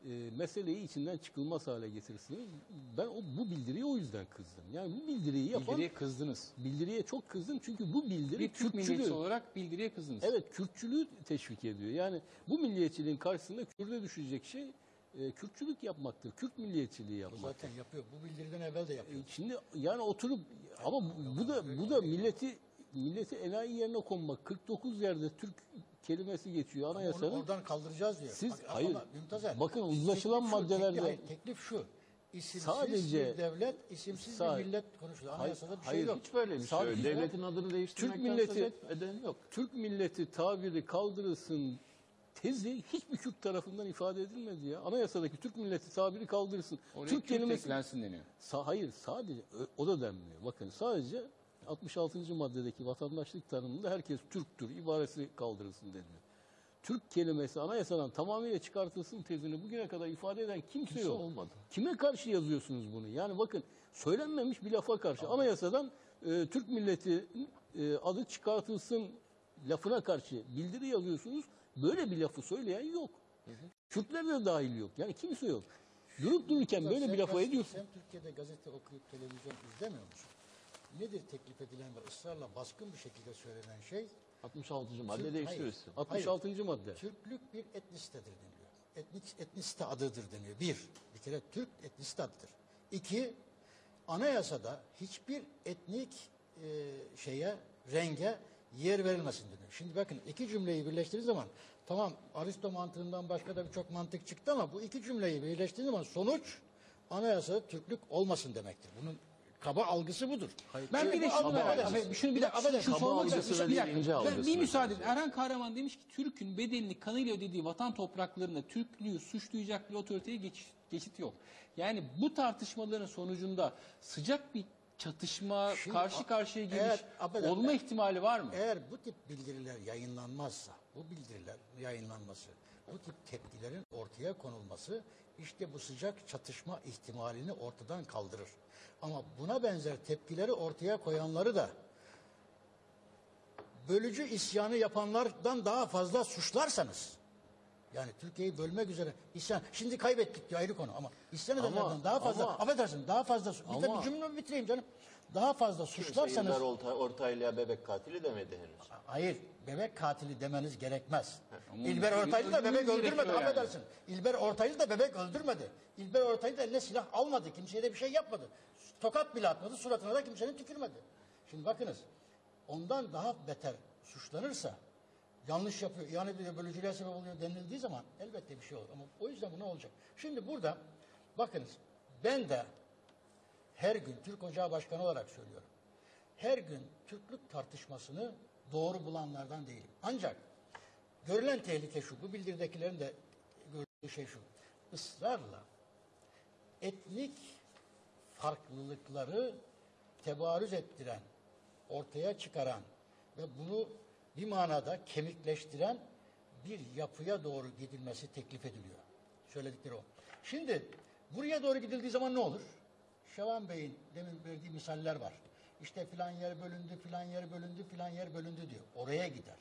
E, 0.05 0.29
meseleyi 0.37 0.85
içinden 0.85 1.17
çıkılmaz 1.17 1.67
hale 1.67 1.89
getirirsiniz. 1.89 2.49
Ben 2.97 3.07
o, 3.07 3.21
bu 3.37 3.45
bildiriye 3.51 3.85
o 3.85 3.97
yüzden 3.97 4.25
kızdım. 4.25 4.63
Yani 4.73 4.93
bu 4.95 5.07
bildiriyi 5.07 5.49
yapan... 5.49 5.67
Bildiriye 5.67 5.93
kızdınız. 5.93 6.51
Bildiriye 6.57 7.03
çok 7.03 7.29
kızdım 7.29 7.59
çünkü 7.63 7.93
bu 7.93 8.03
bildiri 8.03 8.39
Bir 8.39 8.53
Türk 8.53 8.73
milliyetçisi 8.73 9.13
olarak 9.13 9.55
bildiriye 9.55 9.89
kızdınız. 9.89 10.23
Evet 10.23 10.43
Kürtçülüğü 10.51 11.07
teşvik 11.25 11.63
ediyor. 11.63 11.91
Yani 11.91 12.21
bu 12.49 12.59
milliyetçiliğin 12.59 13.17
karşısında 13.17 13.65
Kürt'e 13.65 14.01
düşecek 14.03 14.45
şey 14.45 14.71
e, 15.19 15.31
Kürtçülük 15.31 15.83
yapmaktır. 15.83 16.31
Kürt 16.31 16.57
milliyetçiliği 16.57 17.19
yapmaktır. 17.19 17.47
zaten 17.47 17.69
yapıyor. 17.77 18.03
Bu 18.11 18.25
bildiriden 18.25 18.61
evvel 18.61 18.87
de 18.87 18.93
yapıyor. 18.93 19.19
E, 19.19 19.23
Şimdi 19.27 19.57
yani 19.75 20.01
oturup 20.01 20.39
ama 20.83 21.01
bu, 21.01 21.39
bu 21.39 21.47
da 21.47 21.63
bu 21.77 21.89
da 21.89 22.01
milleti 22.01 22.57
milleti 22.93 23.35
enayi 23.35 23.75
yerine 23.75 24.01
konmak. 24.01 24.45
49 24.45 25.01
yerde 25.01 25.29
Türk 25.37 25.53
kelimesi 26.09 26.53
geçiyor 26.53 26.89
Onu 26.89 26.97
anayasanın. 26.97 27.31
oradan 27.31 27.63
kaldıracağız 27.63 28.21
diyor. 28.21 28.33
Siz- 28.33 28.51
Bak, 28.51 28.59
hayır. 28.67 28.89
ama 28.89 29.05
Mümtazer, 29.13 29.59
Bakın 29.59 29.81
uzlaşılan 29.81 30.39
teklif 30.43 30.51
şu, 30.51 30.55
maddelerde- 30.57 30.95
Teklif, 30.95 31.03
hayır, 31.03 31.17
teklif 31.27 31.59
şu. 31.59 31.83
İsimsiz 32.33 32.63
Sadece- 32.63 33.33
bir 33.33 33.37
devlet, 33.37 33.75
isimsiz 33.91 34.39
Sa- 34.39 34.59
bir 34.59 34.65
millet 34.65 34.83
konuşuluyor. 34.99 35.33
Hayır, 35.37 35.41
Anayasada 35.41 35.71
bir 35.71 35.83
şey 35.83 35.93
hayır, 35.93 36.07
yok. 36.07 36.17
Hiç 36.25 36.33
böyle 36.33 36.53
bir 36.53 36.57
şey 36.59 36.67
Sadece- 36.67 37.09
yok. 37.09 37.17
Devletin 37.17 37.41
adını 37.41 37.73
değiştirmekten 37.73 38.21
Türk 38.23 38.31
milleti- 38.31 38.47
söz 38.53 38.57
etmeden 38.57 39.13
yok. 39.23 39.35
Türk 39.51 39.73
milleti 39.73 40.31
tabiri 40.31 40.85
kaldırılsın 40.85 41.79
tezi 42.35 42.83
hiçbir 42.93 43.17
Kürt 43.17 43.41
tarafından 43.41 43.87
ifade 43.87 44.21
edilmedi 44.21 44.65
ya. 44.67 44.81
Anayasadaki 44.81 45.37
Türk 45.37 45.55
milleti 45.57 45.89
tabiri 45.95 46.25
kaldırılsın. 46.25 46.79
Oraya 46.95 47.09
Türk 47.09 47.27
kelimesi 47.27 47.63
eklensin 47.65 48.03
deniyor. 48.03 48.23
Sa- 48.41 48.63
hayır 48.63 48.91
sadece 48.91 49.41
o 49.77 49.87
da 49.87 50.01
denmiyor. 50.01 50.45
Bakın 50.45 50.69
sadece 50.69 51.23
66. 51.67 52.35
maddedeki 52.35 52.85
vatandaşlık 52.85 53.49
tanımında 53.49 53.89
herkes 53.91 54.19
Türktür 54.29 54.69
ibaresi 54.69 55.29
kaldırılsın 55.35 55.87
deniyor. 55.89 56.21
Türk 56.83 57.11
kelimesi 57.11 57.61
anayasadan 57.61 58.09
tamamıyla 58.09 58.59
çıkartılsın 58.59 59.21
tezini 59.21 59.63
bugüne 59.63 59.87
kadar 59.87 60.07
ifade 60.07 60.43
eden 60.43 60.61
kimse, 60.69 60.93
Kimse 60.93 61.07
yok. 61.09 61.19
olmadı. 61.21 61.49
Kime 61.69 61.97
karşı 61.97 62.29
yazıyorsunuz 62.29 62.93
bunu? 62.93 63.07
Yani 63.07 63.39
bakın 63.39 63.63
söylenmemiş 63.93 64.63
bir 64.63 64.71
lafa 64.71 64.97
karşı 64.97 65.27
anayasadan 65.29 65.91
e, 66.25 66.45
Türk 66.51 66.69
milleti 66.69 67.25
e, 67.75 67.95
adı 67.95 68.23
çıkartılsın 68.25 69.07
lafına 69.69 70.01
karşı 70.01 70.43
bildiri 70.55 70.87
yazıyorsunuz. 70.87 71.45
Böyle 71.77 72.11
bir 72.11 72.17
lafı 72.17 72.41
söyleyen 72.41 72.93
yok. 72.93 73.09
Kürtler 73.89 74.25
de 74.27 74.45
dahil 74.45 74.77
yok. 74.77 74.91
Yani 74.97 75.13
kimse 75.13 75.47
yok. 75.47 75.63
Durup 76.21 76.49
dururken 76.49 76.85
böyle 76.89 77.13
bir 77.13 77.17
lafa 77.17 77.41
ediyorsun. 77.41 77.71
Sen 77.73 77.85
Türkiye'de 77.93 78.31
gazete 78.31 78.69
okuyup 78.69 79.11
televizyon 79.11 79.53
izlemiyor 79.75 80.03
musun? 80.05 80.29
Nedir 80.99 81.21
teklif 81.31 81.61
edilen 81.61 81.95
ve 81.95 81.99
ısrarla 82.07 82.47
baskın 82.55 82.93
bir 82.93 82.97
şekilde 82.97 83.33
söylenen 83.33 83.81
şey? 83.89 84.07
66. 84.43 85.03
madde 85.03 85.23
Türk- 85.23 85.33
değiştirirsin. 85.33 85.91
hayır, 85.95 86.27
66. 86.27 86.65
madde. 86.65 86.95
Türklük 86.95 87.53
bir 87.53 87.65
etnisitedir 87.73 88.25
deniliyor. 88.25 88.69
Etnik, 88.95 89.23
etnisite 89.39 89.85
adıdır 89.85 90.31
deniyor. 90.31 90.59
Bir, 90.59 90.77
bir 91.13 91.19
kere 91.19 91.41
Türk 91.51 91.69
etnisite 91.83 92.23
adıdır. 92.23 92.49
İki, 92.91 93.33
anayasada 94.07 94.81
hiçbir 95.01 95.43
etnik 95.65 96.09
e, 96.63 96.91
şeye, 97.17 97.55
renge 97.91 98.39
yer 98.77 99.05
verilmesin 99.05 99.45
deniyor. 99.45 99.71
Şimdi 99.71 99.95
bakın 99.95 100.21
iki 100.27 100.47
cümleyi 100.47 100.85
birleştirdiğiniz 100.85 101.25
zaman 101.25 101.47
tamam 101.85 102.13
Aristo 102.35 102.71
mantığından 102.71 103.29
başka 103.29 103.55
da 103.55 103.65
birçok 103.65 103.91
mantık 103.91 104.27
çıktı 104.27 104.51
ama 104.51 104.73
bu 104.73 104.81
iki 104.81 105.03
cümleyi 105.03 105.43
birleştirdiğiniz 105.43 105.91
zaman 105.91 106.03
sonuç 106.03 106.57
anayasada 107.09 107.67
Türklük 107.67 107.99
olmasın 108.09 108.55
demektir. 108.55 108.91
Bunun 109.01 109.19
kaba 109.65 109.85
algısı 109.85 110.29
budur. 110.29 110.49
Ben 110.93 111.11
bir 111.11 111.21
de 111.21 111.29
şunu 111.29 111.51
merak 111.51 111.79
ediyorum. 111.89 112.15
Şunu 112.15 112.35
bir 112.35 112.41
dakika 112.41 112.81
şunu 112.81 112.95
Kaba 112.95 112.99
sormak 113.05 113.21
algısı 113.25 113.39
istiyorum. 113.39 113.65
da 113.75 113.81
Bir 113.81 113.85
değil, 113.85 113.97
ince 113.97 114.09
Ben- 114.09 114.15
algısı 114.15 114.45
Bir 114.45 114.57
müsaade 114.57 114.93
edin. 114.93 115.03
Erhan 115.03 115.31
Kahraman 115.31 115.75
demiş 115.75 115.95
ki 115.95 116.07
Türk'ün 116.15 116.57
bedelini 116.57 116.99
kanıyla 116.99 117.35
ödediği 117.35 117.65
vatan 117.65 117.93
topraklarında 117.93 118.61
Türklüğü 118.61 119.19
suçlayacak 119.19 119.89
bir 119.89 119.95
otoriteye 119.95 120.37
geç- 120.37 120.65
geçit 120.91 121.19
yok. 121.19 121.33
Yani 121.77 122.03
bu 122.21 122.33
tartışmaların 122.33 123.05
sonucunda 123.05 123.73
sıcak 124.01 124.55
bir 124.55 124.65
çatışma, 124.97 125.75
Şimdi 125.75 125.93
karşı 125.97 126.23
karşıya 126.23 126.65
geliş 126.65 126.81
eğer- 126.81 127.03
affedersin, 127.19 127.49
olma 127.55 127.73
ihtimali 127.73 128.21
var 128.21 128.39
mı? 128.39 128.49
Eğer 128.53 128.77
bu 128.91 128.97
tip 128.97 129.29
bildiriler 129.29 129.79
yayınlanmazsa, 129.85 130.71
bu 130.95 131.09
bildiriler 131.09 131.55
yayınlanması, 131.79 132.49
bu 132.93 132.97
tip 132.97 133.15
tepkilerin 133.31 133.85
ortaya 133.91 134.33
konulması 134.33 135.03
işte 135.39 135.73
bu 135.73 135.79
sıcak 135.79 136.27
çatışma 136.27 136.79
ihtimalini 136.85 137.53
ortadan 137.53 138.03
kaldırır. 138.03 138.49
Ama 139.01 139.21
buna 139.39 139.63
benzer 139.63 139.95
tepkileri 140.07 140.53
ortaya 140.53 140.97
koyanları 140.97 141.55
da 141.55 141.69
bölücü 143.89 144.27
isyanı 144.27 144.75
yapanlardan 144.75 145.65
daha 145.65 145.85
fazla 145.85 146.23
suçlarsanız 146.23 147.13
yani 147.93 148.11
Türkiye'yi 148.21 148.57
bölmek 148.57 148.89
üzere 148.89 149.13
isyan. 149.35 149.61
Şimdi 149.73 149.97
kaybettik 149.97 150.49
diyor 150.49 150.61
ayrı 150.61 150.77
konu 150.77 150.91
ama 150.97 151.11
isyan 151.31 151.57
Ama- 151.57 151.67
edenlerden 151.67 152.03
daha 152.03 152.19
fazla 152.19 152.43
ama- 152.43 152.57
affedersin 152.57 153.07
daha 153.07 153.23
fazla 153.23 153.53
su- 153.53 153.63
bir, 153.63 153.69
Ama- 153.87 153.97
bir 153.99 154.03
cümlemi 154.03 154.37
bitireyim 154.37 154.65
canım. 154.65 154.83
Daha 155.35 155.53
fazla 155.53 155.85
Kimse 155.85 156.03
suçlarsanız 156.03 156.55
İlber 156.55 156.65
Orta, 156.65 156.93
Ortaylı'ya 156.93 157.57
bebek 157.57 157.85
katili 157.85 158.23
demedi 158.23 158.57
henüz. 158.57 158.89
Hayır, 159.05 159.37
bebek 159.67 159.97
katili 159.97 160.39
demeniz 160.39 160.79
gerekmez. 160.79 161.39
Ama 161.71 161.87
İlber 161.87 162.11
Ortaylı 162.11 162.51
da 162.51 162.63
bebek 162.63 162.89
öldürmedi, 162.89 163.27
yani. 163.27 163.37
affedersin. 163.37 163.81
İlber 164.07 164.33
Ortaylı 164.33 164.79
da 164.79 164.89
bebek 164.89 165.15
öldürmedi. 165.15 165.71
İlber 165.97 166.21
Ortaylı 166.21 166.57
da 166.57 166.63
eline 166.63 166.81
silah 166.81 167.05
almadı, 167.13 167.53
kimseye 167.55 167.83
de 167.83 167.93
bir 167.93 167.97
şey 167.97 168.11
yapmadı. 168.11 168.43
Tokat 168.99 169.35
bile 169.35 169.49
atmadı, 169.49 169.77
suratına 169.77 170.13
da 170.13 170.23
kimsenin 170.23 170.57
tükürmedi. 170.57 170.99
Şimdi 171.49 171.65
bakınız, 171.65 171.97
ondan 172.67 173.13
daha 173.13 173.35
beter 173.47 173.73
suçlanırsa, 174.03 174.75
yanlış 175.47 175.81
yapıyor, 175.81 176.09
ihanet 176.09 176.35
ediyor, 176.35 176.57
bölücülüğe 176.57 176.93
sebep 176.93 177.15
oluyor 177.15 177.41
denildiği 177.41 177.79
zaman 177.79 178.03
elbette 178.19 178.61
bir 178.61 178.65
şey 178.65 178.77
olur. 178.77 178.87
Ama 178.93 179.03
o 179.19 179.29
yüzden 179.29 179.51
bu 179.55 179.59
ne 179.59 179.63
olacak? 179.63 179.91
Şimdi 180.17 180.47
burada 180.47 180.77
bakınız, 181.37 181.69
ben 182.23 182.49
de 182.49 182.65
her 183.75 183.95
gün 183.95 184.15
Türk 184.23 184.43
Ocağı 184.43 184.71
Başkanı 184.71 185.03
olarak 185.03 185.29
söylüyorum. 185.29 185.67
Her 186.37 186.57
gün 186.57 186.87
Türklük 187.07 187.49
tartışmasını 187.49 188.31
doğru 188.73 189.05
bulanlardan 189.05 189.67
değilim. 189.67 189.89
Ancak 190.03 190.35
görülen 191.27 191.59
tehlike 191.59 192.01
şu, 192.01 192.21
bu 192.21 192.33
bildiridekilerin 192.33 192.99
de 192.99 193.13
gördüğü 193.73 194.13
şey 194.13 194.25
şu. 194.25 194.39
ısrarla 194.93 195.63
etnik 196.81 197.37
farklılıkları 198.35 199.53
tebarüz 200.25 200.73
ettiren, 200.73 201.19
ortaya 201.89 202.37
çıkaran 202.37 202.81
ve 203.37 203.43
bunu 203.59 203.89
bir 204.37 204.47
manada 204.47 205.05
kemikleştiren 205.05 205.97
bir 206.65 206.79
yapıya 206.95 207.43
doğru 207.43 207.67
gidilmesi 207.79 208.27
teklif 208.33 208.65
ediliyor. 208.65 208.99
Söyledikleri 209.47 209.93
o. 209.93 210.03
Şimdi 210.43 210.85
buraya 211.31 211.63
doğru 211.63 211.79
gidildiği 211.79 212.11
zaman 212.11 212.33
ne 212.33 212.39
olur? 212.39 212.61
Şaban 213.35 213.69
Bey'in 213.69 213.97
demin 214.15 214.39
verdiği 214.45 214.69
misaller 214.69 215.15
var. 215.15 215.33
İşte 215.81 216.05
filan 216.05 216.31
yer 216.31 216.61
bölündü, 216.61 216.99
filan 217.03 217.23
yer 217.23 217.51
bölündü, 217.51 217.83
filan 217.91 218.09
yer 218.09 218.33
bölündü 218.33 218.61
diyor. 218.69 218.81
Oraya 218.95 219.27
gider. 219.27 219.55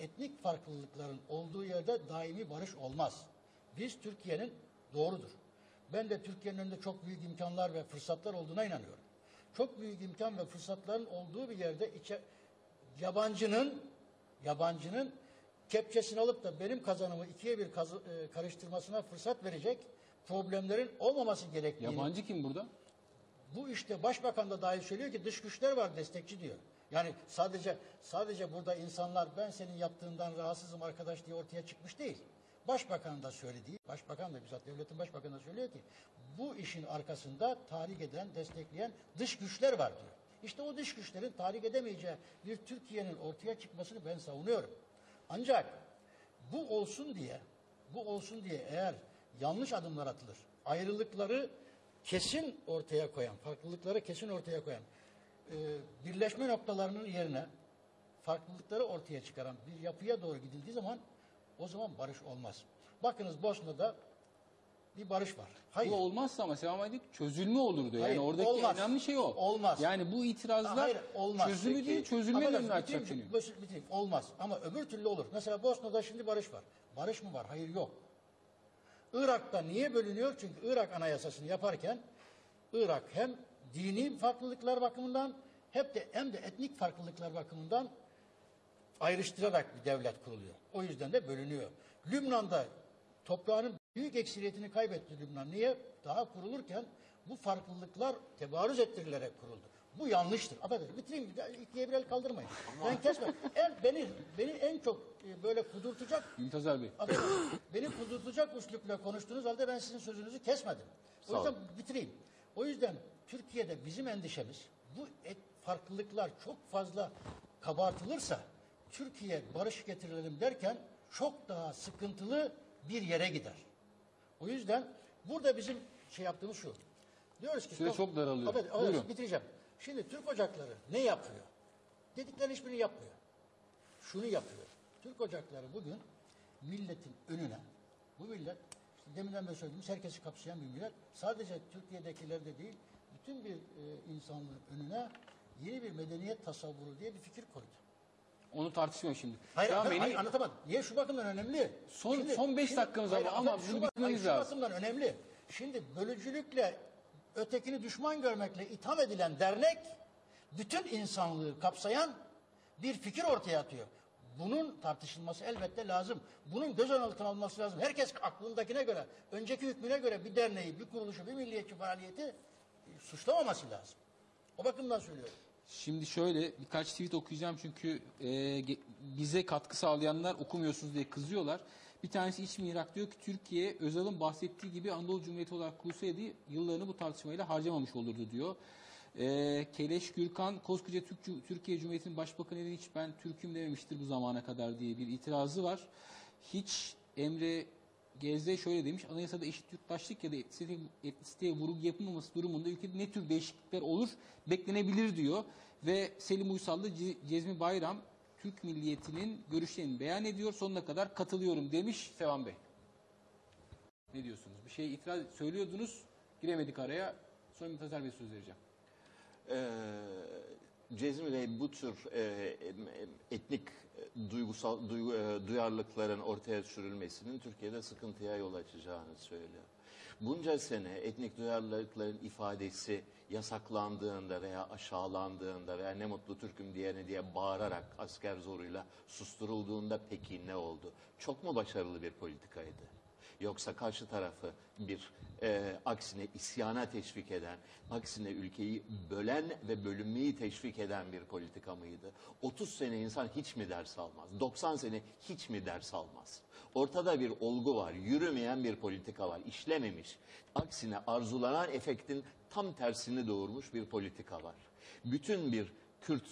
Etnik 0.00 0.42
farklılıkların 0.42 1.20
olduğu 1.28 1.64
yerde 1.64 2.08
daimi 2.08 2.50
barış 2.50 2.74
olmaz. 2.74 3.26
Biz 3.78 4.00
Türkiye'nin 4.02 4.54
doğrudur. 4.94 5.30
Ben 5.92 6.10
de 6.10 6.22
Türkiye'nin 6.22 6.58
önünde 6.58 6.80
çok 6.80 7.06
büyük 7.06 7.24
imkanlar 7.24 7.74
ve 7.74 7.82
fırsatlar 7.84 8.34
olduğuna 8.34 8.64
inanıyorum. 8.64 8.98
Çok 9.56 9.80
büyük 9.80 10.02
imkan 10.02 10.38
ve 10.38 10.44
fırsatların 10.44 11.06
olduğu 11.06 11.50
bir 11.50 11.58
yerde 11.58 11.94
içe, 11.94 12.18
yabancının 13.00 13.82
yabancının 14.44 15.12
kepçesini 15.68 16.20
alıp 16.20 16.44
da 16.44 16.60
benim 16.60 16.82
kazanımı 16.82 17.26
ikiye 17.26 17.58
bir 17.58 17.72
kazı- 17.72 18.02
e, 18.10 18.30
karıştırmasına 18.30 19.02
fırsat 19.02 19.44
verecek 19.44 19.78
problemlerin 20.26 20.90
olmaması 20.98 21.46
gerektiğini 21.46 21.94
Yabancı 21.94 22.26
kim 22.26 22.44
burada? 22.44 22.66
Bu 23.56 23.68
işte 23.68 24.02
başbakan 24.02 24.50
da 24.50 24.62
dahil 24.62 24.80
söylüyor 24.80 25.12
ki 25.12 25.24
dış 25.24 25.40
güçler 25.40 25.72
var 25.72 25.96
destekçi 25.96 26.40
diyor. 26.40 26.56
Yani 26.90 27.12
sadece 27.26 27.76
sadece 28.02 28.52
burada 28.52 28.74
insanlar 28.74 29.28
ben 29.36 29.50
senin 29.50 29.72
yaptığından 29.72 30.36
rahatsızım 30.36 30.82
arkadaş 30.82 31.26
diye 31.26 31.36
ortaya 31.36 31.66
çıkmış 31.66 31.98
değil. 31.98 32.18
Başbakan 32.68 33.22
da 33.22 33.30
söylediği, 33.30 33.78
başbakan 33.88 34.34
da 34.34 34.44
bizzat 34.44 34.66
devletin 34.66 34.98
başbakanı 34.98 35.34
da 35.34 35.40
söylüyor 35.40 35.70
ki 35.70 35.80
bu 36.38 36.56
işin 36.56 36.82
arkasında 36.82 37.58
tahrik 37.68 38.00
eden, 38.00 38.28
destekleyen 38.34 38.92
dış 39.18 39.38
güçler 39.38 39.78
var 39.78 39.92
diyor. 39.92 40.12
İşte 40.42 40.62
o 40.62 40.76
dış 40.76 40.94
güçlerin 40.94 41.32
tahrik 41.32 41.64
edemeyeceği 41.64 42.14
bir 42.46 42.56
Türkiye'nin 42.56 43.16
ortaya 43.16 43.58
çıkmasını 43.58 44.04
ben 44.04 44.18
savunuyorum. 44.18 44.70
Ancak 45.28 45.66
bu 46.52 46.78
olsun 46.78 47.14
diye, 47.14 47.40
bu 47.94 48.08
olsun 48.08 48.44
diye 48.44 48.66
eğer 48.70 48.94
yanlış 49.40 49.72
adımlar 49.72 50.06
atılır, 50.06 50.36
ayrılıkları 50.64 51.50
kesin 52.06 52.60
ortaya 52.66 53.12
koyan, 53.12 53.36
farklılıkları 53.36 54.00
kesin 54.00 54.28
ortaya 54.28 54.64
koyan, 54.64 54.82
e, 55.50 55.54
birleşme 56.04 56.48
noktalarının 56.48 57.06
yerine 57.06 57.46
farklılıkları 58.22 58.84
ortaya 58.84 59.24
çıkaran 59.24 59.56
bir 59.66 59.84
yapıya 59.84 60.22
doğru 60.22 60.38
gidildiği 60.38 60.74
zaman 60.74 60.98
o 61.58 61.68
zaman 61.68 61.90
barış 61.98 62.22
olmaz. 62.22 62.62
Bakınız 63.02 63.42
Bosna'da 63.42 63.94
bir 64.96 65.10
barış 65.10 65.38
var. 65.38 65.48
Hayır. 65.70 65.90
Bu 65.90 65.94
olmazsa 65.94 66.42
ama 66.42 66.56
Selam 66.56 66.92
Bey 66.92 67.00
çözülme 67.12 67.58
olurdu. 67.58 68.02
Hayır, 68.02 68.14
yani 68.14 68.20
oradaki 68.20 68.48
olmaz. 68.48 68.78
önemli 68.78 69.00
şey 69.00 69.18
o. 69.18 69.22
Olmaz. 69.22 69.80
Yani 69.80 70.12
bu 70.12 70.24
itirazlar 70.24 70.78
Hayır, 70.78 70.98
olmaz. 71.14 71.48
çözümü 71.48 71.74
Peki. 71.74 71.86
değil 71.86 72.04
çözülme 72.04 72.46
önünü 72.46 72.72
açacak. 72.72 73.02
Olmaz. 73.90 74.28
Ama 74.38 74.60
öbür 74.60 74.84
türlü 74.84 75.08
olur. 75.08 75.26
Mesela 75.32 75.62
Bosna'da 75.62 76.02
şimdi 76.02 76.26
barış 76.26 76.52
var. 76.52 76.62
Barış 76.96 77.22
mı 77.22 77.32
var? 77.32 77.46
Hayır 77.48 77.74
yok. 77.74 77.90
Irak'ta 79.16 79.62
niye 79.62 79.94
bölünüyor? 79.94 80.34
Çünkü 80.40 80.54
Irak 80.62 80.92
anayasasını 80.92 81.48
yaparken 81.48 81.98
Irak 82.72 83.02
hem 83.12 83.36
dini 83.74 84.18
farklılıklar 84.18 84.80
bakımından 84.80 85.34
hep 85.70 85.94
de 85.94 86.08
hem 86.12 86.32
de 86.32 86.38
etnik 86.38 86.78
farklılıklar 86.78 87.34
bakımından 87.34 87.88
ayrıştırarak 89.00 89.66
bir 89.76 89.84
devlet 89.84 90.24
kuruluyor. 90.24 90.54
O 90.72 90.82
yüzden 90.82 91.12
de 91.12 91.28
bölünüyor. 91.28 91.70
Lübnan'da 92.12 92.64
toprağının 93.24 93.74
büyük 93.96 94.16
eksiliyetini 94.16 94.70
kaybetti 94.70 95.20
Lübnan. 95.20 95.50
Niye? 95.50 95.76
Daha 96.04 96.32
kurulurken 96.32 96.84
bu 97.26 97.36
farklılıklar 97.36 98.16
tebarüz 98.38 98.80
ettirilerek 98.80 99.40
kuruldu. 99.40 99.75
Bu 99.98 100.08
yanlıştır. 100.08 100.58
Affedersin 100.62 100.96
bitireyim. 100.96 101.34
İkiye 101.62 101.88
bir 101.88 101.92
el 101.92 102.08
kaldırmayın. 102.08 102.50
Ben 102.84 103.00
kesme. 103.00 103.34
En, 103.54 103.74
beni, 103.84 104.06
beni 104.38 104.50
en 104.50 104.78
çok 104.78 105.00
e, 105.28 105.42
böyle 105.42 105.62
kudurtacak 105.62 106.38
Mümtazer 106.38 106.82
Bey. 106.82 106.90
Affedersin, 106.98 107.60
beni 107.74 107.86
kudurtacak 107.86 108.56
üslupla 108.56 108.96
konuştuğunuz 109.02 109.44
halde 109.44 109.68
ben 109.68 109.78
sizin 109.78 109.98
sözünüzü 109.98 110.42
kesmedim. 110.42 110.86
O 111.28 111.32
Sağ 111.32 111.38
yüzden 111.38 111.54
bitireyim. 111.78 112.10
O 112.56 112.64
yüzden 112.64 112.94
Türkiye'de 113.26 113.86
bizim 113.86 114.08
endişemiz 114.08 114.60
bu 114.96 115.06
et 115.24 115.36
farklılıklar 115.64 116.30
çok 116.44 116.70
fazla 116.70 117.12
kabartılırsa 117.60 118.40
Türkiye 118.92 119.42
barış 119.54 119.84
getirelim 119.86 120.40
derken 120.40 120.78
çok 121.10 121.48
daha 121.48 121.72
sıkıntılı 121.72 122.52
bir 122.88 123.02
yere 123.02 123.28
gider. 123.28 123.66
O 124.40 124.48
yüzden 124.48 124.84
burada 125.24 125.56
bizim 125.56 125.76
şey 126.10 126.24
yaptığımız 126.24 126.56
şu. 126.56 126.72
Diyoruz 127.40 127.66
ki 127.66 127.74
Süre 127.74 127.92
çok 127.92 128.16
daralıyor. 128.16 128.52
Evet, 128.54 128.64
evet, 128.72 128.82
Buyurun. 128.82 129.08
bitireceğim. 129.08 129.44
Şimdi 129.80 130.08
Türk 130.08 130.28
Ocakları 130.28 130.74
ne 130.90 130.98
yapıyor? 130.98 131.40
Dedikleri 132.16 132.52
hiçbirini 132.52 132.76
yapmıyor. 132.78 133.12
Şunu 134.00 134.26
yapıyor. 134.26 134.66
Türk 135.02 135.20
Ocakları 135.20 135.72
bugün 135.74 135.98
milletin 136.62 137.16
önüne, 137.28 137.58
bu 138.18 138.24
millet, 138.24 138.56
işte 138.96 139.10
deminden 139.16 139.46
beri 139.46 139.56
söylediğimiz 139.56 139.88
herkesi 139.88 140.22
kapsayan 140.22 140.60
bir 140.60 140.66
millet, 140.66 140.92
sadece 141.14 141.58
Türkiye'dekilerde 141.72 142.58
değil, 142.58 142.74
bütün 143.18 143.44
bir 143.44 143.54
e, 143.54 144.14
insanlığın 144.14 144.60
önüne 144.74 145.08
yeni 145.64 145.82
bir 145.82 145.90
medeniyet 145.90 146.44
tasavvuru 146.44 146.98
diye 147.00 147.14
bir 147.14 147.18
fikir 147.20 147.44
koydu. 147.54 147.66
Onu 148.52 148.72
tartışmıyorum 148.72 149.20
şimdi. 149.20 149.36
Hayır, 149.54 149.72
Ya 149.72 149.84
beni- 149.90 149.98
hayır, 149.98 150.14
anlatamadım. 150.14 150.54
Niye 150.66 150.82
şu 150.82 150.96
bakımdan 150.96 151.26
önemli? 151.26 151.72
Son- 151.88 152.22
son 152.22 152.56
beş 152.56 152.76
dakikamız 152.76 153.12
var 153.12 153.22
ama 153.32 153.58
bunu 153.72 153.90
hayır, 154.00 154.24
lazım. 154.24 154.58
Şu 154.58 154.60
bakımdan 154.60 154.72
önemli. 154.72 155.16
Şimdi 155.50 155.82
bölücülükle 155.96 156.76
ötekini 157.36 157.82
düşman 157.82 158.22
görmekle 158.22 158.68
itham 158.68 159.00
edilen 159.00 159.40
dernek 159.40 159.78
bütün 160.58 160.84
insanlığı 160.84 161.60
kapsayan 161.60 162.14
bir 162.78 162.94
fikir 162.94 163.24
ortaya 163.24 163.60
atıyor. 163.60 163.86
Bunun 164.38 164.80
tartışılması 164.80 165.44
elbette 165.44 165.88
lazım. 165.88 166.20
Bunun 166.46 166.76
göz 166.76 166.90
altına 166.90 167.28
alınması 167.28 167.60
lazım. 167.60 167.80
Herkes 167.80 168.12
aklındakine 168.22 168.82
göre, 168.82 169.06
önceki 169.32 169.66
hükmüne 169.66 169.98
göre 169.98 170.24
bir 170.24 170.36
derneği, 170.36 170.80
bir 170.80 170.84
kuruluşu, 170.84 171.26
bir 171.26 171.32
milliyetçi 171.32 171.74
faaliyeti 171.74 172.22
e, 172.22 172.34
suçlamaması 172.98 173.70
lazım. 173.70 173.94
O 174.58 174.64
bakımdan 174.64 174.98
söylüyorum. 174.98 175.34
Şimdi 175.68 176.06
şöyle 176.06 176.58
birkaç 176.58 176.92
tweet 176.92 177.14
okuyacağım 177.14 177.58
çünkü 177.62 178.02
e, 178.20 178.62
bize 179.00 179.46
katkı 179.46 179.76
sağlayanlar 179.76 180.34
okumuyorsunuz 180.34 180.94
diye 180.94 181.10
kızıyorlar. 181.10 181.60
Bir 182.02 182.08
tanesi 182.08 182.42
İç 182.42 182.58
Mirak 182.58 182.94
diyor 182.94 183.06
ki 183.06 183.16
Türkiye 183.24 183.76
Özal'ın 183.80 184.20
bahsettiği 184.20 184.72
gibi 184.72 184.92
Anadolu 184.92 185.22
Cumhuriyeti 185.22 185.54
olarak 185.54 185.78
kurulsaydı 185.78 186.20
yıllarını 186.50 186.88
bu 186.88 186.96
tartışmayla 186.96 187.48
harcamamış 187.48 187.96
olurdu 187.96 188.30
diyor. 188.32 188.56
E, 189.18 189.66
Keleş 189.76 190.12
Gürkan 190.12 190.58
koskoca 190.62 191.00
Türk, 191.04 191.48
Türkiye 191.48 191.78
Cumhuriyeti'nin 191.78 192.16
başbakanı 192.16 192.58
hiç 192.58 192.88
ben 192.94 193.10
Türk'üm 193.22 193.54
dememiştir 193.54 194.00
bu 194.00 194.04
zamana 194.04 194.44
kadar 194.44 194.78
diye 194.78 194.98
bir 194.98 195.08
itirazı 195.08 195.62
var. 195.64 195.80
Hiç 196.54 196.94
Emre 197.16 197.66
Gezde 198.20 198.56
şöyle 198.56 198.84
demiş, 198.84 199.04
anayasada 199.12 199.46
eşit 199.46 199.72
yurttaşlık 199.72 200.24
ya 200.24 200.32
da 200.32 200.36
etnisite- 200.36 200.78
etnisiteye 201.04 201.52
vurgu 201.52 201.86
yapılmaması 201.86 202.34
durumunda 202.34 202.68
ülkede 202.68 202.98
ne 202.98 203.10
tür 203.10 203.28
değişiklikler 203.28 203.82
olur 203.82 204.08
beklenebilir 204.46 205.16
diyor. 205.16 205.44
Ve 205.86 206.10
Selim 206.18 206.50
Uysal 206.50 206.82
da 206.82 206.88
Ce- 206.88 207.14
Cezmi 207.28 207.60
Bayram 207.60 207.96
Türk 208.42 208.64
milliyetinin 208.64 209.40
görüşlerini 209.50 210.00
beyan 210.00 210.24
ediyor. 210.24 210.52
Sonuna 210.52 210.84
kadar 210.84 211.14
katılıyorum 211.14 211.72
demiş 211.72 212.10
Sevan 212.18 212.46
Bey. 212.46 212.54
Ne 214.14 214.24
diyorsunuz? 214.24 214.56
Bir 214.64 214.70
şey 214.70 214.94
itiraz 214.94 215.26
söylüyordunuz, 215.38 216.02
giremedik 216.42 216.78
araya. 216.78 217.16
Sonra 217.58 217.70
Mümtazer 217.70 218.04
Bey 218.04 218.10
söz 218.18 218.32
vereceğim. 218.32 218.60
Ee, 219.50 219.56
Cezmi 220.94 221.32
Bey 221.32 221.60
bu 221.60 221.70
tür 221.70 222.12
e, 222.12 222.20
e, 222.20 222.74
etnik 223.30 223.68
e, 223.68 224.30
duygusal 224.30 224.88
duygu, 224.88 225.14
e, 225.14 225.48
duyarlılıkların 225.48 226.20
ortaya 226.20 226.62
sürülmesinin 226.62 227.38
Türkiye'de 227.38 227.82
sıkıntıya 227.82 228.36
yol 228.36 228.54
açacağını 228.54 229.16
söylüyor. 229.18 229.64
Bunca 230.20 230.58
sene 230.58 230.92
etnik 230.92 231.38
duyarlılıkların 231.38 232.18
ifadesi 232.18 233.04
yasaklandığında 233.30 234.42
veya 234.42 234.68
aşağılandığında 234.68 235.78
veya 235.78 235.90
ne 235.90 236.06
mutlu 236.06 236.38
Türk'üm 236.38 236.74
diyene 236.74 237.08
diye 237.08 237.34
bağırarak 237.34 237.84
asker 237.98 238.36
zoruyla 238.36 238.86
susturulduğunda 239.06 240.00
peki 240.10 240.46
ne 240.46 240.56
oldu? 240.56 240.92
Çok 241.18 241.44
mu 241.44 241.54
başarılı 241.54 242.02
bir 242.02 242.10
politikaydı? 242.10 242.82
Yoksa 243.40 243.76
karşı 243.76 244.06
tarafı 244.06 244.52
bir 244.78 245.12
e, 245.42 245.76
aksine 245.84 246.26
isyana 246.34 246.90
teşvik 246.90 247.30
eden, 247.30 247.58
aksine 247.90 248.30
ülkeyi 248.30 248.82
bölen 249.10 249.44
ve 249.68 249.84
bölünmeyi 249.84 250.36
teşvik 250.36 250.78
eden 250.78 251.12
bir 251.12 251.24
politika 251.24 251.74
mıydı? 251.74 252.12
30 252.42 252.74
sene 252.74 253.00
insan 253.00 253.28
hiç 253.36 253.56
mi 253.56 253.68
ders 253.68 253.98
almaz? 253.98 254.28
90 254.40 254.76
sene 254.76 255.02
hiç 255.28 255.48
mi 255.48 255.66
ders 255.66 255.94
almaz? 255.94 256.40
Ortada 256.74 257.20
bir 257.20 257.32
olgu 257.40 257.76
var, 257.76 257.92
yürümeyen 257.92 258.64
bir 258.64 258.76
politika 258.76 259.28
var, 259.28 259.40
işlememiş. 259.46 260.16
Aksine 260.54 260.98
arzulanan 261.06 261.72
efektin 261.72 262.24
tam 262.50 262.72
tersini 262.72 263.26
doğurmuş 263.26 263.74
bir 263.74 263.84
politika 263.84 264.42
var. 264.42 264.54
Bütün 265.04 265.52
bir 265.52 265.72
Kürt 266.02 266.22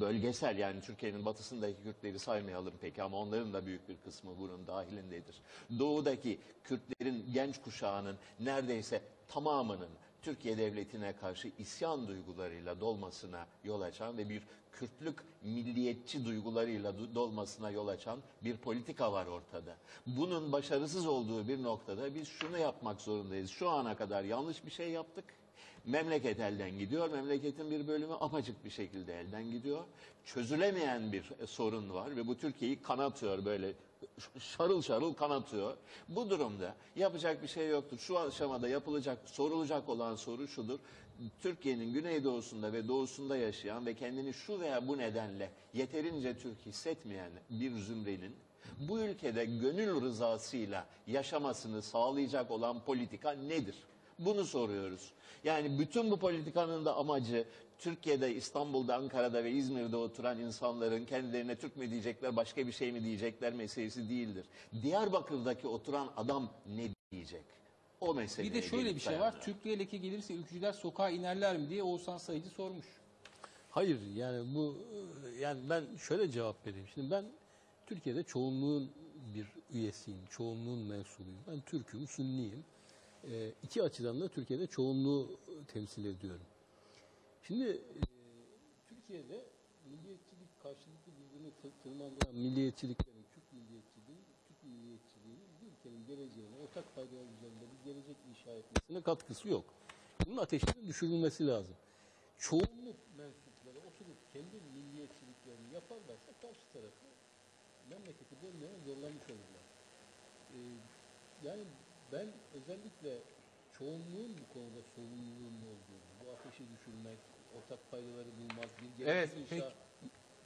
bölgesel 0.00 0.58
yani 0.58 0.80
Türkiye'nin 0.80 1.24
batısındaki 1.24 1.82
Kürtleri 1.82 2.18
saymayalım 2.18 2.74
peki 2.80 3.02
ama 3.02 3.16
onların 3.16 3.52
da 3.52 3.66
büyük 3.66 3.88
bir 3.88 3.96
kısmı 3.96 4.38
bunun 4.38 4.66
dahilindedir. 4.66 5.36
Doğudaki 5.78 6.38
Kürtlerin 6.64 7.32
genç 7.32 7.62
kuşağının 7.62 8.16
neredeyse 8.40 9.02
tamamının 9.28 9.88
Türkiye 10.22 10.58
devletine 10.58 11.16
karşı 11.16 11.50
isyan 11.58 12.08
duygularıyla 12.08 12.80
dolmasına 12.80 13.46
yol 13.64 13.80
açan 13.80 14.18
ve 14.18 14.28
bir 14.28 14.42
Kürtlük 14.72 15.18
milliyetçi 15.42 16.24
duygularıyla 16.24 16.90
do- 16.90 17.14
dolmasına 17.14 17.70
yol 17.70 17.88
açan 17.88 18.18
bir 18.44 18.56
politika 18.56 19.12
var 19.12 19.26
ortada. 19.26 19.76
Bunun 20.06 20.52
başarısız 20.52 21.06
olduğu 21.06 21.48
bir 21.48 21.62
noktada 21.62 22.14
biz 22.14 22.28
şunu 22.28 22.58
yapmak 22.58 23.00
zorundayız. 23.00 23.50
Şu 23.50 23.68
ana 23.68 23.96
kadar 23.96 24.24
yanlış 24.24 24.66
bir 24.66 24.70
şey 24.70 24.90
yaptık. 24.90 25.24
Memleket 25.88 26.40
elden 26.40 26.78
gidiyor. 26.78 27.10
Memleketin 27.10 27.70
bir 27.70 27.88
bölümü 27.88 28.14
apaçık 28.20 28.64
bir 28.64 28.70
şekilde 28.70 29.20
elden 29.20 29.50
gidiyor. 29.50 29.84
Çözülemeyen 30.24 31.12
bir 31.12 31.32
e, 31.42 31.46
sorun 31.46 31.94
var 31.94 32.16
ve 32.16 32.26
bu 32.26 32.38
Türkiye'yi 32.38 32.82
kanatıyor 32.82 33.44
böyle 33.44 33.72
şarıl 34.38 34.82
şarıl 34.82 35.14
kanatıyor. 35.14 35.76
Bu 36.08 36.30
durumda 36.30 36.74
yapacak 36.96 37.42
bir 37.42 37.48
şey 37.48 37.68
yoktur. 37.68 37.98
Şu 37.98 38.18
aşamada 38.18 38.68
yapılacak, 38.68 39.18
sorulacak 39.28 39.88
olan 39.88 40.16
soru 40.16 40.48
şudur. 40.48 40.78
Türkiye'nin 41.42 41.92
güneydoğusunda 41.92 42.72
ve 42.72 42.88
doğusunda 42.88 43.36
yaşayan 43.36 43.86
ve 43.86 43.94
kendini 43.94 44.34
şu 44.34 44.60
veya 44.60 44.88
bu 44.88 44.98
nedenle 44.98 45.50
yeterince 45.74 46.38
Türk 46.38 46.66
hissetmeyen 46.66 47.30
bir 47.50 47.78
zümrenin 47.78 48.36
bu 48.80 49.00
ülkede 49.00 49.44
gönül 49.44 50.00
rızasıyla 50.00 50.86
yaşamasını 51.06 51.82
sağlayacak 51.82 52.50
olan 52.50 52.84
politika 52.84 53.32
nedir? 53.32 53.74
Bunu 54.18 54.44
soruyoruz. 54.44 55.12
Yani 55.44 55.78
bütün 55.78 56.10
bu 56.10 56.18
politikanın 56.18 56.84
da 56.84 56.96
amacı 56.96 57.44
Türkiye'de, 57.78 58.34
İstanbul'da, 58.34 58.96
Ankara'da 58.96 59.44
ve 59.44 59.50
İzmir'de 59.52 59.96
oturan 59.96 60.40
insanların 60.40 61.04
kendilerine 61.04 61.56
Türk 61.56 61.76
mü 61.76 61.90
diyecekler, 61.90 62.36
başka 62.36 62.66
bir 62.66 62.72
şey 62.72 62.92
mi 62.92 63.04
diyecekler 63.04 63.52
meselesi 63.52 64.08
değildir. 64.08 64.44
Diyarbakır'daki 64.82 65.68
oturan 65.68 66.10
adam 66.16 66.50
ne 66.76 66.88
diyecek? 67.12 67.42
O 68.00 68.14
mesele. 68.14 68.46
Bir 68.46 68.54
de 68.54 68.62
şöyle 68.62 68.94
bir 68.94 69.00
şey 69.00 69.20
var. 69.20 69.40
Türklüğe 69.40 69.78
leke 69.78 69.96
gelirse 69.96 70.34
ülkücüler 70.34 70.72
sokağa 70.72 71.10
inerler 71.10 71.56
mi 71.56 71.68
diye 71.70 71.82
Oğuzhan 71.82 72.18
Sayıcı 72.18 72.50
sormuş. 72.50 72.86
Hayır 73.70 73.98
yani 74.16 74.54
bu 74.54 74.76
yani 75.40 75.60
ben 75.70 75.84
şöyle 75.96 76.30
cevap 76.30 76.66
vereyim. 76.66 76.86
Şimdi 76.94 77.10
ben 77.10 77.24
Türkiye'de 77.86 78.22
çoğunluğun 78.22 78.90
bir 79.34 79.46
üyesiyim, 79.70 80.20
çoğunluğun 80.30 80.78
mensubuyum. 80.78 81.38
Ben 81.50 81.60
Türk'üm, 81.60 82.06
Sünniyim. 82.06 82.64
Ee, 83.24 83.52
iki 83.62 83.82
açıdan 83.82 84.20
da 84.20 84.28
Türkiye'de 84.28 84.66
çoğunluğu 84.66 85.38
temsil 85.68 86.04
ediyorum. 86.04 86.46
Şimdi 87.42 87.64
e, 87.64 88.00
Türkiye'de 88.88 89.44
milliyetçilik 89.90 90.60
karşılıklı 90.62 91.12
birbirini 91.20 91.48
tır- 91.62 91.82
tırmandıran 91.82 92.34
milliyetçiliklerin, 92.34 93.24
Türk 93.34 93.52
milliyetçiliği, 93.52 94.18
Türk 94.48 94.64
milliyetçiliğinin 94.64 95.48
bir 95.60 95.66
ülkenin 95.72 96.06
geleceğine, 96.06 96.56
ortak 96.64 96.94
faydalar 96.94 97.26
üzerinde 97.36 97.64
bir 97.72 97.84
gelecek 97.90 98.16
inşa 98.30 98.50
etmesine 98.50 99.02
katkısı 99.02 99.48
yok. 99.48 99.64
Bunun 100.26 100.36
ateşinin 100.36 100.86
düşürülmesi 100.88 101.46
lazım. 101.46 101.76
Çoğunluk 102.38 102.98
mensupları 103.18 103.78
oturup 103.88 104.18
kendi 104.32 104.56
milliyetçiliklerini 104.74 105.74
yaparlarsa 105.74 106.32
karşı 106.42 106.64
tarafı 106.72 107.06
memleketi 107.90 108.34
bölmeye 108.42 108.76
zorlamış 108.86 109.24
olurlar. 109.30 109.64
Ee, 110.52 110.56
yani 111.42 111.64
ben 112.12 112.26
özellikle 112.54 113.18
çoğunluğun 113.78 114.36
bu 114.40 114.52
konuda 114.52 114.82
sorumluluğunun 114.96 115.62
olduğunu, 115.62 116.00
bu 116.20 116.30
ateşi 116.30 116.62
düşürmek, 116.72 117.18
ortak 117.58 117.90
paydaları 117.90 118.28
bulmak, 118.36 118.68
bir 118.98 119.06
Evet, 119.06 119.30
inşa... 119.36 119.48
peki. 119.50 119.64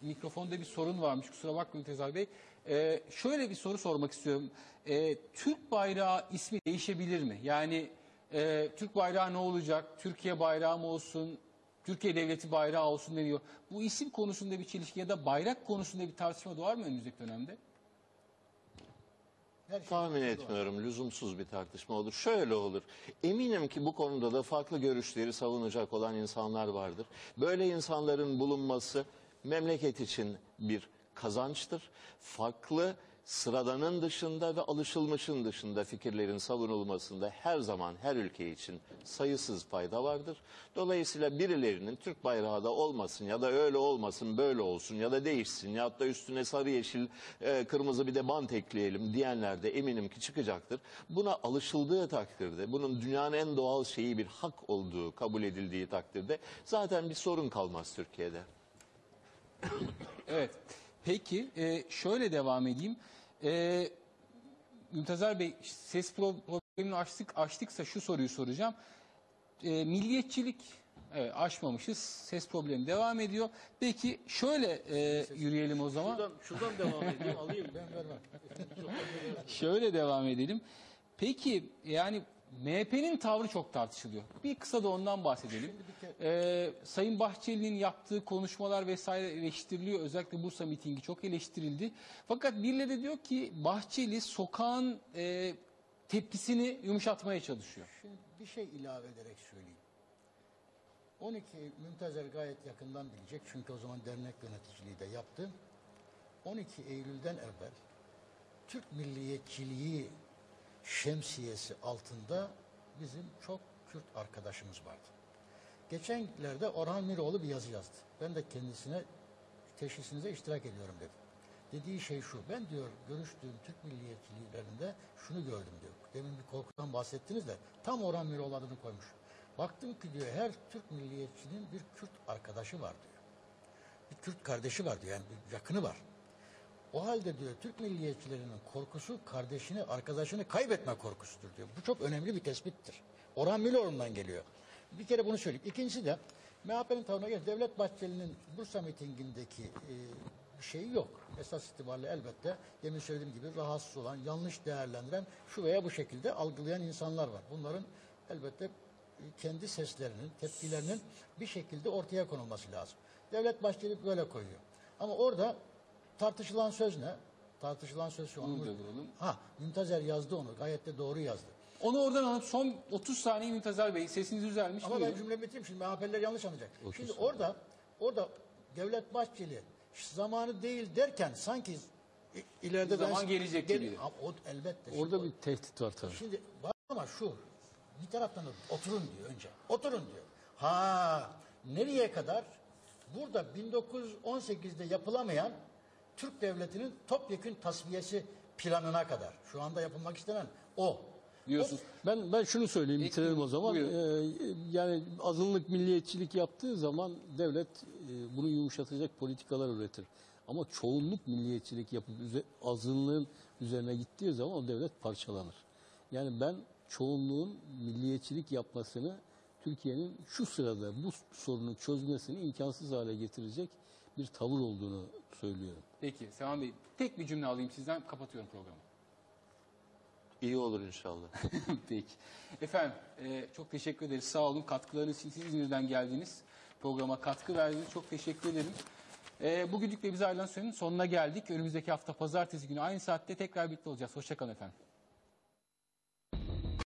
Mikrofonda 0.00 0.60
bir 0.60 0.64
sorun 0.64 1.02
varmış. 1.02 1.30
Kusura 1.30 1.54
bakmayın 1.54 1.84
Tezal 1.84 2.14
Bey. 2.14 2.26
Ee, 2.68 3.02
şöyle 3.10 3.50
bir 3.50 3.54
soru 3.54 3.78
sormak 3.78 4.12
istiyorum. 4.12 4.50
Ee, 4.86 5.16
Türk 5.34 5.70
bayrağı 5.70 6.24
ismi 6.32 6.60
değişebilir 6.66 7.22
mi? 7.22 7.40
Yani 7.42 7.90
e, 8.32 8.68
Türk 8.76 8.94
bayrağı 8.96 9.32
ne 9.32 9.36
olacak? 9.36 10.00
Türkiye 10.00 10.40
bayrağı 10.40 10.78
mı 10.78 10.86
olsun? 10.86 11.38
Türkiye 11.84 12.16
devleti 12.16 12.52
bayrağı 12.52 12.84
olsun 12.84 13.16
deniyor. 13.16 13.40
Bu 13.70 13.82
isim 13.82 14.10
konusunda 14.10 14.58
bir 14.58 14.64
çelişki 14.64 15.00
ya 15.00 15.08
da 15.08 15.26
bayrak 15.26 15.66
konusunda 15.66 16.08
bir 16.08 16.16
tartışma 16.16 16.56
doğar 16.56 16.74
mı 16.74 16.84
önümüzdeki 16.84 17.18
dönemde? 17.18 17.56
Şey 19.72 19.80
Tahmin 19.80 20.22
etmiyorum. 20.22 20.84
Lüzumsuz 20.84 21.38
bir 21.38 21.44
tartışma 21.44 21.94
olur. 21.94 22.12
Şöyle 22.12 22.54
olur. 22.54 22.82
Eminim 23.22 23.68
ki 23.68 23.84
bu 23.84 23.94
konuda 23.94 24.32
da 24.32 24.42
farklı 24.42 24.78
görüşleri 24.78 25.32
savunacak 25.32 25.92
olan 25.92 26.14
insanlar 26.14 26.68
vardır. 26.68 27.06
Böyle 27.36 27.66
insanların 27.68 28.38
bulunması 28.38 29.04
memleket 29.44 30.00
için 30.00 30.36
bir 30.58 30.88
kazançtır. 31.14 31.90
Farklı 32.20 32.94
sıradanın 33.24 34.02
dışında 34.02 34.56
ve 34.56 34.60
alışılmışın 34.60 35.44
dışında 35.44 35.84
fikirlerin 35.84 36.38
savunulmasında 36.38 37.30
her 37.30 37.58
zaman 37.58 37.94
her 38.02 38.16
ülke 38.16 38.50
için 38.50 38.80
sayısız 39.04 39.64
fayda 39.64 40.04
vardır. 40.04 40.38
Dolayısıyla 40.76 41.38
birilerinin 41.38 41.96
Türk 41.96 42.24
bayrağı 42.24 42.64
da 42.64 42.70
olmasın 42.70 43.24
ya 43.24 43.42
da 43.42 43.52
öyle 43.52 43.76
olmasın 43.76 44.36
böyle 44.36 44.60
olsun 44.60 44.94
ya 44.94 45.12
da 45.12 45.24
değişsin 45.24 45.70
ya 45.70 45.98
da 46.00 46.06
üstüne 46.06 46.44
sarı 46.44 46.70
yeşil 46.70 47.06
e, 47.40 47.64
kırmızı 47.64 48.06
bir 48.06 48.14
de 48.14 48.28
bant 48.28 48.52
ekleyelim 48.52 49.14
diyenler 49.14 49.62
de 49.62 49.70
eminim 49.70 50.08
ki 50.08 50.20
çıkacaktır. 50.20 50.80
Buna 51.10 51.38
alışıldığı 51.42 52.08
takdirde 52.08 52.72
bunun 52.72 53.00
dünyanın 53.00 53.36
en 53.36 53.56
doğal 53.56 53.84
şeyi 53.84 54.18
bir 54.18 54.26
hak 54.26 54.70
olduğu 54.70 55.14
kabul 55.14 55.42
edildiği 55.42 55.86
takdirde 55.86 56.38
zaten 56.64 57.10
bir 57.10 57.14
sorun 57.14 57.48
kalmaz 57.48 57.94
Türkiye'de. 57.94 58.42
Evet. 60.28 60.50
Peki 61.04 61.50
e, 61.56 61.84
şöyle 61.88 62.32
devam 62.32 62.66
edeyim. 62.66 62.96
E, 63.44 63.88
Mümtazer 64.92 65.38
Bey 65.38 65.54
ses 65.62 66.12
pro- 66.12 66.34
problemini 66.46 66.96
açtık, 66.96 67.32
açtıksa 67.38 67.84
şu 67.84 68.00
soruyu 68.00 68.28
soracağım. 68.28 68.74
E, 69.64 69.84
milliyetçilik 69.84 70.60
evet, 71.14 71.32
aşmamışız. 71.36 71.98
Ses 71.98 72.48
problemi 72.48 72.86
devam 72.86 73.20
ediyor. 73.20 73.48
Peki 73.80 74.20
şöyle 74.26 74.82
e, 74.90 75.26
yürüyelim 75.34 75.80
o 75.80 75.90
zaman. 75.90 76.16
Şuradan, 76.16 76.32
şuradan 76.42 76.78
devam 76.78 77.02
edeyim, 77.04 77.38
alayım. 77.38 77.66
Ben 77.74 77.96
vermem. 77.96 78.18
Şöyle 79.46 79.94
devam 79.94 80.26
edelim. 80.28 80.60
Peki 81.16 81.64
yani 81.84 82.22
MHP'nin 82.60 83.16
tavrı 83.16 83.48
çok 83.48 83.72
tartışılıyor. 83.72 84.22
Bir 84.44 84.54
kısa 84.54 84.82
da 84.82 84.88
ondan 84.88 85.24
bahsedelim. 85.24 85.72
Ee, 86.20 86.70
Sayın 86.84 87.18
Bahçeli'nin 87.18 87.74
yaptığı 87.74 88.24
konuşmalar 88.24 88.86
vesaire 88.86 89.28
eleştiriliyor. 89.28 90.00
Özellikle 90.00 90.42
Bursa 90.42 90.66
mitingi 90.66 91.02
çok 91.02 91.24
eleştirildi. 91.24 91.92
Fakat 92.28 92.54
birileri 92.54 92.88
de 92.88 93.02
diyor 93.02 93.18
ki 93.18 93.52
Bahçeli 93.64 94.20
sokağın 94.20 95.00
e, 95.14 95.54
tepkisini 96.08 96.80
yumuşatmaya 96.82 97.40
çalışıyor. 97.40 97.86
Şimdi 98.00 98.16
bir 98.40 98.46
şey 98.46 98.64
ilave 98.64 99.06
ederek 99.06 99.36
söyleyeyim. 99.50 99.76
12 101.20 101.44
Mümtazer 101.82 102.24
gayet 102.24 102.66
yakından 102.66 103.06
bilecek 103.12 103.42
çünkü 103.52 103.72
o 103.72 103.78
zaman 103.78 104.04
dernek 104.04 104.34
yöneticiliği 104.42 104.98
de 105.00 105.04
yaptı. 105.04 105.50
12 106.44 106.82
Eylül'den 106.82 107.34
evvel 107.34 107.72
Türk 108.68 108.92
milliyetçiliği 108.92 110.06
şemsiyesi 110.84 111.74
altında 111.82 112.48
bizim 113.00 113.24
çok 113.46 113.60
Kürt 113.92 114.04
arkadaşımız 114.14 114.86
vardı. 114.86 115.08
Geçenlerde 115.90 116.68
Orhan 116.68 117.04
Miroğlu 117.04 117.42
bir 117.42 117.48
yazı 117.48 117.70
yazdı. 117.70 117.96
Ben 118.20 118.34
de 118.34 118.48
kendisine 118.48 119.02
teşhisinize 119.76 120.30
iştirak 120.30 120.66
ediyorum 120.66 120.94
dedi. 121.00 121.10
Dediği 121.72 122.00
şey 122.00 122.22
şu, 122.22 122.40
ben 122.48 122.68
diyor 122.68 122.88
görüştüğüm 123.08 123.52
Türk 123.66 123.84
milliyetçiliklerinde 123.84 124.94
şunu 125.16 125.44
gördüm 125.44 125.72
diyor. 125.80 125.92
Demin 126.14 126.38
bir 126.38 126.50
korkudan 126.50 126.92
bahsettiniz 126.92 127.48
de 127.48 127.56
tam 127.84 128.02
Orhan 128.02 128.26
Miroğlu 128.26 128.56
adını 128.56 128.80
koymuş. 128.82 129.04
Baktım 129.58 129.94
ki 129.94 130.12
diyor 130.12 130.26
her 130.34 130.50
Türk 130.70 130.90
milliyetçinin 130.90 131.66
bir 131.72 132.00
Kürt 132.00 132.10
arkadaşı 132.28 132.80
var 132.80 132.92
diyor. 133.02 133.22
Bir 134.10 134.16
Kürt 134.16 134.42
kardeşi 134.42 134.86
var 134.86 135.02
diyor 135.02 135.12
yani 135.12 135.24
bir 135.46 135.52
yakını 135.52 135.82
var. 135.82 135.96
O 136.92 137.06
halde 137.06 137.38
diyor 137.38 137.52
Türk 137.60 137.80
milliyetçilerinin 137.80 138.60
korkusu 138.72 139.18
kardeşini, 139.24 139.82
arkadaşını 139.82 140.48
kaybetme 140.48 140.94
korkusudur 140.94 141.48
diyor. 141.56 141.68
Bu 141.76 141.82
çok 141.82 142.00
önemli 142.00 142.34
bir 142.34 142.40
tespittir. 142.40 143.02
Orhan 143.36 143.60
Miloğlu'ndan 143.60 144.14
geliyor. 144.14 144.44
Bir 144.92 145.06
kere 145.06 145.26
bunu 145.26 145.38
söyleyeyim. 145.38 145.66
İkincisi 145.66 146.04
de 146.04 146.16
MHP'nin 146.64 147.02
tavrına 147.02 147.28
gelince 147.28 147.46
Devlet 147.46 147.78
Bahçeli'nin 147.78 148.36
Bursa 148.56 148.82
mitingindeki 148.82 149.62
e, 149.62 149.94
şeyi 150.62 150.92
yok. 150.92 151.08
Esas 151.40 151.70
itibariyle 151.70 152.08
elbette 152.08 152.56
demin 152.82 152.98
söylediğim 152.98 153.32
gibi 153.34 153.56
rahatsız 153.56 153.96
olan, 153.96 154.16
yanlış 154.16 154.64
değerlendiren 154.64 155.26
şu 155.48 155.64
veya 155.64 155.84
bu 155.84 155.90
şekilde 155.90 156.32
algılayan 156.32 156.82
insanlar 156.82 157.28
var. 157.28 157.42
Bunların 157.50 157.82
elbette 158.30 158.70
kendi 159.38 159.68
seslerinin, 159.68 160.30
tepkilerinin 160.40 161.00
bir 161.40 161.46
şekilde 161.46 161.88
ortaya 161.88 162.28
konulması 162.28 162.72
lazım. 162.72 162.98
Devlet 163.32 163.62
Bahçeli 163.62 164.04
böyle 164.06 164.28
koyuyor. 164.28 164.60
Ama 165.00 165.14
orada 165.14 165.56
tartışılan 166.22 166.70
söz 166.70 166.98
ne? 166.98 167.14
Tartışılan 167.60 168.10
söz 168.10 168.30
şu. 168.30 168.40
Onu- 168.42 168.66
da. 168.66 168.70
Ha, 169.18 169.36
Mümtazer 169.58 170.00
yazdı 170.00 170.36
onu. 170.36 170.48
Gayet 170.58 170.86
de 170.86 170.98
doğru 170.98 171.20
yazdı. 171.20 171.46
Onu 171.80 172.00
oradan 172.00 172.24
alıp 172.24 172.44
son 172.44 172.76
30 172.90 173.18
saniye 173.18 173.52
Mümtazer 173.52 173.94
Bey 173.94 174.08
sesiniz 174.08 174.44
düzelmiş. 174.44 174.84
Ama 174.84 175.00
ben 175.00 175.14
cümlemi 175.16 175.42
bitireyim 175.42 175.66
şimdi 175.66 175.84
MHP'liler 175.84 176.20
yanlış 176.20 176.44
anlayacak. 176.44 176.70
Şimdi 176.96 177.12
orada 177.12 177.56
orada 178.00 178.28
Devlet 178.76 179.14
Bahçeli 179.14 179.62
zamanı 179.94 180.62
değil 180.62 180.96
derken 180.96 181.32
sanki 181.34 181.78
ileride 182.62 182.96
zaman 182.96 183.26
gelecek 183.28 183.68
Gel- 183.68 183.78
gibi. 183.78 183.98
O 184.22 184.34
elbette. 184.46 184.90
Şimdi 184.90 185.02
Orada 185.02 185.18
o- 185.18 185.24
bir 185.24 185.30
tehdit 185.30 185.80
var 185.80 185.90
tabii. 185.90 186.14
Şimdi 186.14 186.40
var 186.62 186.72
ama 186.88 187.06
şu 187.06 187.32
bir 188.02 188.10
taraftan 188.10 188.44
oturun 188.70 189.02
diyor 189.18 189.30
önce. 189.30 189.48
Oturun 189.68 190.02
diyor. 190.12 190.24
Ha 190.56 191.30
nereye 191.64 192.12
kadar? 192.12 192.44
Burada 193.14 193.44
1918'de 193.54 194.84
yapılamayan 194.84 195.52
Türk 196.16 196.40
Devleti'nin 196.42 196.92
topyekün 197.08 197.54
tasfiyesi 197.62 198.24
planına 198.58 199.06
kadar. 199.06 199.34
Şu 199.52 199.62
anda 199.62 199.80
yapılmak 199.80 200.16
istenen 200.16 200.46
o. 200.76 200.96
Diyorsunuz. 201.48 201.82
Ben 202.06 202.32
ben 202.32 202.44
şunu 202.44 202.68
söyleyeyim 202.68 203.00
Peki, 203.02 203.10
bitirelim 203.12 203.40
o 203.40 203.46
zaman. 203.46 203.74
buyurun. 203.74 203.92
Ee, 203.92 204.54
yani 204.72 205.02
azınlık 205.20 205.68
milliyetçilik 205.68 206.34
yaptığı 206.34 206.76
zaman 206.76 207.12
devlet 207.38 207.66
e, 207.68 208.36
bunu 208.36 208.48
yumuşatacak 208.48 209.18
politikalar 209.18 209.68
üretir. 209.68 210.04
Ama 210.48 210.64
çoğunluk 210.72 211.26
milliyetçilik 211.26 211.92
yapıp 211.92 212.14
üze- 212.20 212.42
azınlığın 212.62 213.26
üzerine 213.60 213.94
gittiği 213.94 214.32
zaman 214.32 214.54
o 214.56 214.68
devlet 214.68 215.00
parçalanır. 215.02 215.54
Yani 216.12 216.40
ben 216.40 216.56
çoğunluğun 216.88 217.56
milliyetçilik 217.84 218.52
yapmasını 218.52 219.16
Türkiye'nin 219.64 220.16
şu 220.26 220.46
sırada 220.46 220.92
bu 221.04 221.10
sorunu 221.32 221.74
çözmesini 221.74 222.40
imkansız 222.40 222.92
hale 222.92 223.16
getirecek 223.16 223.70
bir 224.18 224.26
tavır 224.26 224.60
olduğunu 224.60 225.02
söylüyorum. 225.42 225.82
Peki 226.00 226.28
Sevan 226.32 226.60
Bey 226.60 226.72
tek 226.98 227.18
bir 227.18 227.26
cümle 227.26 227.46
alayım 227.46 227.70
sizden 227.70 228.06
kapatıyorum 228.06 228.50
programı. 228.50 228.76
İyi 230.42 230.56
olur 230.56 230.80
inşallah. 230.80 231.28
Peki. 231.88 232.14
Efendim 232.62 232.92
e, 233.24 233.46
çok 233.56 233.70
teşekkür 233.70 234.06
ederiz. 234.06 234.24
Sağ 234.24 234.40
olun. 234.40 234.62
Katkılarınız 234.62 235.18
için 235.18 235.30
siz 235.30 235.44
İzmir'den 235.46 235.88
geldiniz. 235.88 236.42
Programa 236.82 237.20
katkı 237.20 237.54
verdiniz. 237.54 237.90
Çok 237.90 238.10
teşekkür 238.10 238.50
ederim. 238.50 238.72
E, 239.40 239.72
bugünlük 239.72 240.02
de 240.02 240.12
biz 240.12 240.22
ayrılan 240.22 240.46
sürenin 240.46 240.72
sonuna 240.72 241.06
geldik. 241.06 241.50
Önümüzdeki 241.50 241.90
hafta 241.90 242.12
pazartesi 242.12 242.68
günü 242.68 242.80
aynı 242.80 243.00
saatte 243.00 243.34
tekrar 243.34 243.70
birlikte 243.70 243.90
olacağız. 243.90 244.16
Hoşçakalın 244.16 244.52
efendim. 244.52 244.74